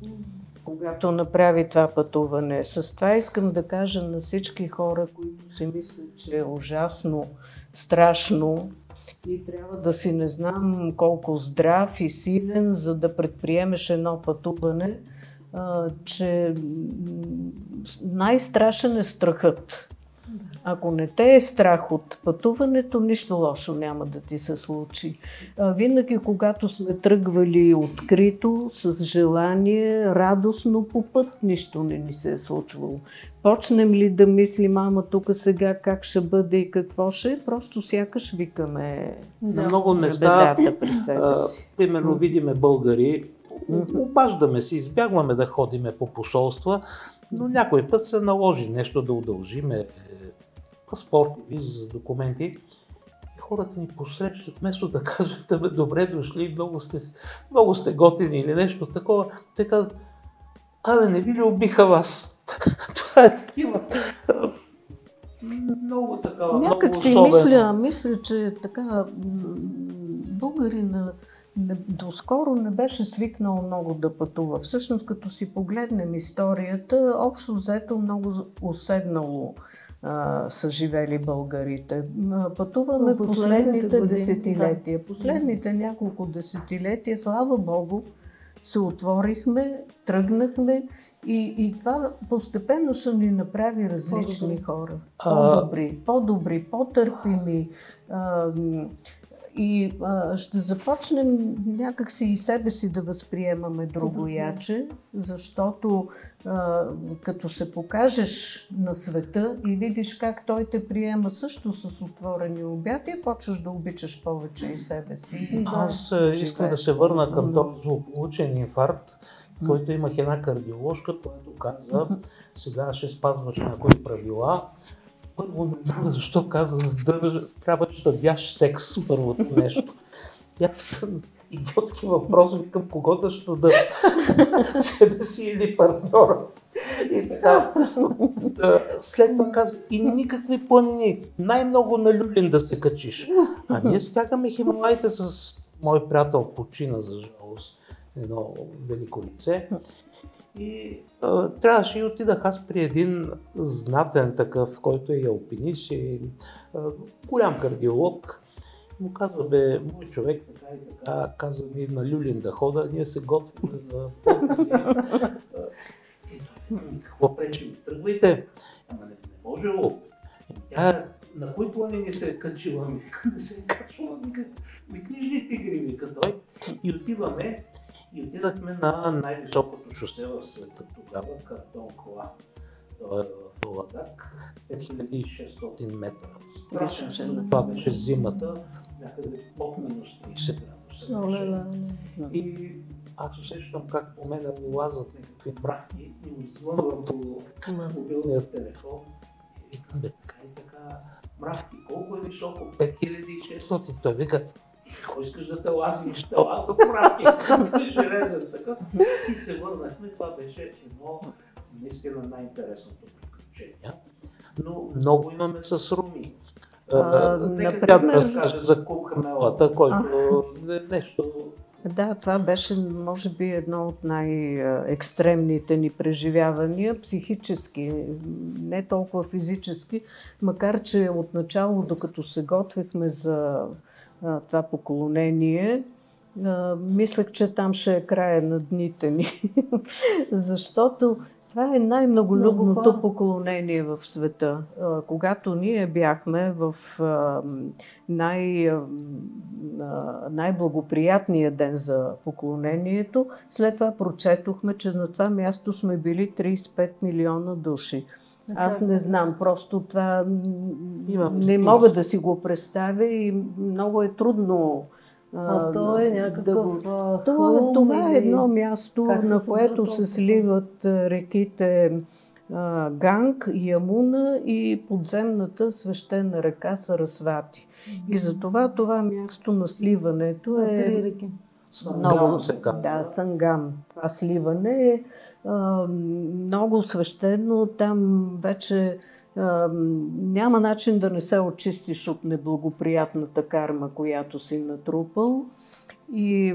когато 0.64 1.12
направи 1.12 1.68
това 1.68 1.88
пътуване. 1.88 2.64
С 2.64 2.94
това 2.94 3.16
искам 3.16 3.52
да 3.52 3.62
кажа 3.68 4.02
на 4.02 4.20
всички 4.20 4.68
хора, 4.68 5.06
които 5.14 5.56
си 5.56 5.66
мислят, 5.66 6.16
че 6.16 6.38
е 6.38 6.44
ужасно, 6.44 7.24
страшно 7.74 8.70
и 9.28 9.44
трябва 9.44 9.76
да 9.76 9.92
си 9.92 10.12
не 10.12 10.28
знам 10.28 10.92
колко 10.96 11.36
здрав 11.36 12.00
и 12.00 12.10
силен, 12.10 12.74
за 12.74 12.94
да 12.94 13.16
предприемеш 13.16 13.90
едно 13.90 14.22
пътуване, 14.22 14.98
че 16.04 16.54
най-страшен 18.02 18.96
е 18.96 19.04
страхът. 19.04 19.88
Ако 20.64 20.90
не 20.90 21.06
те 21.06 21.34
е 21.34 21.40
страх 21.40 21.92
от 21.92 22.18
пътуването, 22.24 23.00
нищо 23.00 23.36
лошо 23.36 23.74
няма 23.74 24.06
да 24.06 24.20
ти 24.20 24.38
се 24.38 24.56
случи. 24.56 25.18
Винаги, 25.58 26.18
когато 26.18 26.68
сме 26.68 26.96
тръгвали 26.96 27.74
открито, 27.74 28.70
с 28.74 29.04
желание, 29.04 30.04
радостно 30.04 30.88
по 30.88 31.02
път, 31.02 31.28
нищо 31.42 31.82
не 31.82 31.98
ни 31.98 32.12
се 32.12 32.32
е 32.32 32.38
случвало. 32.38 33.00
Почнем 33.42 33.94
ли 33.94 34.10
да 34.10 34.26
мислим, 34.26 34.76
ама 34.76 35.02
тук 35.06 35.30
сега 35.34 35.78
как 35.78 36.04
ще 36.04 36.20
бъде 36.20 36.56
и 36.56 36.70
какво 36.70 37.10
ще, 37.10 37.40
просто 37.46 37.82
сякаш 37.82 38.34
викаме 38.34 39.16
на 39.42 39.62
много 39.62 39.94
места. 39.94 40.56
Себе 41.04 41.20
примерно 41.76 42.14
видиме 42.14 42.54
българи, 42.54 43.24
обаждаме 43.94 44.60
се, 44.60 44.76
избягваме 44.76 45.34
да 45.34 45.46
ходиме 45.46 45.92
по 45.92 46.06
посолства, 46.06 46.82
но 47.32 47.48
някой 47.48 47.88
път 47.88 48.06
се 48.06 48.20
наложи 48.20 48.68
нещо 48.68 49.02
да 49.02 49.12
удължиме 49.12 49.76
е, 49.76 49.86
паспорти, 50.90 51.40
визи 51.48 51.86
документи. 51.86 52.44
И 53.36 53.40
хората 53.40 53.80
ни 53.80 53.88
посрещат, 53.88 54.58
вместо 54.58 54.88
да 54.88 55.04
кажат, 55.04 55.62
бе, 55.62 55.68
добре 55.68 56.06
дошли, 56.06 56.52
много 56.54 56.80
сте, 56.80 56.98
много 57.50 57.74
сте 57.74 57.92
готини 57.92 58.38
или 58.38 58.54
нещо 58.54 58.86
такова. 58.86 59.26
Те 59.56 59.68
казват, 59.68 59.96
абе, 60.84 61.08
не 61.08 61.20
ви 61.20 61.34
ли 61.34 61.42
убиха 61.42 61.86
вас? 61.86 62.42
Това 62.94 63.24
е 63.24 63.36
такива. 63.36 63.80
Много 65.82 66.16
такава, 66.16 66.58
Някак 66.58 66.90
много 66.90 67.02
си 67.02 67.20
мисля, 67.20 67.72
мисля, 67.72 68.22
че 68.22 68.54
така 68.62 69.06
българина 70.42 71.12
не, 71.56 71.74
доскоро 71.88 72.54
не 72.54 72.70
беше 72.70 73.04
свикнал 73.04 73.62
много 73.66 73.94
да 73.94 74.16
пътува. 74.16 74.58
Всъщност, 74.58 75.06
като 75.06 75.30
си 75.30 75.54
погледнем 75.54 76.14
историята, 76.14 77.14
общо 77.18 77.54
взето 77.54 77.98
много 77.98 78.32
уседнало 78.62 79.54
а, 80.02 80.50
са 80.50 80.70
живели 80.70 81.18
българите. 81.18 82.02
Пътуваме 82.56 83.16
последните 83.16 83.18
последните 83.18 84.00
години, 84.00 84.18
десетилетия. 84.18 85.04
Последните 85.04 85.72
няколко 85.72 86.26
десетилетия, 86.26 87.18
слава 87.18 87.58
Богу, 87.58 88.02
се 88.62 88.78
отворихме, 88.78 89.80
тръгнахме 90.06 90.86
и, 91.26 91.54
и 91.58 91.78
това 91.78 92.12
постепенно 92.28 92.94
ще 92.94 93.14
ни 93.14 93.30
направи 93.30 93.90
различни 93.90 94.48
По-добри. 94.48 94.62
хора. 94.62 94.98
По-добри, 95.24 95.98
по-добри, 96.06 96.64
по-търпими. 96.70 97.68
А, 98.10 98.46
и 99.56 99.92
а, 100.02 100.36
ще 100.36 100.58
започнем 100.58 101.56
някакси 101.66 102.24
и 102.24 102.36
себе 102.36 102.70
си 102.70 102.88
да 102.88 103.02
възприемаме 103.02 103.86
другояче, 103.86 104.86
защото 105.14 106.08
а, 106.44 106.84
като 107.20 107.48
се 107.48 107.72
покажеш 107.72 108.68
на 108.78 108.96
света 108.96 109.56
и 109.66 109.76
видиш 109.76 110.14
как 110.14 110.46
той 110.46 110.64
те 110.64 110.88
приема 110.88 111.30
също 111.30 111.72
с 111.72 112.02
отворени 112.02 112.64
обятия, 112.64 113.20
почваш 113.22 113.58
да 113.58 113.70
обичаш 113.70 114.22
повече 114.22 114.66
и 114.66 114.78
себе 114.78 115.16
си. 115.16 115.64
Аз 115.66 116.14
искам 116.34 116.68
да 116.68 116.76
се 116.76 116.92
върна 116.92 117.32
към 117.32 117.54
този 117.54 117.80
злополучен 117.82 118.56
инфаркт, 118.56 119.10
който 119.66 119.92
имах 119.92 120.18
една 120.18 120.42
кардиоложка, 120.42 121.12
която 121.22 121.54
каза, 121.58 122.08
сега 122.54 122.92
ще 122.92 123.08
спазваш 123.08 123.56
някои 123.56 124.04
правила. 124.04 124.62
Първо 125.36 125.64
не 125.64 125.92
знам 125.92 126.08
защо 126.08 126.48
каза, 126.48 126.76
сдържа, 126.76 127.42
трябваше 127.64 128.02
да 128.02 128.12
дяш 128.12 128.54
секс 128.54 129.06
първото 129.08 129.44
нещо. 129.56 129.94
И 130.60 130.64
аз 130.64 131.06
идиотски 131.50 132.06
въпрос, 132.06 132.58
викам 132.58 132.88
кого 132.88 133.16
да 133.16 133.30
ще 133.30 133.50
да 133.56 133.70
себе 134.80 135.24
си 135.24 135.44
или 135.44 135.76
партньора. 135.76 136.38
И 137.12 137.28
така. 137.28 137.72
Да, 138.40 138.84
след 139.00 139.36
това 139.36 139.52
казва, 139.52 139.78
и 139.90 140.02
никакви 140.02 140.68
планини, 140.68 141.24
най-много 141.38 141.98
на 141.98 142.14
Люлин 142.14 142.50
да 142.50 142.60
се 142.60 142.80
качиш. 142.80 143.30
А 143.68 143.80
ние 143.84 144.00
стягаме 144.00 144.50
Хималайте 144.50 145.10
с 145.10 145.54
мой 145.82 146.08
приятел 146.08 146.44
почина, 146.44 147.00
за 147.00 147.20
жалост, 147.20 147.78
едно 148.16 148.54
велико 148.88 149.22
лице. 149.22 149.68
И 150.58 151.00
а, 151.20 151.48
трябваше 151.48 151.98
и 151.98 152.04
отидах 152.04 152.44
аз 152.44 152.66
при 152.66 152.80
един 152.80 153.30
знатен 153.54 154.36
такъв, 154.36 154.80
който 154.80 155.12
е 155.12 155.22
алпинист 155.28 155.90
и 155.90 156.20
а, 156.74 156.80
голям 157.28 157.60
кардиолог. 157.60 158.42
Му 159.00 159.12
казва, 159.12 159.48
бе, 159.48 159.80
мой 159.94 160.10
човек 160.10 160.42
така 160.54 160.74
и 160.74 160.96
така, 160.98 161.32
казва 161.38 161.66
ми 161.74 161.86
на 161.86 162.06
Люлин 162.06 162.40
да 162.40 162.50
хода, 162.50 162.90
ние 162.92 163.06
се 163.06 163.20
готвим 163.20 163.70
за 163.70 164.08
и 166.32 167.02
какво 167.02 167.36
пречи? 167.36 167.74
Тръгвайте. 167.84 168.46
Ама 168.88 169.04
не, 169.04 169.10
не 169.10 169.16
можело. 169.44 169.98
И 170.50 170.54
Тя 170.74 171.04
на 171.36 171.54
кои 171.54 171.72
планини 171.72 172.12
се 172.12 172.30
е 172.30 172.38
качила? 172.38 172.88
Ми, 172.88 173.00
не 173.32 173.38
се 173.38 173.62
е 173.62 173.66
качвала 173.66 174.18
никак. 174.24 174.46
Ми 174.88 175.02
книжните 175.02 175.54
игри, 175.54 175.78
вика 175.78 176.14
той. 176.14 176.36
И 176.82 176.92
отиваме 176.92 177.64
и 178.14 178.22
отидахме 178.22 178.72
на 178.72 179.12
най-високото 179.12 179.94
шосе 179.94 180.26
в 180.26 180.42
света 180.42 180.84
тогава, 180.94 181.38
Картон 181.44 181.88
Кола. 181.96 182.32
То 182.98 183.20
е 183.20 183.22
в 183.22 183.52
Ладак, 183.66 184.36
5600 184.70 185.94
метра. 185.94 186.28
Страшен 186.66 187.12
сън. 187.12 187.48
Това 187.50 187.62
беше 187.62 187.90
зимата, 187.90 188.54
някъде 189.00 189.52
под 189.58 189.78
минус 189.78 190.08
30 190.08 190.60
градуса. 190.60 191.66
И 192.32 192.72
аз 193.16 193.38
усещам 193.38 193.88
как 193.88 194.16
по 194.16 194.28
мен 194.28 194.52
лазат 194.72 195.14
някакви 195.14 195.52
мравки 195.62 196.12
и 196.26 196.30
ми 196.30 196.46
звънвам 196.46 197.04
по 197.04 197.42
мобилния 197.94 198.50
телефон. 198.50 199.00
И 199.72 199.76
викам, 199.76 200.00
бе, 200.00 200.10
така 200.10 200.36
и 200.44 200.54
така, 200.54 201.00
мравки, 201.40 201.76
колко 201.88 202.16
е 202.16 202.20
високо? 202.20 202.64
5600. 202.78 204.02
Той 204.02 204.14
вика, 204.14 204.46
кой 205.14 205.22
искаш 205.22 205.46
да 205.46 205.62
те 205.62 205.70
лази? 205.70 206.14
Ще 206.14 206.36
лазат 206.36 206.78
мравки. 206.78 207.24
Той 207.48 207.82
е 207.82 207.90
железен 207.90 208.46
така. 208.52 208.76
И 209.32 209.34
се 209.34 209.58
върнахме. 209.58 210.08
Това 210.08 210.36
беше 210.38 210.74
едно 210.86 211.20
наистина 211.82 212.22
най-интересното 212.30 212.96
приключение. 213.22 213.92
Но 214.64 214.90
много 214.96 215.30
имаме 215.30 215.62
с 215.62 215.92
Руми. 215.92 216.34
А, 216.92 216.98
А, 216.98 217.48
Нека 217.48 217.86
тя 217.86 217.98
да 217.98 218.12
разкаже 218.12 218.60
за 218.60 218.84
Кукхамелата, 218.84 219.74
който 219.74 220.44
е 220.70 220.80
нещо 220.90 221.24
Да, 221.84 222.14
това 222.14 222.38
беше, 222.38 222.76
може 222.80 223.30
би, 223.30 223.50
едно 223.50 223.86
от 223.86 224.04
най-екстремните 224.04 225.76
ни 225.76 225.90
преживявания, 225.90 227.00
психически, 227.00 227.92
не 228.60 228.82
толкова 228.82 229.22
физически, 229.22 230.02
макар 230.42 230.82
че 230.82 231.10
отначало, 231.16 231.82
докато 231.82 232.22
се 232.22 232.42
готвихме 232.42 233.08
за 233.08 233.66
а, 234.24 234.40
това 234.40 234.62
поклонение, 234.62 235.82
а, 236.44 236.76
мислех, 236.76 237.30
че 237.30 237.54
там 237.54 237.72
ще 237.72 237.96
е 237.96 238.06
края 238.06 238.42
на 238.42 238.58
дните 238.60 239.10
ни, 239.10 239.26
защото 240.32 241.16
това 241.52 241.76
е 241.76 241.78
най-многолюбното 241.78 243.00
поклонение 243.00 243.82
в 243.82 244.00
света. 244.00 244.62
Когато 245.06 245.54
ние 245.54 245.86
бяхме 245.86 246.52
в 246.52 246.74
най, 248.08 248.72
най-благоприятния 250.30 251.50
ден 251.50 251.76
за 251.76 252.10
поклонението, 252.24 253.26
след 253.50 253.74
това 253.76 253.94
прочетохме, 253.98 254.74
че 254.74 254.92
на 254.92 255.12
това 255.12 255.30
място 255.30 255.72
сме 255.72 255.96
били 255.96 256.32
35 256.32 256.90
милиона 257.02 257.54
души. 257.54 258.06
Аз 258.54 258.80
не 258.80 258.98
знам, 258.98 259.36
просто 259.38 259.80
това 259.80 260.24
м, 260.24 260.36
Имам 261.08 261.38
не 261.38 261.58
мога 261.58 261.88
да 261.88 262.04
си 262.04 262.18
го 262.18 262.42
представя 262.42 263.04
и 263.04 263.32
много 263.58 264.02
е 264.02 264.08
трудно. 264.08 264.82
А 265.36 265.72
то 265.72 265.98
е 265.98 266.10
някакъв 266.10 266.44
да 266.44 266.54
го- 266.54 266.80
това, 266.84 267.22
хълм 267.26 267.74
това 267.74 268.10
е 268.10 268.16
едно 268.16 268.48
място, 268.48 269.04
на 269.04 269.40
което 269.42 269.86
се 269.86 270.06
сливат 270.06 270.72
реките 270.84 271.92
а, 272.52 272.90
Ганг, 272.90 273.48
Ямуна 273.54 274.36
и 274.36 274.82
подземната 274.88 275.72
свещена 275.72 276.42
река 276.42 276.76
Сарасвати. 276.76 277.68
И 278.08 278.18
затова 278.18 278.68
това 278.68 279.02
място 279.02 279.52
на 279.52 279.68
сливането 279.68 280.58
е 280.58 280.66
Три 280.84 281.02
реки. 281.02 281.28
Сангам 281.70 282.40
се 282.40 282.56
казва. 282.56 282.80
да, 282.80 283.04
Сангам. 283.04 283.72
Това 283.90 284.08
сливане 284.08 284.84
е 284.84 285.02
много 285.44 286.82
свещено. 286.82 287.66
Там 287.66 288.30
вече 288.42 288.98
няма 290.16 290.60
начин 290.60 290.98
да 290.98 291.10
не 291.10 291.20
се 291.20 291.40
очистиш 291.40 292.08
от 292.08 292.24
неблагоприятната 292.24 293.48
карма, 293.48 293.90
която 293.94 294.38
си 294.38 294.58
натрупал. 294.58 295.46
И 296.14 296.54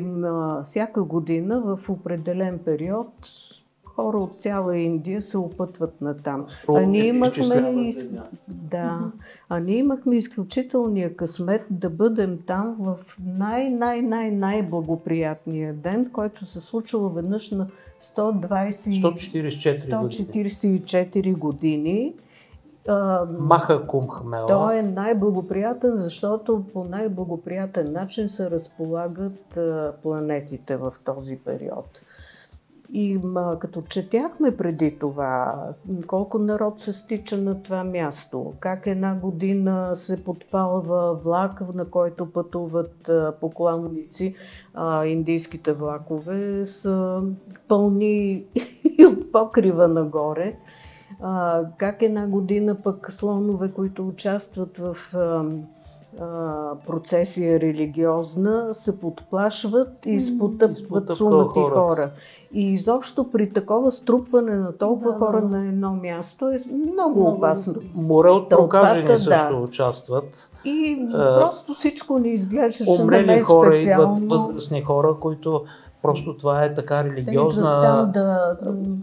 всяка 0.63 1.03
година 1.03 1.61
в 1.61 1.89
определен 1.89 2.59
период 2.65 3.07
хора 3.97 4.17
от 4.17 4.31
цяла 4.37 4.77
Индия 4.77 5.21
се 5.21 5.37
опътват 5.37 6.01
на 6.01 6.17
там. 6.17 6.45
А 6.69 6.81
ние 6.81 7.05
имахме, 7.05 7.41
Изчисляват 7.41 7.85
из... 7.85 7.97
деня. 7.97 8.23
да, 8.47 8.99
а 9.49 9.59
ние 9.59 9.77
имахме 9.77 10.15
изключителния 10.15 11.15
късмет 11.15 11.65
да 11.69 11.89
бъдем 11.89 12.39
там 12.45 12.75
в 12.79 12.97
най-най-най-най-благоприятния 13.25 15.73
ден, 15.73 16.09
който 16.13 16.45
се 16.45 16.61
случва 16.61 17.09
веднъж 17.09 17.51
на 17.51 17.67
120... 18.01 18.71
144 18.71 20.01
години. 20.01 20.49
144 20.49 21.37
години. 21.37 22.13
А, 22.87 23.25
Маха 23.39 23.87
Кумхмела. 23.87 24.47
той 24.47 24.77
е 24.77 24.81
най-благоприятен, 24.81 25.97
защото 25.97 26.63
по 26.73 26.83
най-благоприятен 26.83 27.91
начин 27.91 28.29
се 28.29 28.51
разполагат 28.51 29.59
планетите 30.03 30.77
в 30.77 30.93
този 31.05 31.39
период. 31.45 32.01
И 32.93 33.19
ма, 33.23 33.57
като 33.59 33.81
четяхме 33.81 34.57
преди 34.57 34.99
това, 34.99 35.63
колко 36.07 36.39
народ 36.39 36.79
се 36.79 36.93
стича 36.93 37.37
на 37.37 37.61
това 37.61 37.83
място, 37.83 38.53
как 38.59 38.87
една 38.87 39.15
година 39.15 39.91
се 39.95 40.23
подпалва 40.23 41.13
влак, 41.13 41.61
на 41.75 41.85
който 41.85 42.31
пътуват 42.31 43.09
а, 43.09 43.33
поклонници, 43.41 44.35
а, 44.73 45.05
индийските 45.05 45.73
влакове 45.73 46.65
са 46.65 47.21
пълни 47.67 48.43
и 48.97 49.05
от 49.05 49.31
покрива 49.31 49.87
нагоре. 49.87 50.55
А, 51.21 51.63
как 51.77 52.01
една 52.01 52.27
година 52.27 52.77
пък 52.83 53.11
слонове, 53.11 53.71
които 53.71 54.07
участват 54.07 54.77
в 54.77 55.15
а, 55.15 55.43
процесия 56.87 57.59
религиозна, 57.59 58.73
се 58.73 58.99
подплашват 58.99 60.05
и 60.05 60.11
изпотъпват 60.11 61.13
сумати 61.13 61.59
хора. 61.59 62.11
И 62.53 62.73
изобщо 62.73 63.31
при 63.31 63.49
такова 63.53 63.91
струпване 63.91 64.55
на 64.55 64.77
толкова 64.77 65.11
да, 65.11 65.17
хора 65.17 65.41
на 65.41 65.67
едно 65.67 65.93
място 65.93 66.47
е 66.47 66.57
много, 66.69 66.93
много 66.93 67.27
опасно. 67.27 67.73
Море 67.95 68.29
от 68.29 68.49
прокажени 68.49 69.19
също 69.19 69.49
да. 69.49 69.55
участват. 69.55 70.51
И 70.65 71.07
а, 71.13 71.39
просто 71.39 71.73
всичко 71.73 72.19
не 72.19 72.27
изглеждаше 72.27 72.83
Умрели 73.01 73.41
хора, 73.41 73.71
специално. 73.71 74.15
идват 74.15 74.31
възрастни 74.31 74.81
хора, 74.81 75.15
които 75.19 75.63
Просто 76.01 76.37
това 76.37 76.63
е 76.63 76.73
така 76.73 77.03
религиозна... 77.03 77.81
Там 77.81 78.11
да, 78.11 78.57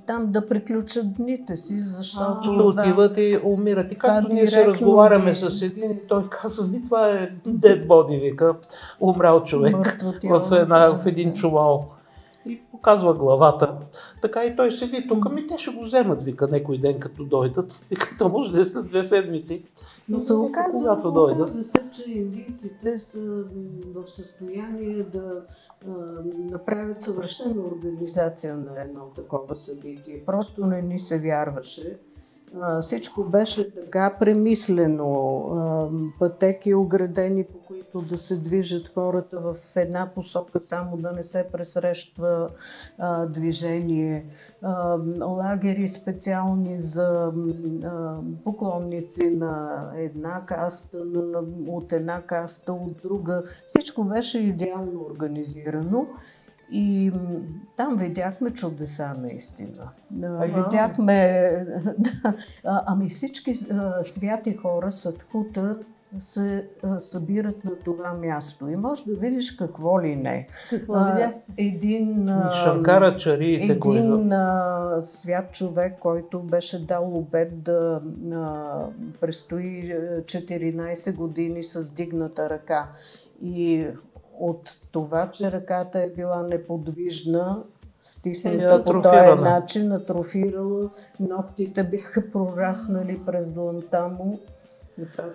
там 0.06 0.32
да 0.32 0.48
приключат 0.48 1.14
дните 1.14 1.56
си, 1.56 1.82
защото... 1.82 2.50
А, 2.50 2.56
да 2.56 2.62
отиват 2.62 3.18
и 3.18 3.38
умират. 3.44 3.92
И 3.92 3.94
както 3.94 4.34
ние 4.34 4.46
се 4.46 4.66
разговаряме 4.66 5.24
ми... 5.24 5.34
с 5.34 5.62
един, 5.62 6.00
той 6.08 6.28
казва, 6.28 6.66
ми 6.66 6.84
това 6.84 7.08
е 7.08 7.30
dead 7.46 7.86
body, 7.86 8.20
вика, 8.20 8.54
умрял 9.00 9.44
човек 9.44 9.98
в, 10.30 10.52
една, 10.52 10.98
в 10.98 11.06
един 11.06 11.34
чувал 11.34 11.93
показва 12.84 13.14
главата. 13.14 13.76
Така 14.22 14.44
и 14.44 14.56
той 14.56 14.72
седи 14.72 15.08
тук, 15.08 15.26
ами 15.26 15.46
те 15.46 15.58
ще 15.58 15.70
го 15.70 15.84
вземат, 15.84 16.22
вика, 16.22 16.48
некой 16.48 16.78
ден 16.78 17.00
като 17.00 17.24
дойдат. 17.24 17.80
Вика, 17.90 18.16
то 18.18 18.28
може 18.28 18.52
да 18.52 18.60
е 18.60 18.64
след 18.64 18.86
две 18.86 19.04
седмици. 19.04 19.64
Но 20.08 20.18
оказа, 20.18 20.70
когато 20.72 21.10
дойдат. 21.10 21.50
се, 21.50 21.90
че 21.92 22.10
индийците 22.10 22.98
са 22.98 23.44
в 23.94 24.10
състояние 24.10 25.02
да 25.02 25.42
а, 25.88 25.90
направят 26.50 27.02
съвършена 27.02 27.62
организация 27.62 28.56
на 28.56 28.80
едно 28.80 29.00
такова 29.16 29.56
събитие. 29.56 30.24
Просто 30.26 30.66
не 30.66 30.82
ни 30.82 30.98
се 30.98 31.18
вярваше. 31.18 31.98
Всичко 32.80 33.24
беше 33.24 33.74
така 33.74 34.16
премислено. 34.20 36.12
Пътеки 36.18 36.74
оградени, 36.74 37.44
по 37.44 37.58
които 37.58 38.00
да 38.00 38.18
се 38.18 38.36
движат 38.36 38.88
хората 38.94 39.40
в 39.40 39.56
една 39.76 40.10
посока, 40.14 40.60
само 40.68 40.96
да 40.96 41.12
не 41.12 41.24
се 41.24 41.46
пресрещва 41.52 42.48
движение. 43.28 44.26
Лагери 45.20 45.88
специални 45.88 46.80
за 46.80 47.32
поклонници 48.44 49.30
на 49.30 49.84
една 49.96 50.46
каста, 50.46 50.98
от 51.68 51.92
една 51.92 52.22
каста, 52.22 52.72
от 52.72 52.96
друга. 53.02 53.42
Всичко 53.68 54.04
беше 54.04 54.38
идеално 54.38 55.06
организирано. 55.10 56.06
И 56.76 57.12
там 57.76 57.96
видяхме 57.96 58.50
чудеса 58.50 59.14
наистина. 59.18 59.90
Ага. 60.22 60.46
Видяхме, 60.46 61.48
да, 61.98 62.34
ами 62.64 63.08
всички 63.08 63.54
святи 64.02 64.56
хора, 64.56 64.92
садхута, 64.92 65.76
се 66.20 66.68
събират 67.02 67.64
на 67.64 67.78
това 67.84 68.12
място. 68.12 68.68
И 68.68 68.76
можеш 68.76 69.04
да 69.04 69.14
видиш 69.14 69.52
какво 69.52 70.02
ли 70.02 70.16
не. 70.16 70.48
Какво 70.70 70.94
а, 70.94 71.32
един 71.56 72.30
Шанкара 72.64 73.16
чариите, 73.16 73.72
един 73.72 74.32
а, 74.32 74.98
свят 75.02 75.52
човек, 75.52 75.98
който 76.00 76.40
беше 76.40 76.86
дал 76.86 77.16
обед 77.18 77.62
да 77.62 78.02
а, 78.32 78.86
престои 79.20 79.94
14 80.24 81.14
години 81.14 81.64
с 81.64 81.90
дигната 81.90 82.50
ръка. 82.50 82.88
И 83.42 83.86
от 84.40 84.70
това, 84.92 85.30
че 85.30 85.52
ръката 85.52 85.98
е 85.98 86.10
била 86.10 86.42
неподвижна, 86.42 87.62
стисната 88.02 88.84
по 88.84 89.02
този 89.02 89.40
начин, 89.40 89.92
атрофирала, 89.92 90.90
ногтите 91.20 91.82
бяха 91.82 92.30
прораснали 92.32 93.20
през 93.26 93.48
дланта 93.48 94.08
му. 94.08 94.40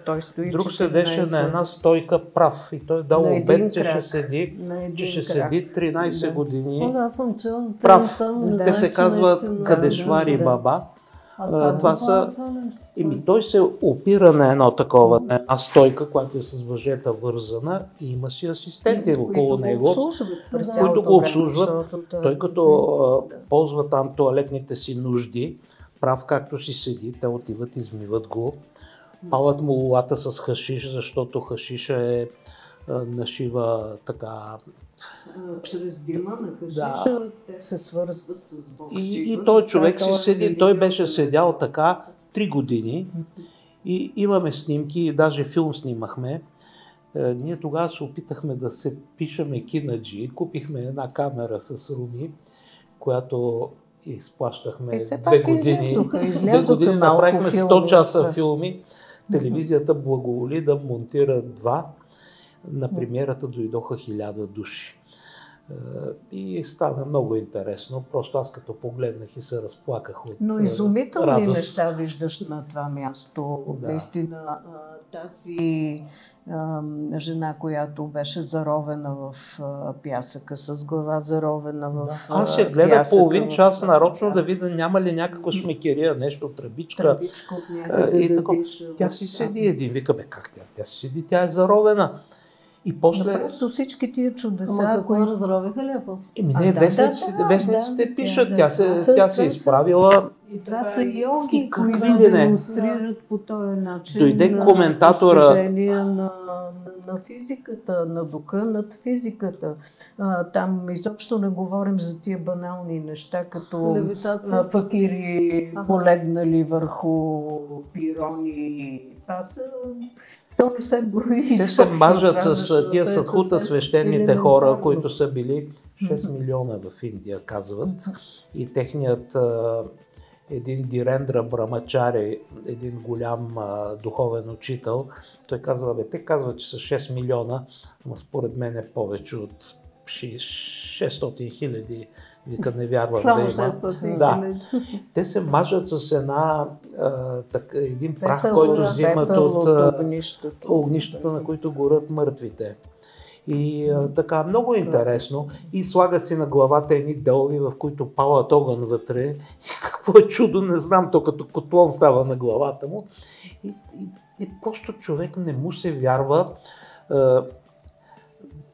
Той 0.06 0.22
стои 0.22 0.50
Друг 0.50 0.72
седеше 0.72 1.26
на 1.26 1.40
една 1.40 1.66
стойка 1.66 2.26
прав 2.34 2.70
и 2.74 2.80
той 2.86 3.00
е 3.00 3.04
дал 3.04 3.38
обед, 3.38 3.74
че 3.74 3.84
ще 3.84 4.02
седи, 4.02 4.58
че 4.98 5.06
ще 5.06 5.22
седи 5.22 5.72
13 5.72 6.28
да. 6.28 6.34
години. 6.34 6.80
О, 6.82 6.98
аз 6.98 7.16
съм 7.16 7.38
чела 7.38 7.68
за 7.68 7.80
прав. 7.80 8.18
Да, 8.20 8.66
Те 8.66 8.74
се 8.74 8.94
казват 8.94 9.64
Кадешвари 9.64 10.38
да, 10.38 10.44
баба. 10.44 10.82
А, 11.40 11.78
това 11.78 11.96
са... 11.96 12.34
Еми, 12.98 13.26
той 13.26 13.44
се 13.44 13.62
опира 13.82 14.34
на 14.34 14.52
едно 14.52 14.76
такова, 14.76 15.20
на 15.20 15.36
една 15.36 15.58
стойка, 15.58 16.10
която 16.10 16.38
е 16.38 16.44
с 16.44 16.62
въжета 16.62 17.14
вързана 17.14 17.82
и 18.02 18.12
има 18.12 18.32
си 18.32 18.48
асистенти 18.48 19.16
около 19.16 19.58
него, 19.58 19.96
които 20.80 21.04
го 21.04 21.18
обслужват. 21.18 21.96
Той 22.24 22.38
като 22.38 23.24
ползва 23.50 23.90
там 23.90 24.10
туалетните 24.16 24.76
си 24.76 24.96
нужди, 24.96 25.58
прав 26.02 26.26
както 26.26 26.58
си 26.58 26.74
седи, 26.74 27.14
те 27.22 27.28
отиват, 27.28 27.76
измиват 27.76 28.28
го, 28.28 28.54
палят 29.30 29.62
му 29.62 29.74
лулата 29.74 30.18
с 30.18 30.40
хашиш, 30.40 30.92
защото 30.92 31.42
хашиша 31.42 31.94
е 31.94 32.28
нашива 32.90 33.94
така 34.06 34.58
чрез 35.64 36.00
дима 36.00 36.38
на 36.42 36.52
хашиша, 36.60 37.20
да. 37.20 37.32
те 37.48 37.62
се 37.62 37.78
свързват 37.78 38.42
с 38.52 38.78
боксива. 38.78 39.02
И, 39.02 39.34
и 39.34 39.46
той 39.46 39.66
човек 39.66 40.00
си 40.00 40.14
седи, 40.14 40.58
той 40.58 40.78
беше 40.78 41.08
седял 41.08 41.58
така 41.60 42.06
три 42.34 42.50
години 42.50 43.08
и 43.86 44.14
имаме 44.16 44.54
снимки, 44.54 45.14
даже 45.14 45.44
филм 45.44 45.74
снимахме. 45.74 46.42
Е, 47.16 47.34
ние 47.34 47.58
тогава 47.58 47.90
се 47.90 48.04
опитахме 48.04 48.56
да 48.56 48.70
се 48.70 48.96
пишеме 49.18 49.66
кинаджи, 49.66 50.32
купихме 50.36 50.80
една 50.80 51.08
камера 51.08 51.60
с 51.60 51.90
руми, 51.90 52.32
която 53.00 53.70
изплащахме 54.06 55.00
две 55.24 55.40
години. 55.40 55.98
Излязоха, 56.24 56.58
две 56.58 56.62
години 56.62 56.96
направихме 56.96 57.52
100 57.52 57.86
часа 57.86 58.32
филми. 58.32 58.84
Телевизията 59.32 59.94
благоволи 59.94 60.62
да 60.62 60.76
монтира 60.76 61.42
два 61.42 61.86
на 62.68 62.96
премиерата 62.96 63.48
дойдоха 63.48 63.98
хиляда 63.98 64.48
души. 64.48 65.00
Е, 65.72 65.76
и 66.32 66.64
стана 66.64 67.06
много 67.06 67.36
интересно. 67.36 68.04
Просто 68.12 68.38
аз 68.38 68.52
като 68.52 68.74
погледнах 68.74 69.38
и 69.38 69.42
се 69.42 69.62
разплаках 69.62 70.26
от 70.26 70.36
Но 70.42 70.60
изумителни 70.60 71.42
радост. 71.42 71.58
неща 71.58 71.92
виждаш 71.92 72.48
на 72.48 72.66
това 72.68 72.90
място. 72.90 73.64
Да. 73.82 73.88
Наистина 73.88 74.60
тази 75.12 76.04
жена, 77.18 77.56
която 77.60 78.08
беше 78.08 78.42
заровена 78.42 79.16
в 79.16 79.60
пясъка, 80.04 80.58
с 80.58 80.86
глава 80.86 81.22
заровена 81.22 81.90
в 81.90 82.08
Аз 82.30 82.54
ще 82.54 82.66
гледах 82.66 83.10
половин 83.10 83.50
час 83.50 83.84
нарочно 83.84 84.32
да 84.32 84.44
видя 84.44 84.70
няма 84.70 85.02
ли 85.02 85.14
някаква 85.14 85.52
шмекерия, 85.52 86.16
нещо, 86.16 86.50
тръбичка. 86.50 87.04
Тръбичка 87.04 87.56
от 87.56 87.64
някъде 87.70 88.18
и 88.18 88.28
да, 88.28 88.42
да 88.42 88.44
Тя 88.98 89.12
си 89.12 89.28
седи 89.28 89.68
един, 89.68 89.94
вика, 89.94 90.14
бе 90.14 90.24
как 90.24 90.52
тя? 90.54 90.62
Тя 90.76 90.86
си 90.86 91.00
седи, 91.00 91.26
тя 91.28 91.44
е 91.44 91.50
заровена. 91.50 92.20
И 92.86 93.00
после... 93.02 93.34
Но 93.34 93.40
просто 93.40 93.70
всички 93.70 94.12
тия 94.12 94.36
чудеса, 94.36 94.74
Ама 94.80 95.06
които 95.06 95.28
разровиха 95.28 95.84
ли 95.84 95.88
я 95.88 96.06
после? 96.06 96.28
Еми 96.40 96.54
не, 96.60 96.72
да, 96.72 96.80
вестниците, 96.80 97.32
да, 97.32 97.38
да, 97.38 97.48
вестниците 97.48 98.06
да, 98.06 98.16
пишат, 98.16 98.50
да, 98.50 98.56
тя 98.56 98.70
се, 98.70 98.94
да, 98.94 99.16
тя 99.16 99.30
се 99.30 99.46
изправила. 99.46 100.30
И 100.54 100.64
това 100.64 100.84
са 100.84 101.04
йоги, 101.04 101.70
които 101.70 102.18
да 102.18 102.32
демонстрират 102.32 103.20
по 103.30 103.38
този 103.38 103.80
начин. 103.80 104.20
Дойде 104.20 104.50
на 104.50 104.66
коментатора. 104.66 105.70
На, 105.70 106.04
на, 106.06 106.32
на 107.08 107.18
физиката, 107.18 108.06
на 108.06 108.26
духа 108.26 108.66
над 108.66 108.94
физиката. 109.04 109.74
А, 110.18 110.44
там 110.44 110.90
изобщо 110.90 111.40
не 111.40 111.48
говорим 111.48 112.00
за 112.00 112.20
тия 112.20 112.38
банални 112.38 113.00
неща, 113.00 113.46
като 113.46 114.08
а, 114.52 114.64
факири 114.64 115.74
полегнали 115.88 116.64
върху 116.64 117.44
пирони. 117.94 119.02
Това 119.22 119.44
са 119.44 119.62
то 120.60 120.72
не 120.80 120.86
се 120.86 121.02
брои. 121.02 121.58
Те 121.58 121.64
се 121.64 121.86
мажат 121.86 122.40
с 122.40 122.90
тия 122.92 123.06
садхута 123.06 123.60
свещените 123.60 124.36
хора, 124.36 124.80
които 124.84 125.10
са 125.10 125.32
били 125.32 125.70
6 126.04 126.40
милиона 126.40 126.80
в 126.90 127.04
Индия, 127.04 127.40
казват. 127.40 128.06
И 128.56 128.72
техният 128.74 129.38
един 130.50 130.88
Дирендра 130.88 131.44
Брамачари, 131.44 132.40
един 132.68 133.02
голям 133.02 133.58
а, 133.58 133.96
духовен 133.96 134.50
учител, 134.50 135.08
той 135.50 135.60
казва, 135.60 135.94
бе, 135.94 136.10
те 136.10 136.26
казват, 136.26 136.60
че 136.60 136.70
са 136.70 136.78
6 136.78 137.14
милиона, 137.14 137.66
но 138.06 138.16
според 138.16 138.58
мен 138.58 138.78
е 138.78 138.88
повече 138.88 139.36
от 139.36 139.76
600 140.10 141.52
хиляди, 141.52 142.08
вика 142.48 142.74
не 142.78 142.88
вярвам 142.88 143.22
Само 143.22 143.36
да 143.36 143.42
има. 143.42 143.52
600 143.52 144.18
да. 144.18 144.60
Те 145.14 145.26
се 145.26 145.42
мажат 145.42 145.88
с 145.88 146.12
една, 146.12 146.68
а, 147.00 147.42
так, 147.42 147.72
един 147.74 148.16
прах, 148.16 148.54
който 148.54 148.84
взимат 148.84 149.38
от 149.38 149.68
огнищата, 150.68 151.32
на 151.32 151.44
които 151.44 151.74
горят 151.74 152.10
мъртвите. 152.10 152.76
И 153.48 153.90
а, 153.90 154.14
така, 154.14 154.44
много 154.44 154.76
интересно. 154.76 155.48
И 155.74 155.84
слагат 155.84 156.28
си 156.28 156.36
на 156.36 156.46
главата 156.46 156.96
едни 156.96 157.16
дълги, 157.16 157.60
в 157.60 157.74
които 157.80 158.16
палат 158.16 158.52
огън 158.52 158.86
вътре. 158.86 159.26
И 159.26 159.36
какво 159.84 160.20
е 160.20 160.28
чудо, 160.28 160.62
не 160.62 160.80
знам, 160.80 161.10
то 161.12 161.24
като 161.24 161.48
котлон 161.48 161.92
става 161.92 162.26
на 162.26 162.36
главата 162.36 162.88
му. 162.88 163.08
И, 163.64 163.68
и, 163.68 164.10
и 164.40 164.50
просто 164.64 164.94
човек 164.94 165.38
не 165.38 165.54
му 165.54 165.72
се 165.72 165.92
вярва. 165.92 166.52
А, 167.10 167.46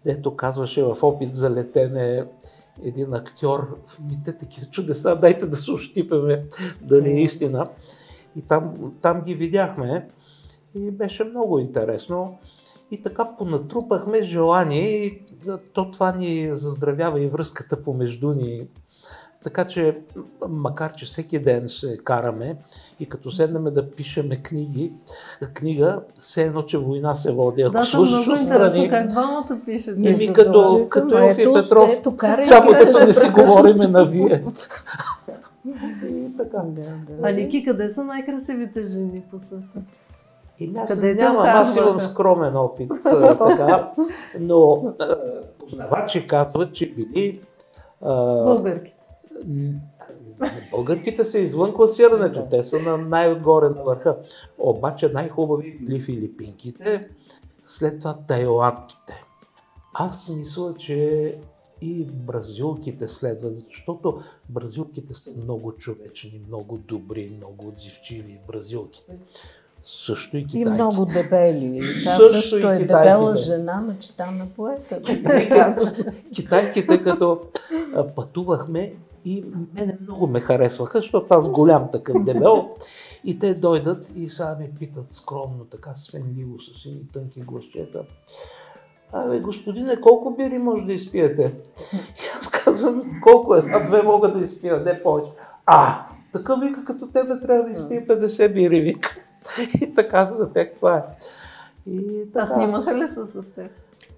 ето 0.06 0.36
казваше 0.36 0.84
в 0.84 0.97
опит 1.01 1.34
за 1.34 1.49
летене 1.49 2.26
един 2.84 3.14
актьор, 3.14 3.78
ми 3.99 4.24
те 4.26 4.38
такива 4.38 4.68
чудеса, 4.68 5.16
дайте 5.16 5.45
да 5.45 5.58
се 5.58 5.72
ощипеме 5.72 6.45
дали 6.82 7.10
е 7.10 7.22
истина. 7.22 7.70
И 8.36 8.41
там, 8.41 8.93
там 9.01 9.22
ги 9.22 9.36
видяхме 9.36 10.10
и 10.76 10.91
беше 10.91 11.24
много 11.24 11.60
интересно. 11.60 12.38
И 12.91 13.01
така 13.01 13.36
понатрупахме 13.38 14.24
желание 14.24 14.84
и 14.84 15.24
то 15.74 15.91
това 15.91 16.12
ни 16.12 16.49
заздравява 16.53 17.22
и 17.22 17.28
връзката 17.28 17.84
помежду 17.84 18.34
ни. 18.34 18.68
Така 19.46 19.66
че, 19.66 20.02
макар 20.50 20.93
че 20.93 21.06
всеки 21.06 21.39
ден 21.39 21.70
се 21.70 21.98
караме 22.04 22.56
и 23.00 23.06
като 23.06 23.32
седнем 23.32 23.64
да 23.64 23.91
пишеме 23.91 24.38
книги, 24.38 24.91
книга, 25.54 26.00
все 26.16 26.43
едно, 26.43 26.64
че 26.64 26.78
война 26.78 27.16
се 27.16 27.32
води. 27.34 27.62
Ако 27.62 27.74
да, 27.74 27.86
слушаш 27.86 28.26
много 28.28 28.41
интересно 28.41 28.89
как 28.89 29.08
двамата 29.08 29.60
пишете. 29.66 30.10
Еми 30.10 30.34
като, 30.34 30.88
като 30.89 31.18
Елф 31.18 31.39
и 31.39 31.54
Петров, 31.54 31.91
ето, 31.93 32.16
само 32.41 32.72
като 32.72 33.00
не 33.00 33.14
си 33.14 33.30
говориме 33.30 33.88
на 33.88 34.06
вие. 34.06 34.43
и 36.10 36.38
така. 36.38 36.58
Да, 36.58 36.82
да. 36.82 37.28
А 37.30 37.32
Ники, 37.32 37.66
къде 37.66 37.89
са 37.89 38.04
най-красивите 38.04 38.84
жени 38.88 39.24
по 39.32 39.39
света? 39.39 39.82
И 40.60 40.74
аз 40.78 40.89
Къде 40.89 41.14
нямам, 41.14 41.46
аз 41.46 41.76
имам 41.76 42.00
скромен 42.00 42.56
опит, 42.56 42.91
така, 43.48 43.91
но 44.39 44.93
познавачи 45.60 46.28
казват, 46.28 46.74
че 46.74 46.89
били... 46.89 47.41
Българки. 48.02 48.95
Българките 50.72 51.24
са 51.24 51.40
извън 51.40 51.74
класирането, 51.74 52.48
те 52.50 52.64
са 52.64 52.80
на 52.80 52.98
най-отгоре 52.98 53.70
на 53.70 53.84
върха. 53.84 54.18
Обаче 54.58 55.10
най-хубави 55.10 55.78
били 55.82 56.00
филипинките, 56.00 57.10
след 57.64 58.00
това 58.00 58.18
тайландките. 58.28 59.24
Аз 59.94 60.28
мисля, 60.28 60.74
че 60.78 61.36
и 61.82 62.04
бразилките 62.04 63.08
следват, 63.08 63.56
защото 63.56 64.22
бразилките 64.50 65.14
са 65.14 65.32
много 65.44 65.72
човечни, 65.72 66.42
много 66.48 66.78
добри, 66.78 67.34
много 67.38 67.68
отзивчиви 67.68 68.40
бразилките. 68.48 69.18
Също 69.86 70.38
и 70.38 70.46
китайците. 70.46 70.70
И 70.70 70.74
много 70.74 71.06
дебели. 71.06 71.82
Та 72.04 72.16
също, 72.16 72.42
също 72.42 72.70
е 72.70 72.78
дебела 72.78 73.36
жена, 73.36 73.82
мечта 73.82 74.32
на 74.32 74.46
поета. 74.46 75.02
Китайките, 76.36 77.04
като 77.04 77.42
пътувахме 78.16 78.96
и 79.26 79.45
мене 79.73 79.97
много 80.01 80.28
ме 80.28 80.39
харесваха, 80.39 80.97
защото 80.97 81.28
аз 81.30 81.49
голям 81.49 81.91
такъв 81.91 82.23
дебел. 82.23 82.69
И 83.23 83.39
те 83.39 83.53
дойдат 83.53 84.11
и 84.15 84.30
сега 84.30 84.55
ме 84.59 84.71
питат 84.80 85.05
скромно, 85.09 85.65
така 85.71 85.95
свенливо, 85.95 86.59
с 86.59 86.86
едни 86.86 87.07
тънки 87.13 87.41
гласчета. 87.41 88.03
Абе, 89.11 89.39
господине, 89.39 90.01
колко 90.01 90.36
бири 90.36 90.57
може 90.57 90.86
да 90.86 90.93
изпиете? 90.93 91.55
И 91.93 92.38
аз 92.38 92.47
казвам, 92.47 93.21
колко 93.23 93.55
една-две 93.55 94.01
мога 94.01 94.34
да 94.34 94.45
изпия, 94.45 94.80
не 94.80 95.03
повече. 95.03 95.32
А, 95.65 96.07
такъв 96.34 96.59
вика, 96.59 96.86
като 96.86 97.07
тебе 97.07 97.39
трябва 97.39 97.63
да 97.63 97.71
изпие 97.71 98.07
50 98.07 98.53
бири, 98.53 98.82
вика. 98.82 99.17
И 99.82 99.93
така 99.93 100.26
за 100.26 100.53
тях 100.53 100.67
това 100.78 100.97
е. 100.97 101.03
И 101.89 102.26
така, 102.34 102.45
а 102.45 102.47
снимаха 102.47 102.97
ли 102.97 103.07
са 103.07 103.28
с 103.28 103.51
теб? 103.51 103.71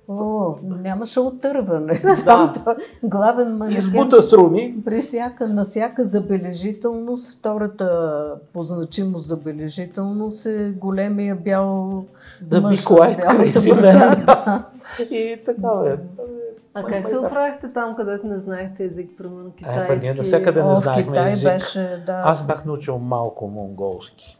О, 0.09 0.55
нямаше 0.63 1.19
отърване. 1.19 2.01
Да. 2.25 2.53
главен 3.03 3.57
манекен. 3.57 3.77
Избута 3.77 4.21
струни. 4.21 4.75
При 4.85 5.01
всяка, 5.01 5.47
на 5.47 5.63
всяка 5.63 6.05
забележителност, 6.05 7.39
втората 7.39 8.33
по 8.53 8.63
значимост 8.63 9.27
забележителност 9.27 10.45
е 10.45 10.69
големия 10.69 11.35
бял 11.35 12.05
Да 12.41 12.61
би 12.61 12.75
quite 12.75 13.21
crazy 13.21 14.63
И 15.11 15.43
така 15.45 15.67
е. 15.85 15.97
А 16.73 16.83
как 16.83 17.07
се 17.07 17.17
оправихте 17.17 17.67
там, 17.73 17.95
където 17.95 18.27
не 18.27 18.39
знаехте 18.39 18.83
език, 18.83 19.11
примерно 19.17 19.51
китайски? 19.57 19.93
Е, 19.93 19.97
ние 19.97 20.13
навсякъде 20.13 20.63
не 20.63 20.75
знаехме 20.75 21.13
Китай 21.13 21.31
език. 21.31 21.49
Беше, 21.49 22.03
да. 22.05 22.21
Аз 22.25 22.47
бях 22.47 22.65
научил 22.65 22.97
малко 22.97 23.47
монголски 23.47 24.37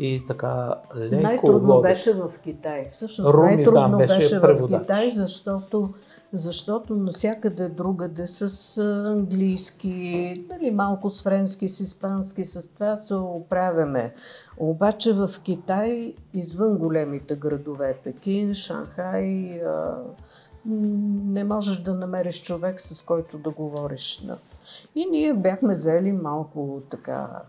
и 0.00 0.24
така 0.26 0.74
леко 0.96 1.22
Най-трудно 1.22 1.74
водещ. 1.74 1.82
беше 1.82 2.12
в 2.12 2.38
Китай. 2.42 2.88
Всъщност 2.92 3.34
Руми 3.34 3.56
най-трудно 3.56 3.98
беше, 3.98 4.14
беше 4.14 4.38
в 4.38 4.66
Китай, 4.66 5.10
защото, 5.10 5.94
защото 6.32 6.96
навсякъде 6.96 7.68
другаде 7.68 8.26
с 8.26 8.78
английски, 9.06 10.44
нали, 10.50 10.70
малко 10.70 11.10
с 11.10 11.22
френски, 11.22 11.68
с 11.68 11.80
испански, 11.80 12.44
с 12.44 12.68
това 12.74 12.96
се 12.96 13.14
оправяме. 13.14 14.14
Обаче 14.58 15.12
в 15.12 15.30
Китай, 15.42 16.14
извън 16.34 16.78
големите 16.78 17.34
градове, 17.34 17.98
Пекин, 18.04 18.54
Шанхай, 18.54 19.60
не 20.66 21.44
можеш 21.44 21.82
да 21.82 21.94
намериш 21.94 22.42
човек, 22.42 22.80
с 22.80 23.02
който 23.02 23.38
да 23.38 23.50
говориш 23.50 24.24
и 24.94 25.06
ние 25.06 25.34
бяхме 25.34 25.74
взели 25.74 26.12
малко 26.12 26.82
така 26.90 27.42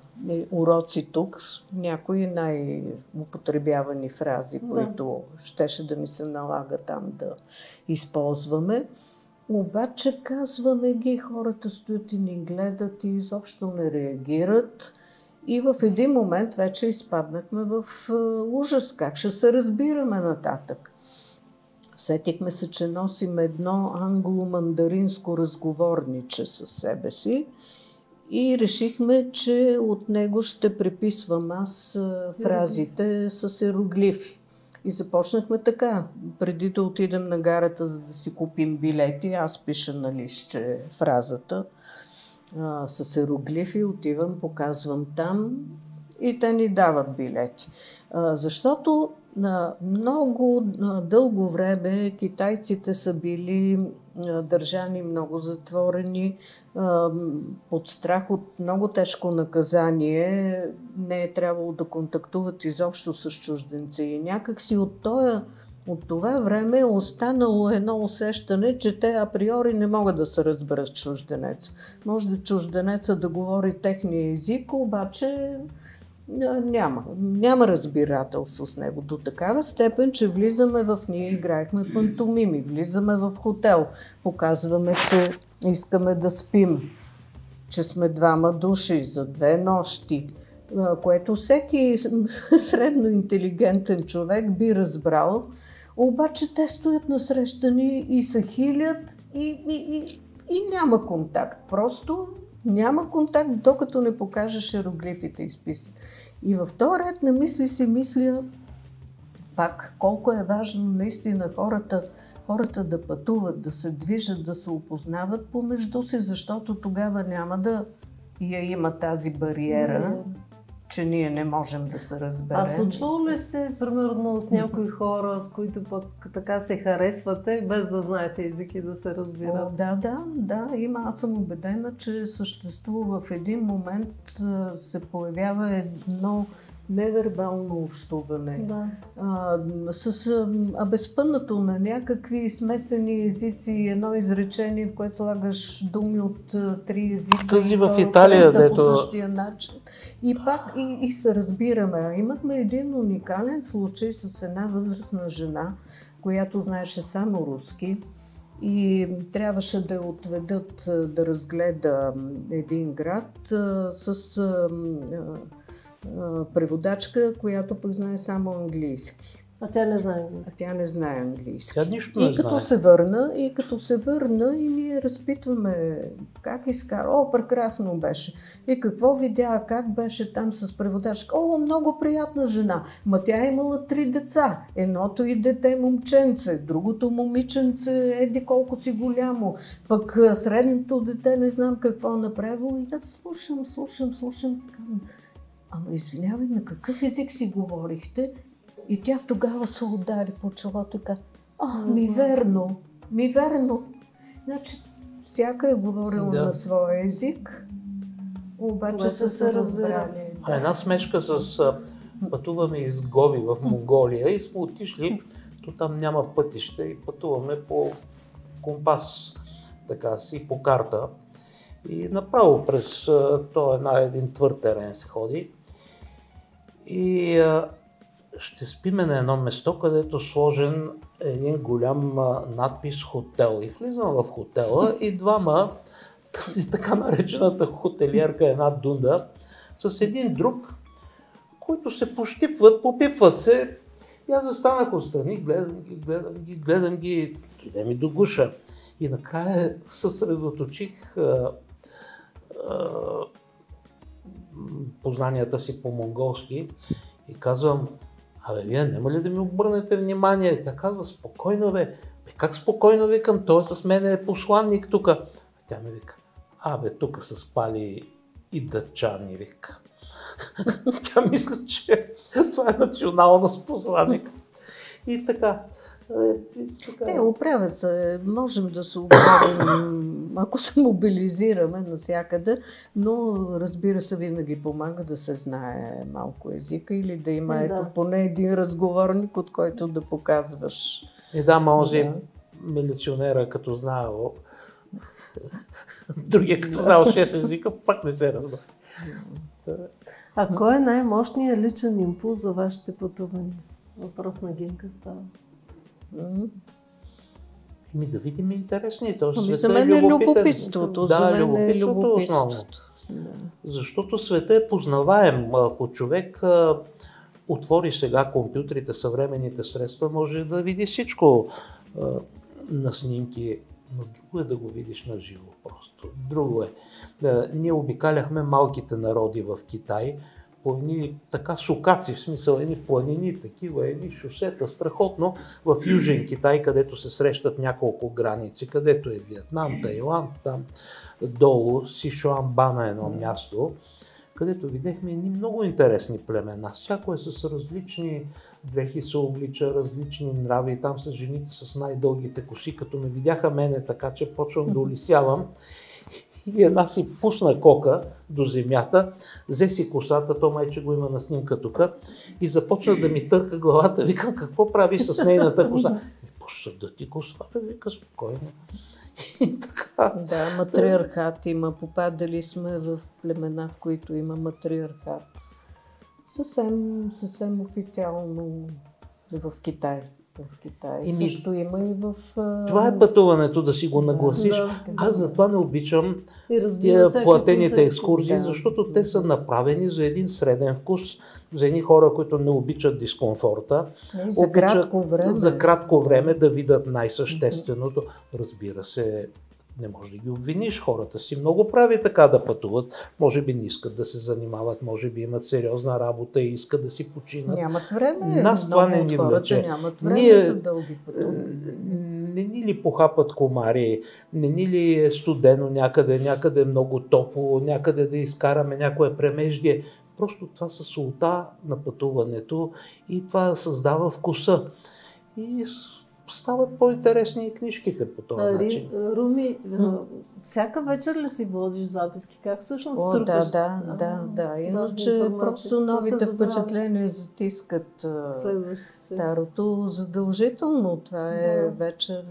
уроци 0.51 1.11
тук, 1.11 1.37
някои 1.73 2.27
най-употребявани 2.27 4.09
фрази, 4.09 4.59
да. 4.59 4.67
които 4.67 5.21
щеше 5.43 5.87
да 5.87 5.95
ни 5.95 6.07
се 6.07 6.25
налага 6.25 6.77
там 6.77 7.11
да 7.13 7.35
използваме. 7.87 8.87
Обаче 9.49 10.23
казваме 10.23 10.93
ги, 10.93 11.17
хората 11.17 11.69
стоят 11.69 12.11
и 12.11 12.17
ни 12.17 12.35
гледат 12.35 13.03
и 13.03 13.09
изобщо 13.09 13.67
не 13.67 13.91
реагират. 13.91 14.93
И 15.47 15.61
в 15.61 15.75
един 15.83 16.11
момент 16.11 16.55
вече 16.55 16.87
изпаднахме 16.87 17.63
в 17.63 17.85
е, 18.09 18.13
ужас. 18.51 18.93
Как 18.93 19.15
ще 19.15 19.29
се 19.29 19.53
разбираме 19.53 20.19
нататък? 20.19 20.90
Сетихме 22.01 22.51
се, 22.51 22.71
че 22.71 22.87
носим 22.87 23.39
едно 23.39 23.91
англо-мандаринско 23.95 25.37
разговорниче 25.37 26.45
със 26.45 26.69
себе 26.69 27.11
си 27.11 27.45
и 28.31 28.57
решихме, 28.59 29.31
че 29.31 29.77
от 29.81 30.09
него 30.09 30.41
ще 30.41 30.77
преписвам 30.77 31.51
аз 31.51 31.99
фразите 32.41 33.29
с 33.29 33.61
ероглифи. 33.61 34.39
И 34.85 34.91
започнахме 34.91 35.57
така. 35.57 36.07
Преди 36.39 36.69
да 36.69 36.83
отидем 36.83 37.27
на 37.27 37.39
гарата, 37.39 37.87
за 37.87 37.99
да 37.99 38.13
си 38.13 38.35
купим 38.35 38.77
билети, 38.77 39.33
аз 39.33 39.65
пиша 39.65 39.93
на 39.93 40.13
лище 40.13 40.79
фразата 40.89 41.65
а, 42.59 42.87
с 42.87 43.17
ероглифи, 43.17 43.83
отивам, 43.83 44.39
показвам 44.39 45.05
там 45.15 45.57
и 46.19 46.39
те 46.39 46.53
ни 46.53 46.69
дават 46.69 47.15
билети. 47.17 47.69
А, 48.11 48.35
защото 48.35 49.11
много 49.81 50.63
дълго 51.03 51.49
време 51.49 52.11
китайците 52.11 52.93
са 52.93 53.13
били 53.13 53.79
държани 54.43 55.01
много 55.01 55.39
затворени, 55.39 56.37
под 57.69 57.87
страх 57.87 58.31
от 58.31 58.59
много 58.59 58.87
тежко 58.87 59.31
наказание. 59.31 60.63
Не 60.97 61.23
е 61.23 61.33
трябвало 61.33 61.71
да 61.71 61.83
контактуват 61.83 62.65
изобщо 62.65 63.13
с 63.13 63.31
чужденци. 63.31 64.03
И 64.03 64.19
някакси 64.19 64.77
от, 64.77 65.01
тоя, 65.01 65.45
от 65.87 66.07
това 66.07 66.39
време 66.39 66.79
е 66.79 66.85
останало 66.85 67.69
едно 67.69 68.03
усещане, 68.03 68.77
че 68.77 68.99
те 68.99 69.11
априори 69.11 69.73
не 69.73 69.87
могат 69.87 70.15
да 70.15 70.25
се 70.25 70.45
разберат 70.45 70.93
чужденец. 70.93 71.71
Може 72.05 72.29
да 72.29 72.43
чужденеца 72.43 73.15
да 73.15 73.29
говори 73.29 73.79
техния 73.81 74.33
език, 74.33 74.73
обаче 74.73 75.57
няма. 76.65 77.03
Няма 77.19 77.67
разбирателство 77.67 78.65
с 78.65 78.77
него. 78.77 79.01
До 79.01 79.17
такава 79.17 79.63
степен, 79.63 80.11
че 80.11 80.27
влизаме 80.27 80.83
в... 80.83 80.99
Ние 81.09 81.31
играехме 81.31 81.83
пантомими. 81.93 82.61
Влизаме 82.61 83.17
в 83.17 83.35
хотел. 83.35 83.87
Показваме, 84.23 84.93
че 85.09 85.31
искаме 85.69 86.15
да 86.15 86.31
спим. 86.31 86.89
Че 87.69 87.83
сме 87.83 88.09
двама 88.09 88.53
души 88.53 89.03
за 89.03 89.25
две 89.25 89.57
нощи. 89.57 90.27
Което 91.03 91.35
всеки 91.35 91.97
средно 92.57 93.09
интелигентен 93.09 94.03
човек 94.03 94.51
би 94.51 94.75
разбрал. 94.75 95.45
Обаче 95.97 96.53
те 96.53 96.67
стоят 96.67 97.09
насреща 97.09 97.71
ни 97.71 98.05
и 98.09 98.23
се 98.23 98.41
хилят 98.41 99.17
и, 99.33 99.45
и, 99.69 99.75
и, 99.75 100.19
и 100.55 100.69
няма 100.69 101.05
контакт. 101.05 101.69
Просто 101.69 102.27
няма 102.65 103.09
контакт, 103.09 103.49
докато 103.63 104.01
не 104.01 104.17
покажеш 104.17 104.73
иероглифите 104.73 105.43
изписани. 105.43 105.95
И 106.43 106.55
във 106.55 106.73
този 106.73 106.99
ред 106.99 107.23
на 107.23 107.31
мисли 107.31 107.67
си 107.67 107.87
мисля 107.87 108.43
пак 109.55 109.95
колко 109.99 110.31
е 110.31 110.43
важно 110.43 110.83
наистина 110.83 111.49
хората, 111.55 112.03
хората 112.47 112.83
да 112.83 113.01
пътуват, 113.01 113.61
да 113.61 113.71
се 113.71 113.91
движат, 113.91 114.45
да 114.45 114.55
се 114.55 114.69
опознават 114.69 115.47
помежду 115.47 116.03
си, 116.03 116.19
защото 116.19 116.75
тогава 116.75 117.23
няма 117.23 117.57
да 117.57 117.85
я 118.41 118.71
има 118.71 118.99
тази 118.99 119.33
бариера, 119.33 120.15
че 120.91 121.05
ние 121.05 121.29
не 121.29 121.43
можем 121.43 121.89
да 121.89 121.99
се 121.99 122.19
разберем. 122.19 122.61
А 122.61 122.65
случвало 122.65 123.29
ли 123.29 123.37
се, 123.37 123.71
примерно, 123.79 124.41
с 124.41 124.51
някои 124.51 124.87
хора, 124.87 125.41
с 125.41 125.53
които 125.53 125.83
пък 125.83 126.03
така 126.33 126.59
се 126.59 126.77
харесвате, 126.77 127.65
без 127.69 127.89
да 127.89 128.01
знаете 128.01 128.45
език 128.45 128.75
и 128.75 128.81
да 128.81 128.95
се 128.95 129.15
разбират? 129.15 129.71
О, 129.73 129.75
да, 129.77 129.95
да, 129.95 130.23
да, 130.35 130.67
има. 130.75 131.03
Аз 131.05 131.19
съм 131.19 131.33
убедена, 131.33 131.93
че 131.97 132.25
съществува 132.25 133.21
в 133.21 133.31
един 133.31 133.59
момент 133.59 134.07
се 134.79 134.99
появява 134.99 135.75
едно 135.75 136.45
невербално 136.91 137.75
общуване. 137.75 138.65
Да. 138.67 138.85
А, 139.17 139.57
с 139.91 140.27
а, 140.77 140.85
безпънато 140.85 141.59
на 141.59 141.79
някакви 141.79 142.49
смесени 142.49 143.25
езици, 143.25 143.71
едно 143.71 144.13
изречение, 144.13 144.85
в 144.85 144.95
което 144.95 145.15
слагаш 145.15 145.83
думи 145.83 146.19
от 146.19 146.53
а, 146.53 146.79
три 146.87 147.13
езика. 147.13 147.47
Тази 147.47 147.75
в 147.75 147.95
Италия, 147.99 148.51
да, 148.51 148.59
дето... 148.59 148.75
По 148.75 148.95
същия 148.95 149.29
начин. 149.29 149.75
И 150.23 150.35
пак 150.45 150.73
и, 150.77 150.97
и 151.01 151.11
се 151.11 151.35
разбираме. 151.35 152.15
Имахме 152.17 152.57
един 152.57 152.95
уникален 152.95 153.63
случай 153.63 154.13
с 154.13 154.43
една 154.43 154.67
възрастна 154.73 155.29
жена, 155.29 155.73
която 156.21 156.61
знаеше 156.61 157.03
само 157.03 157.45
руски 157.45 157.97
и 158.61 159.07
трябваше 159.33 159.87
да 159.87 159.93
я 159.93 160.01
отведат 160.01 160.83
да 160.87 161.25
разгледа 161.25 162.13
един 162.51 162.93
град 162.93 163.31
с 163.93 164.35
преводачка, 166.53 167.33
която 167.39 167.75
пък 167.75 167.93
знае 167.93 168.17
само 168.17 168.51
английски. 168.51 169.41
А 169.63 169.67
тя 169.67 169.85
не 169.85 169.97
знае 169.97 170.23
А 170.47 170.51
тя 170.57 170.73
не 170.73 170.87
знае 170.87 171.19
английски. 171.19 171.73
Тя 171.73 171.85
нищо 171.85 172.19
не 172.19 172.25
и 172.25 172.35
като 172.35 172.49
знае. 172.49 172.61
се 172.61 172.77
върна, 172.77 173.33
и 173.35 173.53
като 173.53 173.79
се 173.79 173.97
върна, 173.97 174.55
и 174.57 174.67
ние 174.67 175.01
разпитваме 175.01 176.01
как 176.41 176.67
изкара. 176.67 177.09
О, 177.09 177.31
прекрасно 177.31 177.97
беше. 177.97 178.33
И 178.67 178.79
какво 178.79 179.15
видя, 179.15 179.63
как 179.67 179.93
беше 179.93 180.33
там 180.33 180.53
с 180.53 180.77
преводачка. 180.77 181.37
О, 181.37 181.57
много 181.57 181.99
приятна 181.99 182.47
жена. 182.47 182.83
Ма 183.05 183.23
тя 183.23 183.43
е 183.43 183.47
имала 183.47 183.87
три 183.87 184.05
деца. 184.05 184.61
Едното 184.75 185.23
и 185.23 185.35
дете 185.35 185.75
момченце, 185.81 186.57
другото 186.57 187.11
момиченце, 187.11 188.15
еди 188.19 188.45
колко 188.45 188.81
си 188.81 188.91
голямо. 188.91 189.55
Пък 189.87 190.17
средното 190.33 191.01
дете 191.01 191.37
не 191.37 191.49
знам 191.49 191.75
какво 191.79 192.17
направило. 192.17 192.77
И 192.77 192.85
да 192.85 192.99
слушам, 193.03 193.65
слушам, 193.65 194.13
слушам. 194.13 194.61
Казвам, 194.71 195.01
Ама 195.71 195.91
извинявай, 195.91 196.47
на 196.47 196.65
какъв 196.65 197.03
език 197.03 197.31
си 197.31 197.47
говорихте? 197.47 198.33
И 198.89 199.01
тя 199.01 199.19
тогава 199.27 199.67
се 199.67 199.85
удари 199.85 200.31
по 200.41 200.51
челото 200.51 200.97
и 200.97 200.99
каза, 200.99 201.21
а, 201.59 201.85
ми 201.85 202.09
верно, 202.09 202.81
ми 203.11 203.29
верно. 203.29 203.83
Значи, 204.45 204.77
всяка 205.25 205.71
е 205.71 205.73
говорила 205.73 206.29
Да. 206.29 206.45
на 206.45 206.53
своя 206.53 207.07
език, 207.07 207.67
обаче 208.57 208.97
Когато 208.97 209.17
са 209.17 209.29
се 209.29 209.53
разбирали. 209.53 210.21
А 210.43 210.55
една 210.55 210.73
смешка 210.73 211.21
с 211.21 211.73
пътуваме 212.31 212.77
из 212.77 213.01
Гоби 213.01 213.37
в 213.37 213.57
Монголия 213.63 214.29
и 214.29 214.39
сме 214.39 214.61
отишли, 214.61 215.21
то 215.65 215.71
там 215.71 215.99
няма 215.99 216.35
пътища 216.35 216.85
и 216.85 216.97
пътуваме 216.97 217.61
по 217.67 217.91
компас, 218.61 219.35
така 219.87 220.17
си, 220.17 220.47
по 220.47 220.61
карта. 220.61 221.07
И 221.89 222.07
направо 222.07 222.65
през 222.65 223.05
то 223.53 223.73
една, 223.73 223.99
един 223.99 224.31
твърд 224.31 224.61
терен 224.61 224.95
се 224.95 225.07
ходи. 225.07 225.51
И 226.93 227.39
а, 227.39 227.69
ще 228.37 228.65
спиме 228.65 229.05
на 229.05 229.19
едно 229.19 229.37
место, 229.37 229.79
където 229.79 230.19
сложен 230.19 230.89
един 231.19 231.57
голям 231.57 232.19
а, 232.19 232.45
надпис 232.55 233.03
хотел. 233.03 233.59
И 233.63 233.69
влизам 233.69 234.13
в 234.13 234.23
хотела 234.23 234.95
и 235.01 235.17
двама, 235.17 235.71
тази 236.31 236.71
така 236.71 236.95
наречената 236.95 237.65
хотелиерка, 237.65 238.47
една 238.47 238.69
дунда, 238.69 239.27
с 239.79 240.01
един 240.01 240.33
друг, 240.33 240.73
които 241.59 241.91
се 241.91 242.15
пощипват, 242.15 242.81
попипват 242.81 243.39
се. 243.39 243.77
И 244.29 244.31
аз 244.31 244.43
застанах 244.43 244.93
отстрани, 244.93 245.37
гледам 245.37 245.81
ги, 245.81 245.95
гледам 245.95 246.33
ги, 246.33 246.55
гледам 246.55 246.95
ги, 246.95 247.37
дойде 247.63 247.85
ми 247.85 247.95
до 247.95 248.09
гуша. 248.09 248.53
И 248.99 249.09
накрая 249.09 249.75
съсредоточих 249.85 251.17
а, 251.17 251.51
а, 252.69 252.89
познанията 255.03 255.59
си 255.59 255.81
по 255.81 255.91
монголски 255.91 256.69
и 257.27 257.33
казвам, 257.33 257.87
абе, 258.43 258.61
вие 258.61 258.85
няма 258.85 259.11
ли 259.11 259.21
да 259.21 259.29
ми 259.29 259.39
обърнете 259.39 259.97
внимание? 259.97 260.61
Тя 260.61 260.75
казва, 260.75 261.05
спокойно 261.05 261.71
бе. 261.71 261.85
Бе, 262.25 262.31
как 262.37 262.55
спокойно 262.55 263.07
викам? 263.07 263.45
Той 263.45 263.63
с 263.63 263.83
мен 263.83 264.05
е 264.05 264.25
посланник 264.25 264.89
тук. 264.89 265.09
Тя 265.67 265.79
ми 265.79 265.91
вика, 265.91 266.17
абе, 266.59 266.97
тук 266.97 267.23
са 267.23 267.35
спали 267.35 268.09
и 268.51 268.61
дъчани, 268.61 269.37
вика. 269.37 269.79
Тя 271.03 271.21
мисля, 271.21 271.65
че 271.65 272.13
това 272.51 272.69
е 272.69 272.77
националност 272.77 273.65
посланник. 273.65 274.31
И 275.07 275.25
така. 275.25 275.63
Е, 276.11 276.65
така. 276.85 277.05
Те 277.05 277.19
оправят 277.19 277.77
се, 277.77 278.19
можем 278.25 278.69
да 278.69 278.83
се 278.83 278.99
оправим, 278.99 280.31
ако 280.35 280.57
се 280.57 280.79
мобилизираме 280.81 281.79
навсякъде, 281.79 282.57
но 282.95 283.35
разбира 283.59 284.01
се, 284.01 284.15
винаги 284.15 284.63
помага 284.63 285.03
да 285.03 285.17
се 285.17 285.33
знае 285.33 286.03
малко 286.13 286.51
езика 286.51 286.95
или 286.95 287.17
да 287.17 287.31
има 287.31 287.53
Да. 287.53 287.63
ето, 287.63 287.85
поне 287.95 288.23
един 288.23 288.53
разговорник, 288.53 289.37
от 289.37 289.51
който 289.51 289.87
да 289.87 290.01
показваш. 290.01 291.03
И 291.35 291.43
да, 291.43 291.59
може 291.59 292.03
Да. 292.03 292.13
милиционера, 292.63 293.49
като 293.49 293.75
знаел, 293.75 294.31
другия 296.17 296.61
като 296.61 296.77
знаел 296.77 297.05
6 297.05 297.37
езика, 297.37 297.71
пак 297.85 298.03
не 298.03 298.11
се 298.11 298.33
разбра. 298.33 298.57
А 300.35 300.55
кой 300.55 300.75
е 300.75 300.79
най-мощният 300.79 301.59
личен 301.59 301.99
импулс 301.99 302.41
за 302.41 302.53
вашите 302.53 302.95
пътувания? 302.95 303.55
Въпрос 303.97 304.41
на 304.41 304.51
Гинка 304.51 304.87
става. 304.91 305.21
Ами 307.95 308.05
да 308.05 308.19
видим 308.19 308.51
интересни. 308.51 309.17
То 309.19 309.33
Ами 309.37 309.43
света 309.43 309.57
за 309.57 309.69
мен 309.69 309.91
е 309.91 310.01
любопитството. 310.01 311.05
Да, 311.05 311.19
за 311.19 311.31
мен 311.31 311.41
е 311.41 311.43
любопитството 311.45 312.07
е 312.07 312.23
основно. 312.23 312.51
любопитството. 312.51 312.91
Да. 313.09 313.29
Защото 313.63 314.17
света 314.17 314.55
е 314.55 314.67
познаваем. 314.69 315.55
Ако 315.55 315.91
човек 315.91 316.43
а, 316.43 316.79
отвори 317.47 317.91
сега 317.91 318.31
компютрите, 318.31 318.93
съвременните 318.93 319.63
средства, 319.63 320.09
може 320.09 320.43
да 320.43 320.61
види 320.63 320.85
всичко 320.85 321.47
а, 322.01 322.07
на 322.69 322.93
снимки, 322.93 323.59
но 323.97 324.03
друго 324.03 324.39
е 324.39 324.43
да 324.43 324.57
го 324.57 324.67
видиш 324.67 325.05
на 325.05 325.19
живо 325.19 325.51
просто. 325.63 326.07
Друго 326.29 326.63
е. 326.63 326.71
А, 327.23 327.47
ние 327.53 327.71
обикаляхме 327.71 328.43
малките 328.43 328.97
народи 328.97 329.41
в 329.41 329.59
Китай 329.67 330.17
по 330.63 330.73
едни 330.73 331.15
така 331.31 331.55
сукаци, 331.55 332.13
в 332.13 332.19
смисъл 332.19 332.57
едни 332.57 332.75
планини, 332.75 333.39
такива, 333.39 333.89
едни 333.89 334.11
шосета, 334.11 334.67
страхотно 334.67 335.35
в 335.65 335.77
Южен 335.85 336.25
Китай, 336.25 336.61
където 336.61 336.95
се 336.95 337.09
срещат 337.09 337.59
няколко 337.59 338.09
граници, 338.09 338.67
където 338.67 339.09
е 339.09 339.21
Виетнам, 339.29 339.81
Тайланд, 339.81 340.29
там 340.43 340.65
долу, 341.21 341.87
Сишуанба 341.87 342.73
на 342.73 342.87
едно 342.89 343.09
място, 343.09 343.73
където 344.35 344.67
видяхме 344.67 345.11
едни 345.11 345.29
много 345.29 345.63
интересни 345.63 346.19
племена. 346.27 346.71
Всяко 346.71 347.13
е 347.13 347.17
с 347.17 347.49
различни 347.49 348.25
дрехи 348.63 349.01
се 349.01 349.17
облича, 349.17 349.73
различни 349.73 350.33
нрави. 350.33 350.81
Там 350.81 350.99
са 350.99 351.11
жените 351.11 351.49
с 351.51 351.75
най-дългите 351.75 352.41
коси, 352.41 352.75
като 352.75 352.97
ме 352.97 353.09
видяха 353.09 353.49
мене 353.49 353.85
така, 353.85 354.13
че 354.13 354.35
почвам 354.35 354.67
да 354.67 354.79
улисявам. 354.85 355.47
И 356.45 356.63
една 356.63 356.87
си 356.87 357.09
пусна 357.21 357.59
кока 357.59 358.01
до 358.29 358.45
земята, 358.45 359.13
взе 359.49 359.69
си 359.69 359.89
косата, 359.89 360.39
то 360.39 360.49
майче 360.49 360.83
го 360.83 360.93
има 360.93 361.09
на 361.09 361.19
снимка 361.19 361.61
тук, 361.61 361.79
и 362.41 362.47
започна 362.47 362.95
да 362.95 363.09
ми 363.09 363.29
търка 363.29 363.57
главата. 363.57 364.05
Викам, 364.05 364.35
какво 364.35 364.71
прави 364.71 364.99
с 364.99 365.25
нейната 365.25 365.69
коса? 365.69 365.89
Ми, 365.89 365.99
посъда 366.39 366.95
ти 366.95 367.09
косата, 367.09 367.59
вика, 367.59 367.91
спокойно. 367.91 368.39
И 369.41 369.59
така. 369.59 370.13
Да, 370.27 370.57
матриархат 370.57 371.45
има. 371.45 371.71
Попадали 371.71 372.43
сме 372.43 372.79
в 372.79 372.99
племена, 373.21 373.69
в 373.69 373.79
които 373.79 374.13
има 374.13 374.35
матриархат. 374.35 375.37
Съвсем, 376.35 377.09
съвсем 377.13 377.61
официално 377.61 378.67
в 379.33 379.53
Китай. 379.61 380.01
В 380.39 380.61
Китай. 380.61 381.01
Еми, 381.05 381.29
Също 381.29 381.53
има 381.53 381.79
и 381.83 381.93
в... 381.93 382.13
Това 382.67 382.87
е 382.87 382.99
пътуването 382.99 383.61
да 383.61 383.73
си 383.73 383.87
го 383.87 384.01
нагласиш. 384.01 384.55
Да. 384.55 384.81
Аз 384.97 385.17
затова 385.17 385.47
не 385.47 385.57
обичам 385.57 386.15
И 386.49 386.67
тия 386.81 387.23
платените 387.23 387.83
екскурзии, 387.83 388.37
да. 388.37 388.43
защото 388.43 388.91
те 388.91 389.03
са 389.03 389.21
направени 389.23 389.89
за 389.89 390.05
един 390.05 390.29
среден 390.29 390.75
вкус, 390.75 391.01
за 391.53 391.67
едни 391.67 391.81
хора, 391.81 392.13
които 392.13 392.37
не 392.37 392.49
обичат 392.49 392.99
дискомфорта. 392.99 393.85
Не, 394.15 394.31
за 394.31 394.41
обичат 394.41 394.53
кратко 394.53 395.03
време. 395.03 395.33
За 395.33 395.57
кратко 395.57 396.01
време 396.01 396.33
да 396.33 396.49
видят 396.49 396.85
най-същественото. 396.85 398.03
Разбира 398.39 398.83
се, 398.83 399.29
не 399.81 399.87
може 399.87 400.11
да 400.11 400.17
ги 400.17 400.29
обвиниш. 400.29 400.79
Хората 400.79 401.19
си 401.19 401.35
много 401.35 401.67
прави 401.67 402.01
така 402.01 402.27
да 402.27 402.45
пътуват. 402.45 402.93
Може 403.19 403.41
би 403.41 403.53
не 403.53 403.65
искат 403.65 403.95
да 403.95 404.05
се 404.05 404.17
занимават, 404.17 404.81
може 404.81 405.09
би 405.09 405.21
имат 405.21 405.43
сериозна 405.43 405.99
работа 405.99 406.41
и 406.41 406.53
искат 406.53 406.83
да 406.83 406.89
си 406.89 407.09
починат. 407.09 407.57
Нямат 407.57 407.83
време. 407.83 408.41
Нас 408.41 408.69
това 408.69 408.87
не 408.87 409.03
ни 409.03 409.17
влече. 409.17 409.61
Нямат 409.61 410.01
време 410.01 410.21
Ние- 410.21 410.45
за 410.45 410.55
дълги 410.55 410.97
пътувания. 411.05 411.57
Не 412.33 412.43
ни 412.43 412.65
ли 412.65 412.81
похапат 412.81 413.33
комари, 413.33 414.01
не 414.33 414.49
ни 414.49 414.67
ли 414.67 414.95
е 414.95 415.11
студено 415.11 415.69
някъде, 415.69 416.19
някъде 416.19 416.65
много 416.65 416.99
топло, 416.99 417.59
някъде 417.59 418.07
да 418.07 418.17
изкараме 418.17 418.77
някое 418.77 419.17
премеждие. 419.17 419.83
Просто 420.17 420.47
това 420.55 420.69
са 420.69 420.83
солта 420.83 421.45
на 421.65 421.83
пътуването 421.83 422.71
и 423.09 423.27
това 423.27 423.55
създава 423.55 424.09
вкуса. 424.09 424.65
И 425.37 425.65
стават 426.31 426.79
по-интересни 426.79 427.47
и 427.47 427.53
книжките 427.53 428.15
по 428.15 428.21
този 428.21 428.41
А, 428.41 428.51
начин. 428.53 428.89
Ри- 428.89 429.15
Руми, 429.15 429.57
а, 429.73 429.93
всяка 430.43 430.81
вечер 430.81 431.15
ли 431.15 431.29
си 431.29 431.45
водиш 431.45 431.87
записки? 431.87 432.39
Как 432.43 432.61
всъщност 432.61 433.03
О, 433.05 433.11
да, 433.11 433.39
да, 433.51 433.81
да, 433.89 434.19
да. 434.27 434.59
Иначе 434.59 435.31
просто 435.39 435.79
новите 435.81 436.25
впечатления 436.25 437.07
затискат 437.07 438.05
старото. 439.03 439.87
Задължително 439.91 440.97
това 440.97 441.29
е 441.29 441.61
Да. 441.61 441.69
вечер. 441.69 442.23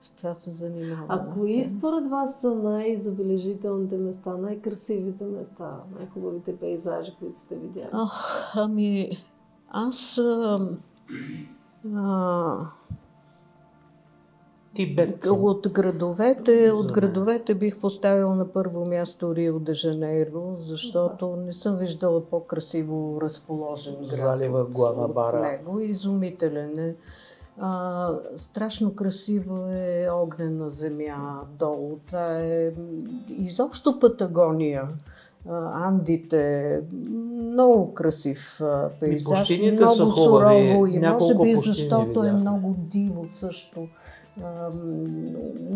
С 0.00 0.10
това 0.10 0.34
се 0.34 0.50
занимава. 0.50 1.04
А 1.08 1.26
кои 1.28 1.64
според 1.64 2.08
вас 2.08 2.40
са 2.40 2.54
най-забележителните 2.54 3.96
места, 3.96 4.30
най-красивите 4.32 5.24
места, 5.24 5.76
най-хубавите 5.98 6.56
пейзажи, 6.56 7.16
които 7.18 7.38
сте 7.38 7.56
видяли? 7.56 7.88
Ах, 7.92 8.52
ами, 8.54 9.10
аз 9.70 10.18
а, 10.18 10.60
а, 11.96 12.56
Тибет. 14.74 15.26
от 15.26 15.68
градовете, 15.68 16.70
от 16.72 16.92
градовете 16.92 17.54
бих 17.54 17.80
поставил 17.80 18.34
на 18.34 18.52
първо 18.52 18.84
място 18.84 19.34
Рио 19.34 19.58
де 19.58 19.74
Жанейро, 19.74 20.56
защото 20.58 21.36
не 21.36 21.52
съм 21.52 21.76
виждала 21.76 22.24
по-красиво 22.24 23.18
разположен 23.22 23.94
град. 23.94 24.18
Залива 24.18 24.64
Гуанабара. 24.64 25.36
от 25.36 25.42
него. 25.42 25.80
Изумителен 25.80 26.78
е. 26.78 26.94
А, 27.58 28.14
страшно 28.36 28.94
красиво 28.94 29.66
е 29.66 30.08
огнена 30.12 30.70
земя 30.70 31.40
долу. 31.58 31.98
Това 32.06 32.38
е 32.40 32.72
изобщо 33.28 33.98
Патагония. 34.00 34.88
А, 35.48 35.86
Андите, 35.86 36.80
много 37.32 37.94
красив 37.94 38.60
а, 38.60 38.88
пейзаж, 39.00 39.38
пустините 39.38 39.82
много 39.82 39.94
са 39.94 40.04
хубави, 40.04 40.68
сурово 40.68 40.86
и 40.86 40.98
може 40.98 41.34
би 41.34 41.56
защото 41.56 42.20
е 42.20 42.22
видяхме. 42.22 42.40
много 42.40 42.74
диво 42.78 43.26
също. 43.30 43.88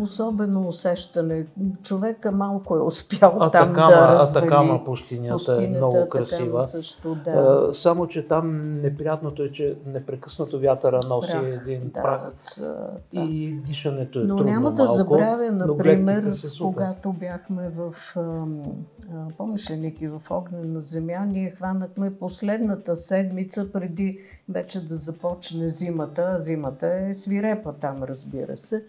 Особено 0.01 0.69
усещане. 0.69 1.47
Човека 1.83 2.33
малко 2.33 2.77
е 2.77 2.81
успял 2.81 3.31
там 3.31 3.39
да 3.39 3.47
Атакама, 3.47 3.91
развали 3.91 4.31
Атакама 4.31 4.85
пустинята 4.85 5.35
е 5.35 5.37
пустинята, 5.37 5.77
много 5.77 5.97
Атакама 5.97 6.09
красива. 6.09 6.67
Също, 6.67 7.17
да. 7.25 7.31
А, 7.31 7.75
само, 7.75 8.07
че 8.07 8.27
там 8.27 8.75
неприятното 8.81 9.43
е, 9.43 9.53
че 9.53 9.77
непрекъснато 9.87 10.61
вятъра 10.61 11.01
носи 11.09 11.33
Прах, 11.33 11.67
един 11.67 11.91
да, 11.95 12.03
прах 12.03 12.33
а, 12.59 12.63
да. 12.63 13.21
и 13.21 13.53
дишането 13.67 14.21
е 14.21 14.23
Но 14.23 14.37
трудно 14.37 14.53
няма 14.53 14.73
да 14.73 14.85
малко, 14.85 14.97
забравя, 14.97 15.53
например, 15.53 16.33
когато 16.61 17.13
бяхме 17.13 17.69
в, 17.69 17.95
а, 18.17 18.45
помниш 19.39 19.71
ли, 19.71 19.77
Ники, 19.77 20.09
в 20.09 20.23
Огнена 20.31 20.81
земя, 20.81 21.25
ние 21.27 21.51
хванахме 21.51 22.15
последната 22.15 22.97
седмица 22.97 23.73
преди 23.73 24.19
вече 24.49 24.89
да 24.89 24.97
започне 24.97 25.69
зимата. 25.69 26.37
Зимата 26.41 26.87
е 26.87 27.15
свирепа 27.15 27.73
там, 27.73 28.03
разбира 28.03 28.57
се. 28.57 28.85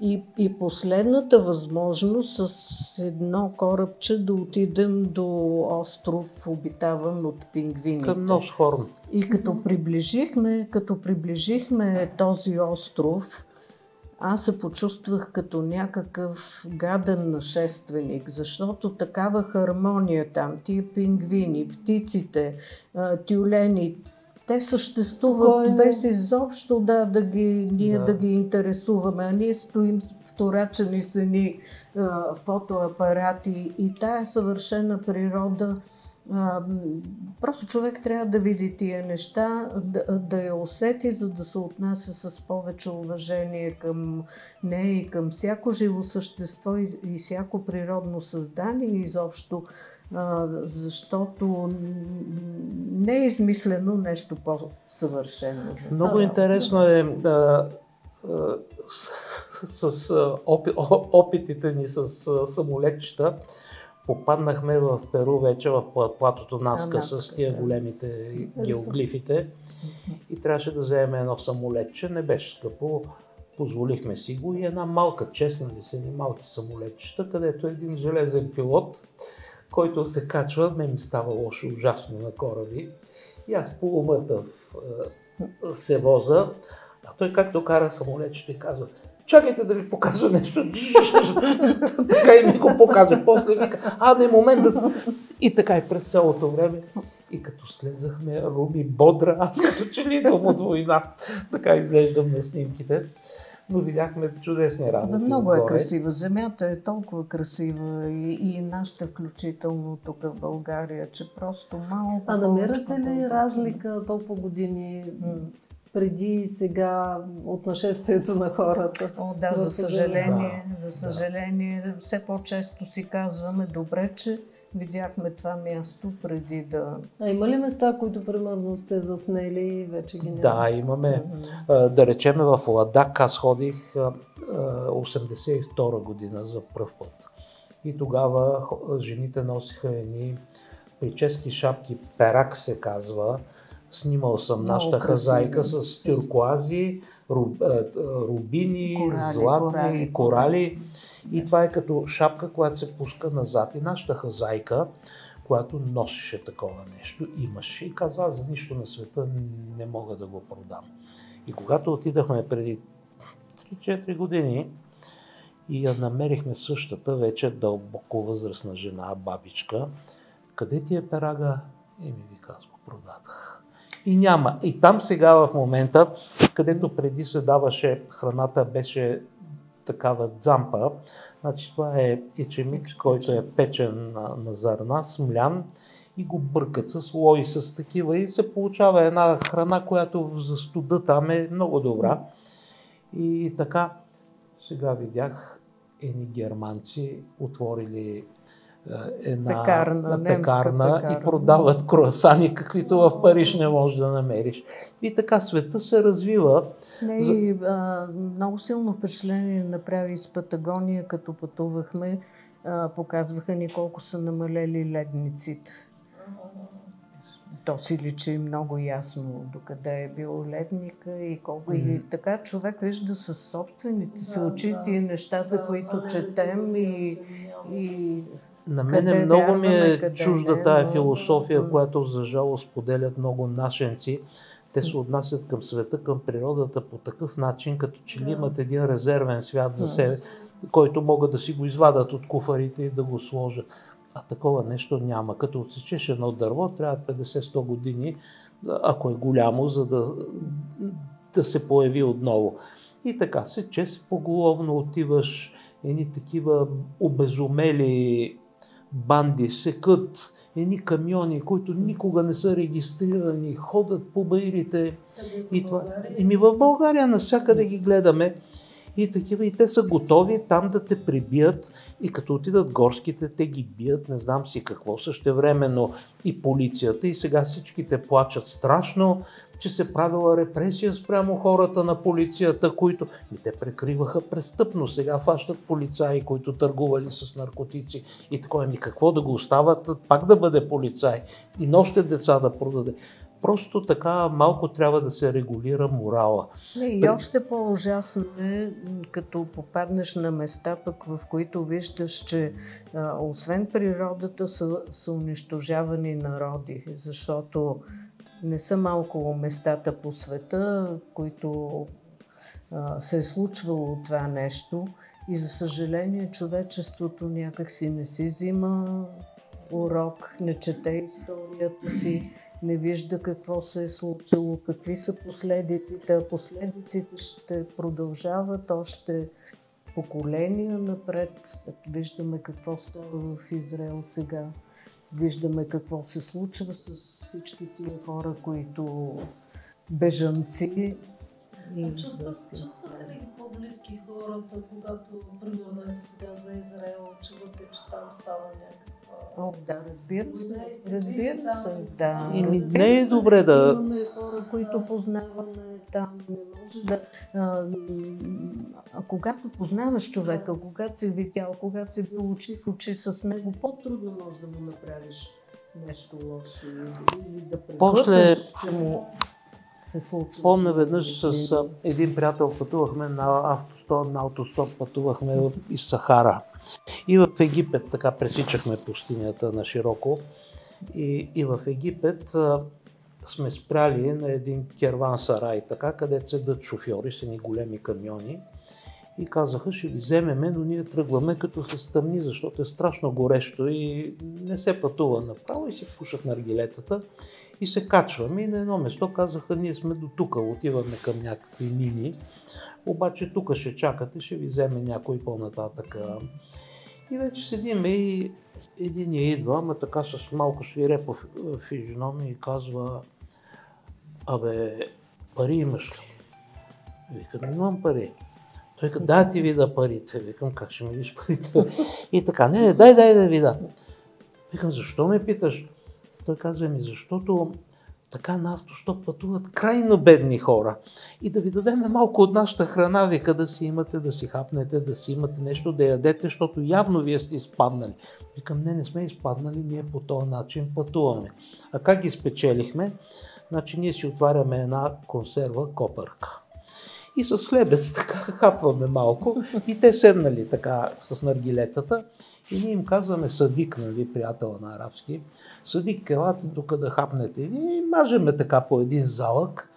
И, 0.00 0.22
и 0.38 0.58
последната 0.58 1.42
възможност 1.42 2.48
с 2.48 2.98
едно 2.98 3.52
корабче 3.56 4.24
да 4.24 4.34
отидем 4.34 5.02
до 5.02 5.58
остров, 5.70 6.46
обитаван 6.46 7.26
от 7.26 7.46
пингвините. 7.52 8.04
Към 8.04 8.26
Носхорн. 8.26 8.86
И 9.12 9.28
като 9.30 9.62
приближихме, 9.62 10.68
като 10.70 11.00
приближихме 11.00 12.12
този 12.18 12.60
остров, 12.60 13.46
аз 14.20 14.44
се 14.44 14.58
почувствах 14.58 15.30
като 15.32 15.62
някакъв 15.62 16.66
гаден 16.68 17.30
нашественик, 17.30 18.30
защото 18.30 18.94
такава 18.94 19.42
хармония 19.42 20.32
там, 20.32 20.52
тия 20.64 20.94
пингвини, 20.94 21.68
птиците, 21.68 22.54
тюлени, 23.26 23.96
те 24.46 24.60
съществуват 24.60 25.48
Спокойно. 25.48 25.76
без 25.76 26.04
изобщо 26.04 26.80
да, 26.80 27.04
да 27.04 27.22
ги, 27.22 27.70
ние 27.72 27.98
Да. 27.98 28.04
да. 28.04 28.14
ги 28.14 28.32
интересуваме, 28.32 29.24
а 29.24 29.32
ние 29.32 29.54
стоим 29.54 30.02
с 30.02 30.14
вторачени 30.26 31.02
с 31.02 31.16
едни 31.16 31.60
а, 31.96 32.34
фотоапарати 32.34 33.72
и 33.78 33.94
тая 33.94 34.26
съвършена 34.26 35.02
природа 35.02 35.76
а, 36.32 36.62
просто 37.40 37.66
човек 37.66 38.02
трябва 38.02 38.26
да 38.26 38.38
види 38.38 38.76
тия 38.76 39.06
неща, 39.06 39.70
да, 39.84 40.04
да 40.18 40.42
я 40.42 40.54
усети, 40.54 41.12
за 41.12 41.28
да 41.28 41.44
се 41.44 41.58
отнася 41.58 42.14
с 42.14 42.40
повече 42.40 42.90
уважение 42.90 43.70
към 43.70 44.24
нея 44.62 44.92
и 44.92 45.10
към 45.10 45.30
всяко 45.30 45.72
живо 45.72 46.02
същество 46.02 46.76
и, 46.76 46.98
и 47.06 47.18
всяко 47.18 47.64
природно 47.64 48.20
създание 48.20 49.00
изобщо, 49.00 49.62
а, 50.14 50.46
защото 50.62 51.70
не 52.90 53.16
е 53.16 53.26
измислено 53.26 53.96
нещо 53.96 54.36
по-съвършено. 54.44 55.62
Много 55.90 56.18
А, 56.18 56.22
интересно 56.22 56.82
е 56.82 57.02
да, 57.02 57.68
с, 59.52 59.92
с 59.92 60.10
а, 60.10 60.34
опи, 60.46 60.70
о- 60.76 61.08
опитите 61.12 61.72
ни 61.72 61.86
с 61.86 62.08
самолетчета. 62.46 63.38
Попаднахме 64.06 64.78
в 64.78 65.00
Перу 65.12 65.38
вече 65.40 65.70
в 65.70 65.82
пла- 65.94 66.18
платото 66.18 66.58
Наска 66.58 67.02
с 67.02 67.34
тия 67.34 67.52
големите 67.52 68.38
геоглифите. 68.64 69.48
и 70.30 70.40
трябваше 70.40 70.74
да 70.74 70.80
вземем 70.80 71.14
едно 71.14 71.38
самолетче. 71.38 72.08
Не 72.08 72.22
беше 72.22 72.56
скъпо, 72.56 73.02
позволихме 73.56 74.16
си 74.16 74.36
го 74.36 74.54
и 74.54 74.64
една 74.64 74.86
малка, 74.86 75.32
честна 75.32 75.68
ли 75.68 75.82
са 75.82 75.98
ни 75.98 76.10
малки 76.10 76.46
самолетчета, 76.46 77.30
където 77.30 77.66
един 77.66 77.96
железен 77.96 78.50
пилот, 78.54 79.06
който 79.70 80.06
се 80.06 80.28
качва, 80.28 80.70
ме 80.76 80.86
ми 80.86 80.98
става 80.98 81.32
лошо 81.34 81.66
ужасно 81.76 82.18
на 82.18 82.30
кораби. 82.30 82.90
И 83.48 83.54
аз 83.54 83.70
полумъртъв 83.80 84.74
а, 85.64 85.74
се 85.74 85.98
воза, 85.98 86.50
а 87.04 87.12
той 87.18 87.32
както 87.32 87.64
кара 87.64 87.90
самолетчето 87.90 88.50
и 88.52 88.58
казва, 88.58 88.86
чакайте 89.26 89.64
да 89.64 89.74
ви 89.74 89.90
покажа 89.90 90.30
нещо. 90.30 90.64
така 92.08 92.34
и 92.34 92.46
ми 92.46 92.58
го 92.58 92.72
показва. 92.78 93.22
После 93.24 93.54
вика, 93.54 93.96
а 94.00 94.14
не 94.14 94.28
момент 94.28 94.62
да. 94.62 94.92
И 95.40 95.54
така 95.54 95.76
и 95.76 95.82
през 95.88 96.04
цялото 96.04 96.50
време. 96.50 96.80
И 97.30 97.42
като 97.42 97.66
слезахме, 97.66 98.42
Руби 98.42 98.84
бодра, 98.84 99.36
аз 99.40 99.60
като 99.62 99.84
че 99.84 100.04
ли 100.04 100.16
идвам 100.16 100.46
от 100.46 100.60
война. 100.60 101.02
Така 101.52 101.74
изглеждам 101.74 102.32
на 102.32 102.42
снимките. 102.42 103.02
Но 103.70 103.78
видяхме 103.78 104.30
чудесни 104.42 104.92
работи. 104.92 105.14
Абе, 105.14 105.24
много 105.24 105.54
е 105.54 105.66
красива. 105.66 106.10
Земята 106.10 106.66
е 106.66 106.80
толкова 106.80 107.28
красива 107.28 108.10
и, 108.10 108.38
и 108.40 108.60
нашата 108.60 109.06
включително 109.06 109.98
тук 110.04 110.22
в 110.22 110.40
България, 110.40 111.10
че 111.10 111.34
просто 111.34 111.76
малко. 111.90 112.22
А 112.26 112.36
намирате 112.36 112.98
ли 112.98 113.20
да- 113.20 113.30
разлика 113.30 114.00
толкова 114.06 114.42
години. 114.42 115.04
Преди 115.96 116.34
и 116.34 116.48
сега 116.48 117.18
от 117.46 117.66
нашествието 117.66 118.34
на 118.34 118.48
хората? 118.48 119.12
О, 119.18 119.34
да, 119.40 119.52
за 119.56 119.70
съжаление, 119.70 120.64
Да, 120.70 120.90
за 120.90 120.92
съжаление, 120.92 121.94
все 122.00 122.24
по-често 122.26 122.92
си 122.92 123.08
казваме, 123.08 123.66
добре, 123.66 124.10
че 124.16 124.40
видяхме 124.74 125.30
това 125.30 125.56
място 125.56 126.12
преди 126.22 126.62
да... 126.62 126.96
А 127.20 127.30
има 127.30 127.48
ли 127.48 127.56
места, 127.56 127.96
които 128.00 128.24
примерно 128.24 128.76
сте 128.76 129.00
заснели 129.00 129.60
и 129.60 129.84
вече 129.84 130.18
ги 130.18 130.30
няма? 130.30 130.40
Да, 130.40 130.70
имаме. 130.70 131.22
Да 131.68 132.06
речеме 132.06 132.44
в 132.44 132.60
Ладак 132.68 133.20
аз 133.20 133.38
ходих 133.38 133.96
а, 133.96 134.12
а, 134.52 134.88
82 134.88 136.02
година 136.02 136.44
за 136.44 136.60
пръв 136.60 136.94
път. 136.98 137.30
И 137.84 137.96
тогава 137.96 138.68
жените 139.00 139.42
носиха 139.42 139.88
едни 139.88 140.38
прически 141.00 141.50
шапки, 141.50 141.98
перак 142.18 142.56
се 142.56 142.80
казва. 142.80 143.38
Снимал 143.96 144.38
съм 144.38 144.60
Много 144.60 144.72
нашата 144.72 144.98
красиво. 144.98 145.12
хазайка 145.12 145.64
с 145.64 146.02
тюркуази, 146.02 147.02
руб, 147.30 147.62
рубини, 148.06 148.94
Корали, 148.94 149.32
златни, 149.32 149.72
корали. 149.72 150.12
корали. 150.12 150.78
И 151.32 151.44
това 151.46 151.64
е 151.64 151.72
като 151.72 152.06
шапка, 152.06 152.52
която 152.52 152.78
се 152.78 152.98
пуска 152.98 153.30
назад. 153.30 153.74
И 153.74 153.80
нашата 153.80 154.14
хазайка, 154.14 154.86
която 155.44 155.78
носеше 155.78 156.44
такова 156.44 156.84
нещо, 156.98 157.26
имаше 157.38 157.84
и 157.84 157.94
казва, 157.94 158.24
аз 158.24 158.36
за 158.36 158.44
нищо 158.50 158.74
на 158.74 158.86
света 158.86 159.26
не 159.78 159.86
мога 159.86 160.16
да 160.16 160.26
го 160.26 160.40
продам. 160.40 160.84
И 161.46 161.52
когато 161.52 161.92
отидахме 161.92 162.48
преди 162.48 162.78
3-4 163.86 164.16
години 164.16 164.70
и 165.68 165.86
я 165.86 165.94
намерихме 165.94 166.54
същата, 166.54 167.16
вече 167.16 167.50
дълбоко 167.50 168.22
възрастна 168.22 168.76
жена, 168.76 169.14
бабичка, 169.14 169.88
къде 170.54 170.84
ти 170.84 170.96
е 170.96 171.06
перага? 171.06 171.60
И 172.02 172.06
ми 172.06 172.24
вика, 172.30 172.56
аз 172.58 172.64
го 172.66 172.78
продадах. 172.86 173.55
И 174.06 174.16
няма. 174.16 174.58
И 174.62 174.80
там 174.80 175.00
сега 175.00 175.34
в 175.34 175.54
момента, 175.54 176.14
където 176.54 176.96
преди 176.96 177.24
се 177.24 177.40
даваше 177.40 178.02
храната, 178.08 178.64
беше 178.64 179.22
такава 179.84 180.28
дзампа. 180.28 180.90
Значи 181.40 181.72
това 181.72 181.98
е 181.98 182.20
ечемик, 182.38 182.96
който 182.98 183.32
е 183.32 183.46
печен 183.46 184.12
на, 184.12 184.36
на 184.44 184.54
зърна, 184.54 185.04
смлян 185.04 185.64
и 186.16 186.24
го 186.24 186.38
бъркат 186.38 186.88
с 186.88 187.14
лои, 187.14 187.44
с 187.44 187.74
такива 187.74 188.18
и 188.18 188.28
се 188.28 188.54
получава 188.54 189.02
една 189.02 189.38
храна, 189.38 189.84
която 189.84 190.30
за 190.36 190.56
студа 190.56 191.04
там 191.04 191.30
е 191.30 191.48
много 191.50 191.80
добра. 191.80 192.20
И 193.16 193.54
така, 193.56 193.92
сега 194.60 194.92
видях 194.92 195.60
едни 196.02 196.26
германци 196.26 197.18
отворили 197.40 198.24
една 199.22 199.48
Пекарна, 199.64 200.24
пекарна 200.24 201.16
и 201.20 201.24
продават 201.24 201.86
круасани, 201.86 202.54
каквито 202.54 202.98
в 202.98 203.22
Париж 203.22 203.54
не 203.54 203.68
можеш 203.68 203.98
да 203.98 204.12
намериш. 204.12 204.64
И 205.02 205.14
така 205.14 205.40
света 205.40 205.80
се 205.80 206.02
развива. 206.04 206.64
Не, 207.02 207.16
и, 207.16 207.50
а, 207.50 208.06
много 208.34 208.58
силно 208.58 208.92
впечатление 208.92 209.64
направи 209.64 210.12
из 210.12 210.28
Патагония, 210.32 211.06
като 211.08 211.32
пътувахме. 211.32 212.18
А, 212.64 212.88
показваха 212.88 213.54
ни 213.54 213.68
колко 213.68 214.00
са 214.00 214.18
намалели 214.18 214.92
ледниците. 214.92 215.70
То 217.64 217.78
си 217.78 217.98
личи 217.98 218.38
много 218.38 218.78
ясно 218.78 219.44
докъде 219.52 220.04
е 220.04 220.08
бил 220.08 220.44
ледника 220.50 221.22
и 221.22 221.38
колко. 221.42 221.72
И 221.72 221.82
Мгм. 221.82 222.02
така 222.10 222.38
човек 222.42 222.80
вижда 222.80 223.14
със 223.14 223.38
собствените 223.38 224.20
си 224.20 224.34
Да, 224.34 224.40
очи 224.46 224.72
да. 224.72 224.82
тия 224.82 225.02
нещата, 225.02 225.66
които 225.66 225.90
падането 225.90 226.14
четем 226.16 226.76
и, 226.76 227.20
и 227.72 228.22
На 228.68 228.86
Къде 228.86 229.02
мене 229.02 229.24
много 229.24 229.54
ми 229.54 229.66
е 229.66 230.00
къде 230.00 230.14
чужда 230.14 230.56
не, 230.56 230.62
тая 230.62 230.84
но- 230.84 230.90
философия, 230.90 231.62
М. 231.62 231.70
която 231.70 232.04
за 232.04 232.24
жалост 232.24 232.68
споделят 232.70 233.18
много 233.18 233.46
нашенци. 233.46 234.20
Те 234.72 234.82
се 234.82 234.96
отнасят 234.96 235.46
към 235.46 235.62
света, 235.62 236.02
към 236.02 236.20
природата 236.26 236.80
по 236.80 236.98
такъв 236.98 237.36
начин, 237.36 237.78
като 237.78 238.00
че 238.04 238.20
ли 238.20 238.30
имат 238.30 238.58
един 238.58 238.86
резервен 238.86 239.42
свят 239.42 239.76
за 239.76 239.88
себе, 239.88 240.16
който 240.70 241.02
могат 241.02 241.30
да 241.30 241.38
си 241.38 241.52
го 241.52 241.64
извадат 241.64 242.12
от 242.12 242.28
куфарите 242.28 242.82
и 242.82 242.90
да 242.90 243.02
го 243.04 243.18
сложат. 243.18 243.72
А 244.14 244.22
такова 244.22 244.64
нещо 244.64 244.98
няма. 244.98 245.38
Като 245.38 245.60
отсечеш 245.60 246.08
едно 246.08 246.32
дърво, 246.32 246.68
трябва 246.68 246.96
50-100 246.96 247.60
години, 247.60 248.16
ако 248.82 249.10
е 249.10 249.14
голямо, 249.14 249.68
за 249.68 249.86
да, 249.86 250.14
да 251.34 251.44
се 251.44 251.68
появи 251.68 252.02
отново. 252.02 252.56
И 253.04 253.16
така, 253.16 253.44
се 253.44 253.68
поголовно 254.08 254.76
отиваш, 254.76 255.52
едни 255.84 256.10
такива 256.12 256.66
обезумели 257.00 258.38
банди 258.92 259.50
секат, 259.50 260.34
едни 260.56 260.84
камиони, 260.84 261.40
които 261.40 261.74
никога 261.74 262.22
не 262.22 262.34
са 262.34 262.56
регистрирани, 262.56 263.54
ходят 263.54 264.08
по 264.08 264.24
баирите. 264.24 264.96
И 265.52 265.64
това. 265.64 265.84
Еми 266.18 266.36
в 266.36 266.56
България 266.58 267.06
навсякъде 267.06 267.66
ги 267.66 267.78
гледаме. 267.78 268.34
И 268.98 269.10
такива, 269.10 269.46
и 269.46 269.52
те 269.52 269.68
са 269.68 269.82
готови 269.82 270.38
там 270.48 270.68
да 270.68 270.84
те 270.84 271.04
прибият. 271.04 271.72
И 272.02 272.08
като 272.08 272.34
отидат 272.34 272.72
горските, 272.72 273.28
те 273.28 273.46
ги 273.46 273.62
бият, 273.62 274.08
не 274.08 274.18
знам 274.18 274.46
си 274.46 274.64
какво. 274.64 274.98
Същевременно 274.98 275.92
и 276.24 276.42
полицията, 276.42 277.08
и 277.08 277.14
сега 277.14 277.44
всички 277.44 277.88
те 277.88 278.02
плачат 278.02 278.46
страшно, 278.46 279.22
че 279.58 279.70
се 279.70 279.92
правила 279.92 280.36
репресия 280.36 280.94
спрямо 280.94 281.36
хората 281.36 281.84
на 281.84 282.02
полицията, 282.02 282.76
които 282.76 283.06
ми 283.32 283.38
те 283.38 283.52
прекриваха 283.52 284.20
престъпно. 284.20 284.88
Сега 284.88 285.18
фащат 285.18 285.58
полицаи, 285.58 286.20
които 286.20 286.52
търгували 286.52 287.10
с 287.10 287.36
наркотици. 287.36 288.04
И 288.30 288.40
такова, 288.40 288.66
ми 288.66 288.76
какво 288.76 289.12
да 289.12 289.22
го 289.22 289.34
остават, 289.34 289.90
пак 290.08 290.26
да 290.26 290.36
бъде 290.36 290.68
полицай. 290.68 291.22
И 291.60 291.70
още 291.74 292.02
деца 292.02 292.40
да 292.40 292.58
продаде. 292.58 292.94
Просто 293.42 293.86
така 293.86 294.28
малко 294.28 294.68
трябва 294.68 295.00
да 295.00 295.10
се 295.10 295.32
регулира 295.32 295.88
морала. 295.88 296.46
И 296.80 297.08
още 297.08 297.48
по-ужасно 297.48 298.24
е, 298.40 298.70
като 299.10 299.46
попаднеш 299.54 300.14
на 300.14 300.30
места, 300.30 300.76
пък 300.84 301.04
в 301.04 301.20
които 301.30 301.64
виждаш, 301.64 302.12
че 302.12 302.52
а, 302.94 303.18
освен 303.20 303.66
природата 303.66 304.48
са, 304.48 304.76
са 304.92 305.12
унищожавани 305.12 306.14
народи, 306.14 306.84
защото 307.04 307.76
не 308.42 308.58
са 308.58 308.76
малко 308.76 309.34
местата 309.34 310.00
по 310.00 310.12
света, 310.12 310.96
които 311.14 311.86
а, 312.72 313.00
се 313.00 313.18
е 313.18 313.22
случвало 313.22 313.98
това 314.04 314.28
нещо. 314.28 314.84
И 315.28 315.38
за 315.38 315.48
съжаление 315.48 316.30
човечеството 316.30 317.28
някак 317.28 317.70
си 317.70 317.90
не 317.90 318.06
си 318.06 318.26
взима 318.26 319.04
урок, 319.72 320.36
не 320.40 320.54
чете 320.54 320.90
историята 320.90 321.90
си, 321.90 322.32
не 322.62 322.76
вижда 322.76 323.22
какво 323.22 323.62
се 323.62 323.84
е 323.84 323.88
случило, 323.88 324.60
какви 324.66 324.96
са 324.96 325.14
последиците, 325.14 326.12
а 326.12 326.28
последиците 326.28 327.16
ще 327.16 327.68
продължават 327.68 328.70
още 328.70 329.28
поколения 329.94 330.78
напред. 330.78 331.40
Виждаме 331.90 332.38
какво 332.42 332.76
става 332.76 333.36
в 333.36 333.52
Израел 333.52 334.02
сега. 334.02 334.46
Виждаме 335.16 335.68
какво 335.68 336.06
се 336.06 336.20
случва 336.20 336.74
с 336.74 336.90
всички 337.28 337.68
тия 337.76 337.90
хора, 338.04 338.34
които 338.42 339.16
бежанци. 339.90 340.96
И 341.74 341.96
Чувстват, 341.96 342.38
чувствате 342.50 343.04
ли 343.10 343.14
ги 343.14 343.26
по-близки 343.38 344.00
хората, 344.06 344.62
когато, 344.62 345.10
примерно, 345.40 345.82
ето 345.88 345.98
сега 346.02 346.36
за 346.36 346.52
Израел, 346.52 347.08
чувате, 347.22 347.58
че 347.72 347.90
там 347.90 348.12
става 348.12 348.38
някаква... 348.38 348.92
О, 349.38 349.52
да, 349.66 349.80
разбира 349.88 350.24
се. 350.74 350.90
Разбира 350.92 351.62
се, 351.64 351.86
да. 351.96 352.28
Еми, 352.34 352.60
разбира 352.60 352.78
не 352.78 352.98
е 352.98 353.06
добре 353.06 353.42
да- 353.42 353.72
Имаме 353.72 354.04
хора, 354.04 354.46
които 354.50 354.84
познаваме 354.86 355.52
там. 355.92 356.18
Не 356.28 356.36
може 356.62 356.84
да... 356.84 357.00
А, 357.34 357.64
а 358.92 359.02
когато 359.08 359.48
познаваш 359.48 360.10
човека, 360.10 360.60
когато 360.60 360.98
си 360.98 361.06
видял, 361.06 361.52
когато 361.60 361.94
си 361.94 362.02
бил 362.02 362.30
очи 362.30 362.56
в 362.56 362.68
очи 362.68 362.94
с 362.94 363.24
него, 363.24 363.52
по-трудно 363.52 364.16
можеш 364.24 364.40
да 364.40 364.46
му 364.46 364.60
направиш 364.66 365.28
нещо 365.86 366.18
лошо 366.24 366.66
или 367.28 367.40
да 367.40 367.56
После- 367.56 367.66
преглътнеш, 368.04 368.38
че 368.64 368.70
му 368.70 369.06
се 369.92 370.00
случва. 370.00 370.42
Помня 370.42 370.72
веднъж 370.72 371.20
с 371.20 371.54
един 371.84 372.14
приятел 372.14 372.52
пътувахме 372.58 373.08
на 373.08 373.52
автостоп, 373.52 374.12
на 374.12 374.26
автостоп 374.26 374.78
пътувахме 374.78 375.50
из 375.70 375.86
Сахара. 375.86 376.40
И 377.08 377.18
в 377.18 377.28
Египет 377.40 377.82
така 377.90 378.10
пресичахме 378.10 378.76
пустинята 378.76 379.52
на 379.52 379.64
широко. 379.64 380.18
И, 380.94 381.28
и 381.34 381.44
в 381.44 381.60
Египет 381.66 382.34
а, 382.34 382.62
сме 383.26 383.50
спряли 383.50 384.12
на 384.12 384.32
един 384.32 384.66
керван 384.78 385.18
сарай, 385.18 385.60
така, 385.68 385.92
където 385.92 386.30
седат 386.30 386.62
шофьори 386.62 387.12
с 387.12 387.22
едни 387.22 387.38
големи 387.38 387.78
камиони. 387.78 388.38
И 389.18 389.26
казаха, 389.26 389.72
ще 389.72 389.88
ви 389.88 389.98
вземеме, 389.98 390.50
но 390.50 390.64
ние 390.64 390.84
тръгваме 390.84 391.38
като 391.38 391.64
се 391.64 391.78
стъмни, 391.78 392.20
защото 392.20 392.62
е 392.62 392.64
страшно 392.64 393.12
горещо 393.12 393.68
и 393.68 394.14
не 394.22 394.58
се 394.58 394.80
пътува 394.80 395.20
направо 395.20 395.68
и 395.68 395.72
си 395.72 395.86
пушат 395.98 396.24
наргилетата. 396.24 397.00
И 397.60 397.66
се 397.66 397.88
качваме 397.88 398.42
и 398.42 398.46
на 398.46 398.58
едно 398.58 398.78
место 398.78 399.12
казаха, 399.12 399.56
ние 399.56 399.74
сме 399.74 399.94
до 399.94 400.08
тук, 400.08 400.36
отиваме 400.36 400.96
към 401.02 401.22
някакви 401.22 401.70
мини, 401.70 402.14
обаче 402.86 403.32
тук 403.32 403.54
ще 403.54 403.76
чакате, 403.76 404.20
ще 404.20 404.36
ви 404.36 404.46
вземе 404.46 404.82
някой 404.82 405.20
по-нататък. 405.20 405.96
И 407.10 407.18
вече 407.18 407.48
седиме 407.48 407.88
и 407.88 408.32
един 408.80 409.14
я 409.14 409.30
идва, 409.30 409.58
ама 409.58 409.78
така 409.78 410.02
с 410.02 410.32
малко 410.32 410.64
свирепо 410.64 411.14
физиономия 411.60 412.30
и 412.30 412.40
казва, 412.40 413.00
абе, 414.26 414.78
пари 415.34 415.54
имаш 415.54 415.90
ли? 415.90 416.16
Викам, 417.14 417.52
имам 417.52 417.82
пари. 417.82 418.12
Той 418.80 418.90
каза, 418.90 419.04
дай 419.04 419.30
ти 419.30 419.42
вида 419.42 419.74
парите. 419.74 420.18
Викам, 420.18 420.52
как 420.52 420.70
ще 420.70 420.84
ми 420.84 420.90
видиш 420.90 421.14
парите? 421.14 421.64
И 422.12 422.24
така, 422.24 422.48
не, 422.48 422.60
не, 422.60 422.72
дай, 422.72 422.94
дай 422.94 423.14
да 423.14 423.28
вида. 423.28 423.58
Викам, 424.52 424.72
защо 424.72 425.08
ме 425.08 425.24
питаш? 425.24 425.66
Той 426.26 426.36
казва 426.36 426.68
ми, 426.68 426.80
защото 426.80 427.52
така 428.10 428.36
на 428.36 428.54
автостоп 428.54 429.04
пътуват 429.04 429.52
крайно 429.52 429.98
бедни 429.98 430.38
хора. 430.38 430.76
И 431.22 431.30
да 431.30 431.40
ви 431.40 431.50
дадем 431.50 431.84
малко 431.88 432.22
от 432.22 432.32
нашата 432.32 432.66
храна, 432.66 433.06
вика 433.06 433.34
да 433.34 433.46
си 433.46 433.64
имате, 433.64 434.00
да 434.00 434.12
си 434.12 434.26
хапнете, 434.26 434.80
да 434.80 434.96
си 434.96 435.12
имате 435.12 435.40
нещо 435.40 435.72
да 435.72 435.84
ядете, 435.84 436.20
защото 436.22 436.60
явно 436.60 437.02
вие 437.02 437.18
сте 437.18 437.36
изпаднали. 437.36 437.94
Викам, 438.36 438.62
не, 438.64 438.74
не 438.74 438.84
сме 438.84 439.04
изпаднали, 439.04 439.64
ние 439.64 439.82
по 439.92 440.00
този 440.00 440.30
начин 440.30 440.68
пътуваме. 440.74 441.30
А 441.72 441.78
как 441.78 442.00
ги 442.00 442.10
спечелихме? 442.10 442.92
Значи 443.50 443.80
ние 443.80 443.92
си 443.92 444.06
отваряме 444.06 444.56
една 444.56 444.92
консерва 445.06 445.72
копърка. 445.74 446.42
И 447.16 447.24
с 447.24 447.38
хлебец 447.48 447.92
така 447.94 448.18
хапваме 448.18 448.86
малко. 448.86 449.42
И 449.68 449.80
те 449.80 449.92
седнали 449.92 450.48
така 450.48 450.90
с 451.00 451.22
наргилетата. 451.22 452.04
И 452.50 452.58
ние 452.58 452.72
им 452.72 452.84
казваме 452.84 453.30
Садик, 453.30 453.78
нали, 453.78 454.12
приятела 454.12 454.58
на 454.60 454.74
арабски. 454.74 455.20
Садик, 455.64 456.10
елате 456.10 456.48
тук 456.54 456.76
да 456.76 456.90
хапнете. 456.90 457.42
И 457.42 457.82
мажеме 457.90 458.36
така 458.36 458.60
по 458.60 458.80
един 458.80 459.06
залък. 459.06 459.70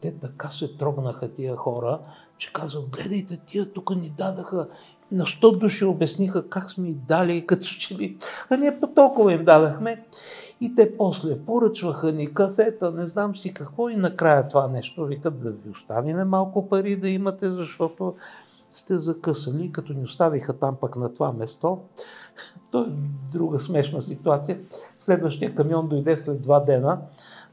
Те 0.00 0.18
така 0.18 0.50
се 0.50 0.76
трогнаха 0.76 1.28
тия 1.28 1.56
хора, 1.56 1.98
че 2.38 2.52
казват, 2.52 2.90
гледайте, 2.90 3.36
тия 3.36 3.72
тук 3.72 3.96
ни 3.96 4.12
дадаха 4.16 4.68
на 5.12 5.24
100 5.24 5.58
души 5.58 5.84
обясниха 5.84 6.48
как 6.48 6.70
сме 6.70 6.88
и 6.88 6.94
дали, 7.08 7.46
като 7.46 7.66
че 7.66 7.94
ли... 7.94 8.16
А 8.50 8.56
ние 8.56 8.80
по 8.80 8.86
толкова 8.86 9.32
им 9.32 9.44
дадахме. 9.44 10.04
И 10.60 10.74
те 10.74 10.96
после 10.96 11.38
поръчваха 11.38 12.12
ни 12.12 12.34
кафета, 12.34 12.92
не 12.92 13.06
знам 13.06 13.36
си 13.36 13.54
какво 13.54 13.88
и 13.88 13.96
накрая 13.96 14.48
това 14.48 14.68
нещо 14.68 15.04
викат 15.04 15.38
да 15.38 15.50
ви 15.50 15.70
оставиме 15.70 16.24
малко 16.24 16.68
пари 16.68 16.96
да 16.96 17.08
имате, 17.08 17.50
защото 17.50 18.14
сте 18.72 18.98
закъсали. 18.98 19.72
Като 19.72 19.92
ни 19.92 20.04
оставиха 20.04 20.58
там 20.58 20.76
пък 20.80 20.96
на 20.96 21.14
това 21.14 21.32
место, 21.32 21.80
то 22.70 22.82
е 22.82 22.86
друга 23.32 23.58
смешна 23.58 24.02
ситуация. 24.02 24.60
Следващия 24.98 25.54
камион 25.54 25.88
дойде 25.88 26.16
след 26.16 26.42
два 26.42 26.60
дена, 26.60 27.00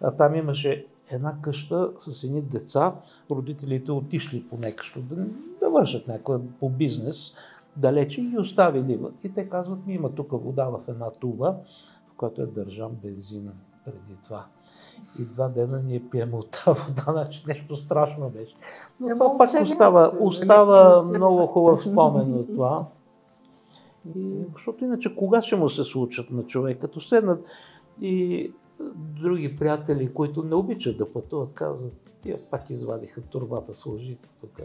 а 0.02 0.12
там 0.12 0.36
имаше 0.36 0.86
една 1.12 1.36
къща 1.42 1.92
с 2.00 2.24
едни 2.24 2.42
деца, 2.42 2.96
родителите 3.32 3.92
отишли 3.92 4.44
по 4.50 4.58
нещо, 4.58 5.02
да, 5.02 5.16
да 5.60 5.70
вършат 5.70 6.08
някаква 6.08 6.40
по 6.60 6.70
бизнес, 6.70 7.34
далече 7.78 8.22
и 8.22 8.38
оставили. 8.40 9.00
И 9.24 9.34
те 9.34 9.50
казват, 9.50 9.88
ми 9.88 9.94
има 9.94 10.16
тук 10.16 10.32
вода 10.32 10.66
в 10.66 10.80
една 10.88 11.12
туба, 11.12 11.56
в 12.14 12.18
която 12.18 12.42
е 12.42 12.46
държан 12.46 12.92
бензин 13.04 13.52
преди 13.92 14.18
това. 14.24 14.46
И 15.20 15.26
два 15.26 15.50
дена 15.50 15.82
ние 15.84 16.10
пием 16.10 16.34
от 16.34 16.52
тази 16.52 16.82
вода, 16.82 17.04
значи 17.12 17.44
нещо 17.48 17.78
страшно 17.78 18.30
беше. 18.30 18.56
Но 19.00 19.10
Ема 19.10 19.26
това 19.26 19.38
пак 19.38 19.64
остава, 19.64 20.02
нали? 20.02 20.18
остава 20.20 21.04
много 21.04 21.48
хубав 21.48 21.82
спомен 21.82 22.34
от 22.34 22.48
това. 22.48 22.86
И, 24.16 24.46
защото 24.54 24.86
иначе 24.86 25.16
кога 25.16 25.42
ще 25.42 25.56
му 25.56 25.70
се 25.70 25.84
случат 25.84 26.32
на 26.32 26.44
човек, 26.44 26.82
като 26.82 27.02
седнат 27.02 27.46
и 28.02 28.52
други 28.96 29.56
приятели, 29.56 30.14
които 30.14 30.44
не 30.44 30.56
обичат 30.56 30.98
да 30.98 31.14
пътуват, 31.14 31.54
казват, 31.54 31.94
тия 32.22 32.40
пак 32.50 32.70
извадиха 32.70 33.22
турбата, 33.22 33.74
сложите 33.74 34.30
тук. 34.42 34.60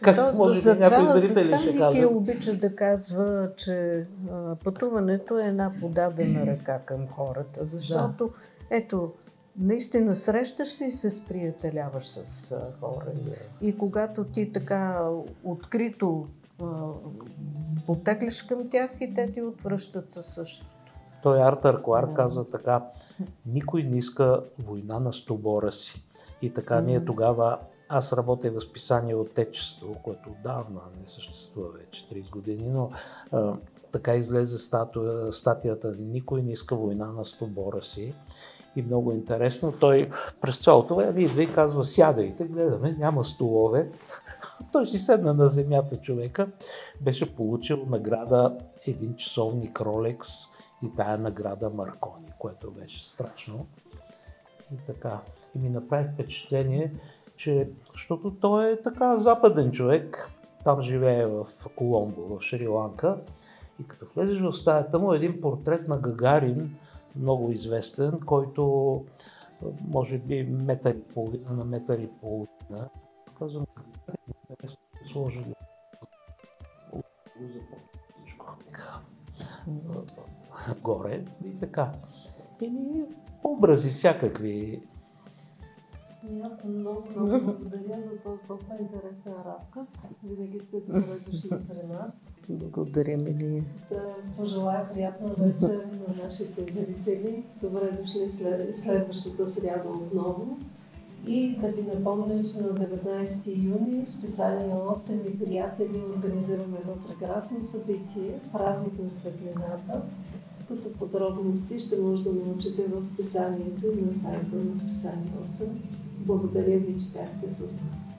Как 0.00 0.16
То- 0.16 0.32
може 0.34 0.54
би 0.54 0.60
затова- 0.60 0.98
някой 0.98 1.20
зрители 1.20 1.46
ще 1.46 1.76
кажат? 1.78 2.10
обича 2.10 2.54
да 2.54 2.76
казва, 2.76 3.50
че 3.56 4.06
а, 4.32 4.54
пътуването 4.54 5.38
е 5.38 5.44
една 5.44 5.72
подадена 5.80 6.46
ръка 6.46 6.78
към 6.78 7.08
хората, 7.08 7.64
защото 7.64 8.30
ето, 8.70 9.12
наистина 9.58 10.14
срещаш 10.14 10.68
се 10.68 10.84
и 10.84 10.92
се 10.92 11.10
сприятеляваш 11.10 12.06
с 12.06 12.18
а, 12.52 12.60
хора. 12.80 13.06
И 13.60 13.78
когато 13.78 14.24
ти 14.24 14.52
така 14.52 15.08
открито 15.44 16.26
а, 16.62 16.64
потеглиш 17.86 18.42
към 18.42 18.70
тях 18.70 18.90
и 19.00 19.14
те 19.14 19.32
ти 19.32 19.42
отвръщат 19.42 20.12
със 20.12 20.26
същото. 20.26 20.70
Той 21.22 21.42
Артър 21.42 21.82
Кларк 21.82 22.08
Да. 22.08 22.14
каза 22.14 22.44
така, 22.44 22.82
никой 23.46 23.82
не 23.82 23.96
иска 23.98 24.40
война 24.58 24.98
на 25.00 25.12
стобора 25.12 25.72
си. 25.72 26.04
И 26.42 26.50
така 26.50 26.80
ние 26.80 27.04
тогава, 27.04 27.58
аз 27.88 28.12
работя 28.12 28.50
в 28.50 28.60
списание 28.60 29.14
Отечество, 29.14 29.94
което 30.02 30.30
отдавна 30.30 30.80
не 31.00 31.06
съществува 31.06 31.68
вече 31.68 32.08
30 32.08 32.30
години, 32.30 32.70
но 32.70 32.90
а, 33.32 33.56
така 33.92 34.14
излезе 34.14 34.58
статуя, 34.58 35.32
статията 35.32 35.96
Никой 35.98 36.42
не 36.42 36.52
иска 36.52 36.76
война 36.76 37.12
на 37.12 37.24
стобора 37.24 37.82
си. 37.82 38.14
И 38.76 38.82
много 38.82 39.12
интересно, 39.12 39.72
той 39.80 40.10
през 40.40 40.56
цялото 40.56 40.94
време 40.94 41.20
идва 41.20 41.42
и 41.42 41.54
казва, 41.54 41.84
сядайте, 41.84 42.44
гледаме, 42.44 42.96
няма 42.98 43.24
столове. 43.24 43.90
Той 44.72 44.86
си 44.86 44.98
седна 44.98 45.34
на 45.34 45.48
земята 45.48 45.96
човека, 45.96 46.48
беше 47.00 47.36
получил 47.36 47.86
награда 47.86 48.58
един 48.86 49.16
часовник 49.16 49.80
Ролекс 49.80 50.28
и 50.84 50.94
тая 50.96 51.18
награда 51.18 51.70
Маркони, 51.70 52.32
което 52.38 52.70
беше 52.70 53.08
страшно. 53.08 53.66
И 54.74 54.76
така. 54.86 55.20
И 55.54 55.58
ми 55.58 55.70
направи 55.70 56.08
впечатление, 56.14 56.92
че, 57.36 57.68
защото 57.92 58.30
той 58.30 58.72
е 58.72 58.82
така 58.82 59.14
западен 59.14 59.72
човек, 59.72 60.32
там 60.64 60.82
живее 60.82 61.26
в 61.26 61.46
Коломбо, 61.76 62.22
в 62.22 62.40
Шри-Ланка, 62.40 63.16
и 63.80 63.86
като 63.88 64.06
влезеш 64.16 64.40
в 64.40 64.52
стаята 64.52 64.98
му, 64.98 65.12
е 65.12 65.16
един 65.16 65.40
портрет 65.40 65.88
на 65.88 65.98
Гагарин, 65.98 66.76
много 67.16 67.50
известен, 67.50 68.20
който 68.26 69.04
може 69.88 70.18
би 70.18 70.42
метър 70.42 70.94
и 70.94 71.02
половина 71.02 71.52
на 71.52 71.64
метър 71.64 71.98
и 71.98 72.08
половина. 72.20 72.88
Казвам, 73.38 73.66
сложили 75.12 75.54
горе 80.82 81.24
и 81.44 81.58
така. 81.60 81.92
И 82.60 83.02
образи 83.44 83.88
всякакви. 83.88 84.82
И 86.32 86.40
аз 86.40 86.64
много, 86.64 87.02
много 87.10 87.26
благодаря 87.44 88.02
за 88.02 88.16
този 88.24 88.46
толкова 88.46 88.76
интересен 88.80 89.32
разказ. 89.46 90.08
Винаги 90.24 90.60
сте 90.60 90.80
добре 90.80 91.00
дошли 91.00 91.50
при 91.50 91.88
нас. 91.88 92.32
Благодарим 92.48 93.26
и 93.26 93.34
ние. 93.34 93.64
Да 93.90 94.14
пожелая 94.36 94.92
приятна 94.92 95.28
вечер 95.28 95.88
на 96.08 96.24
нашите 96.24 96.72
зрители. 96.72 97.44
Добре 97.62 97.98
дошли 98.00 98.32
след, 98.32 98.76
следващата 98.76 99.50
сряда 99.50 99.88
отново. 99.88 100.58
И 101.26 101.56
да 101.60 101.68
ви 101.68 101.82
напомня, 101.82 102.42
че 102.44 102.62
на 102.62 102.74
19 102.74 103.64
юни 103.64 104.06
списание 104.06 104.74
8 104.74 105.34
и 105.34 105.38
приятели 105.38 106.02
организираме 106.16 106.78
едно 106.80 106.92
прекрасно 107.08 107.64
събитие, 107.64 108.40
празник 108.52 108.98
на 109.04 109.10
светлината, 109.10 110.02
като 110.68 110.92
подробности 110.92 111.78
ще 111.78 111.96
може 111.98 112.24
да 112.24 112.32
научите 112.32 112.86
в 112.86 113.02
списанието 113.02 113.86
и 113.86 114.02
на 114.02 114.14
сайта 114.14 114.56
на 114.56 114.78
списание 114.78 115.32
8. 115.44 115.68
Благодаря 116.26 116.78
ви, 116.78 116.96
че 116.98 117.06
бяхте 117.12 117.50
с 117.50 117.60
нас. 117.60 118.16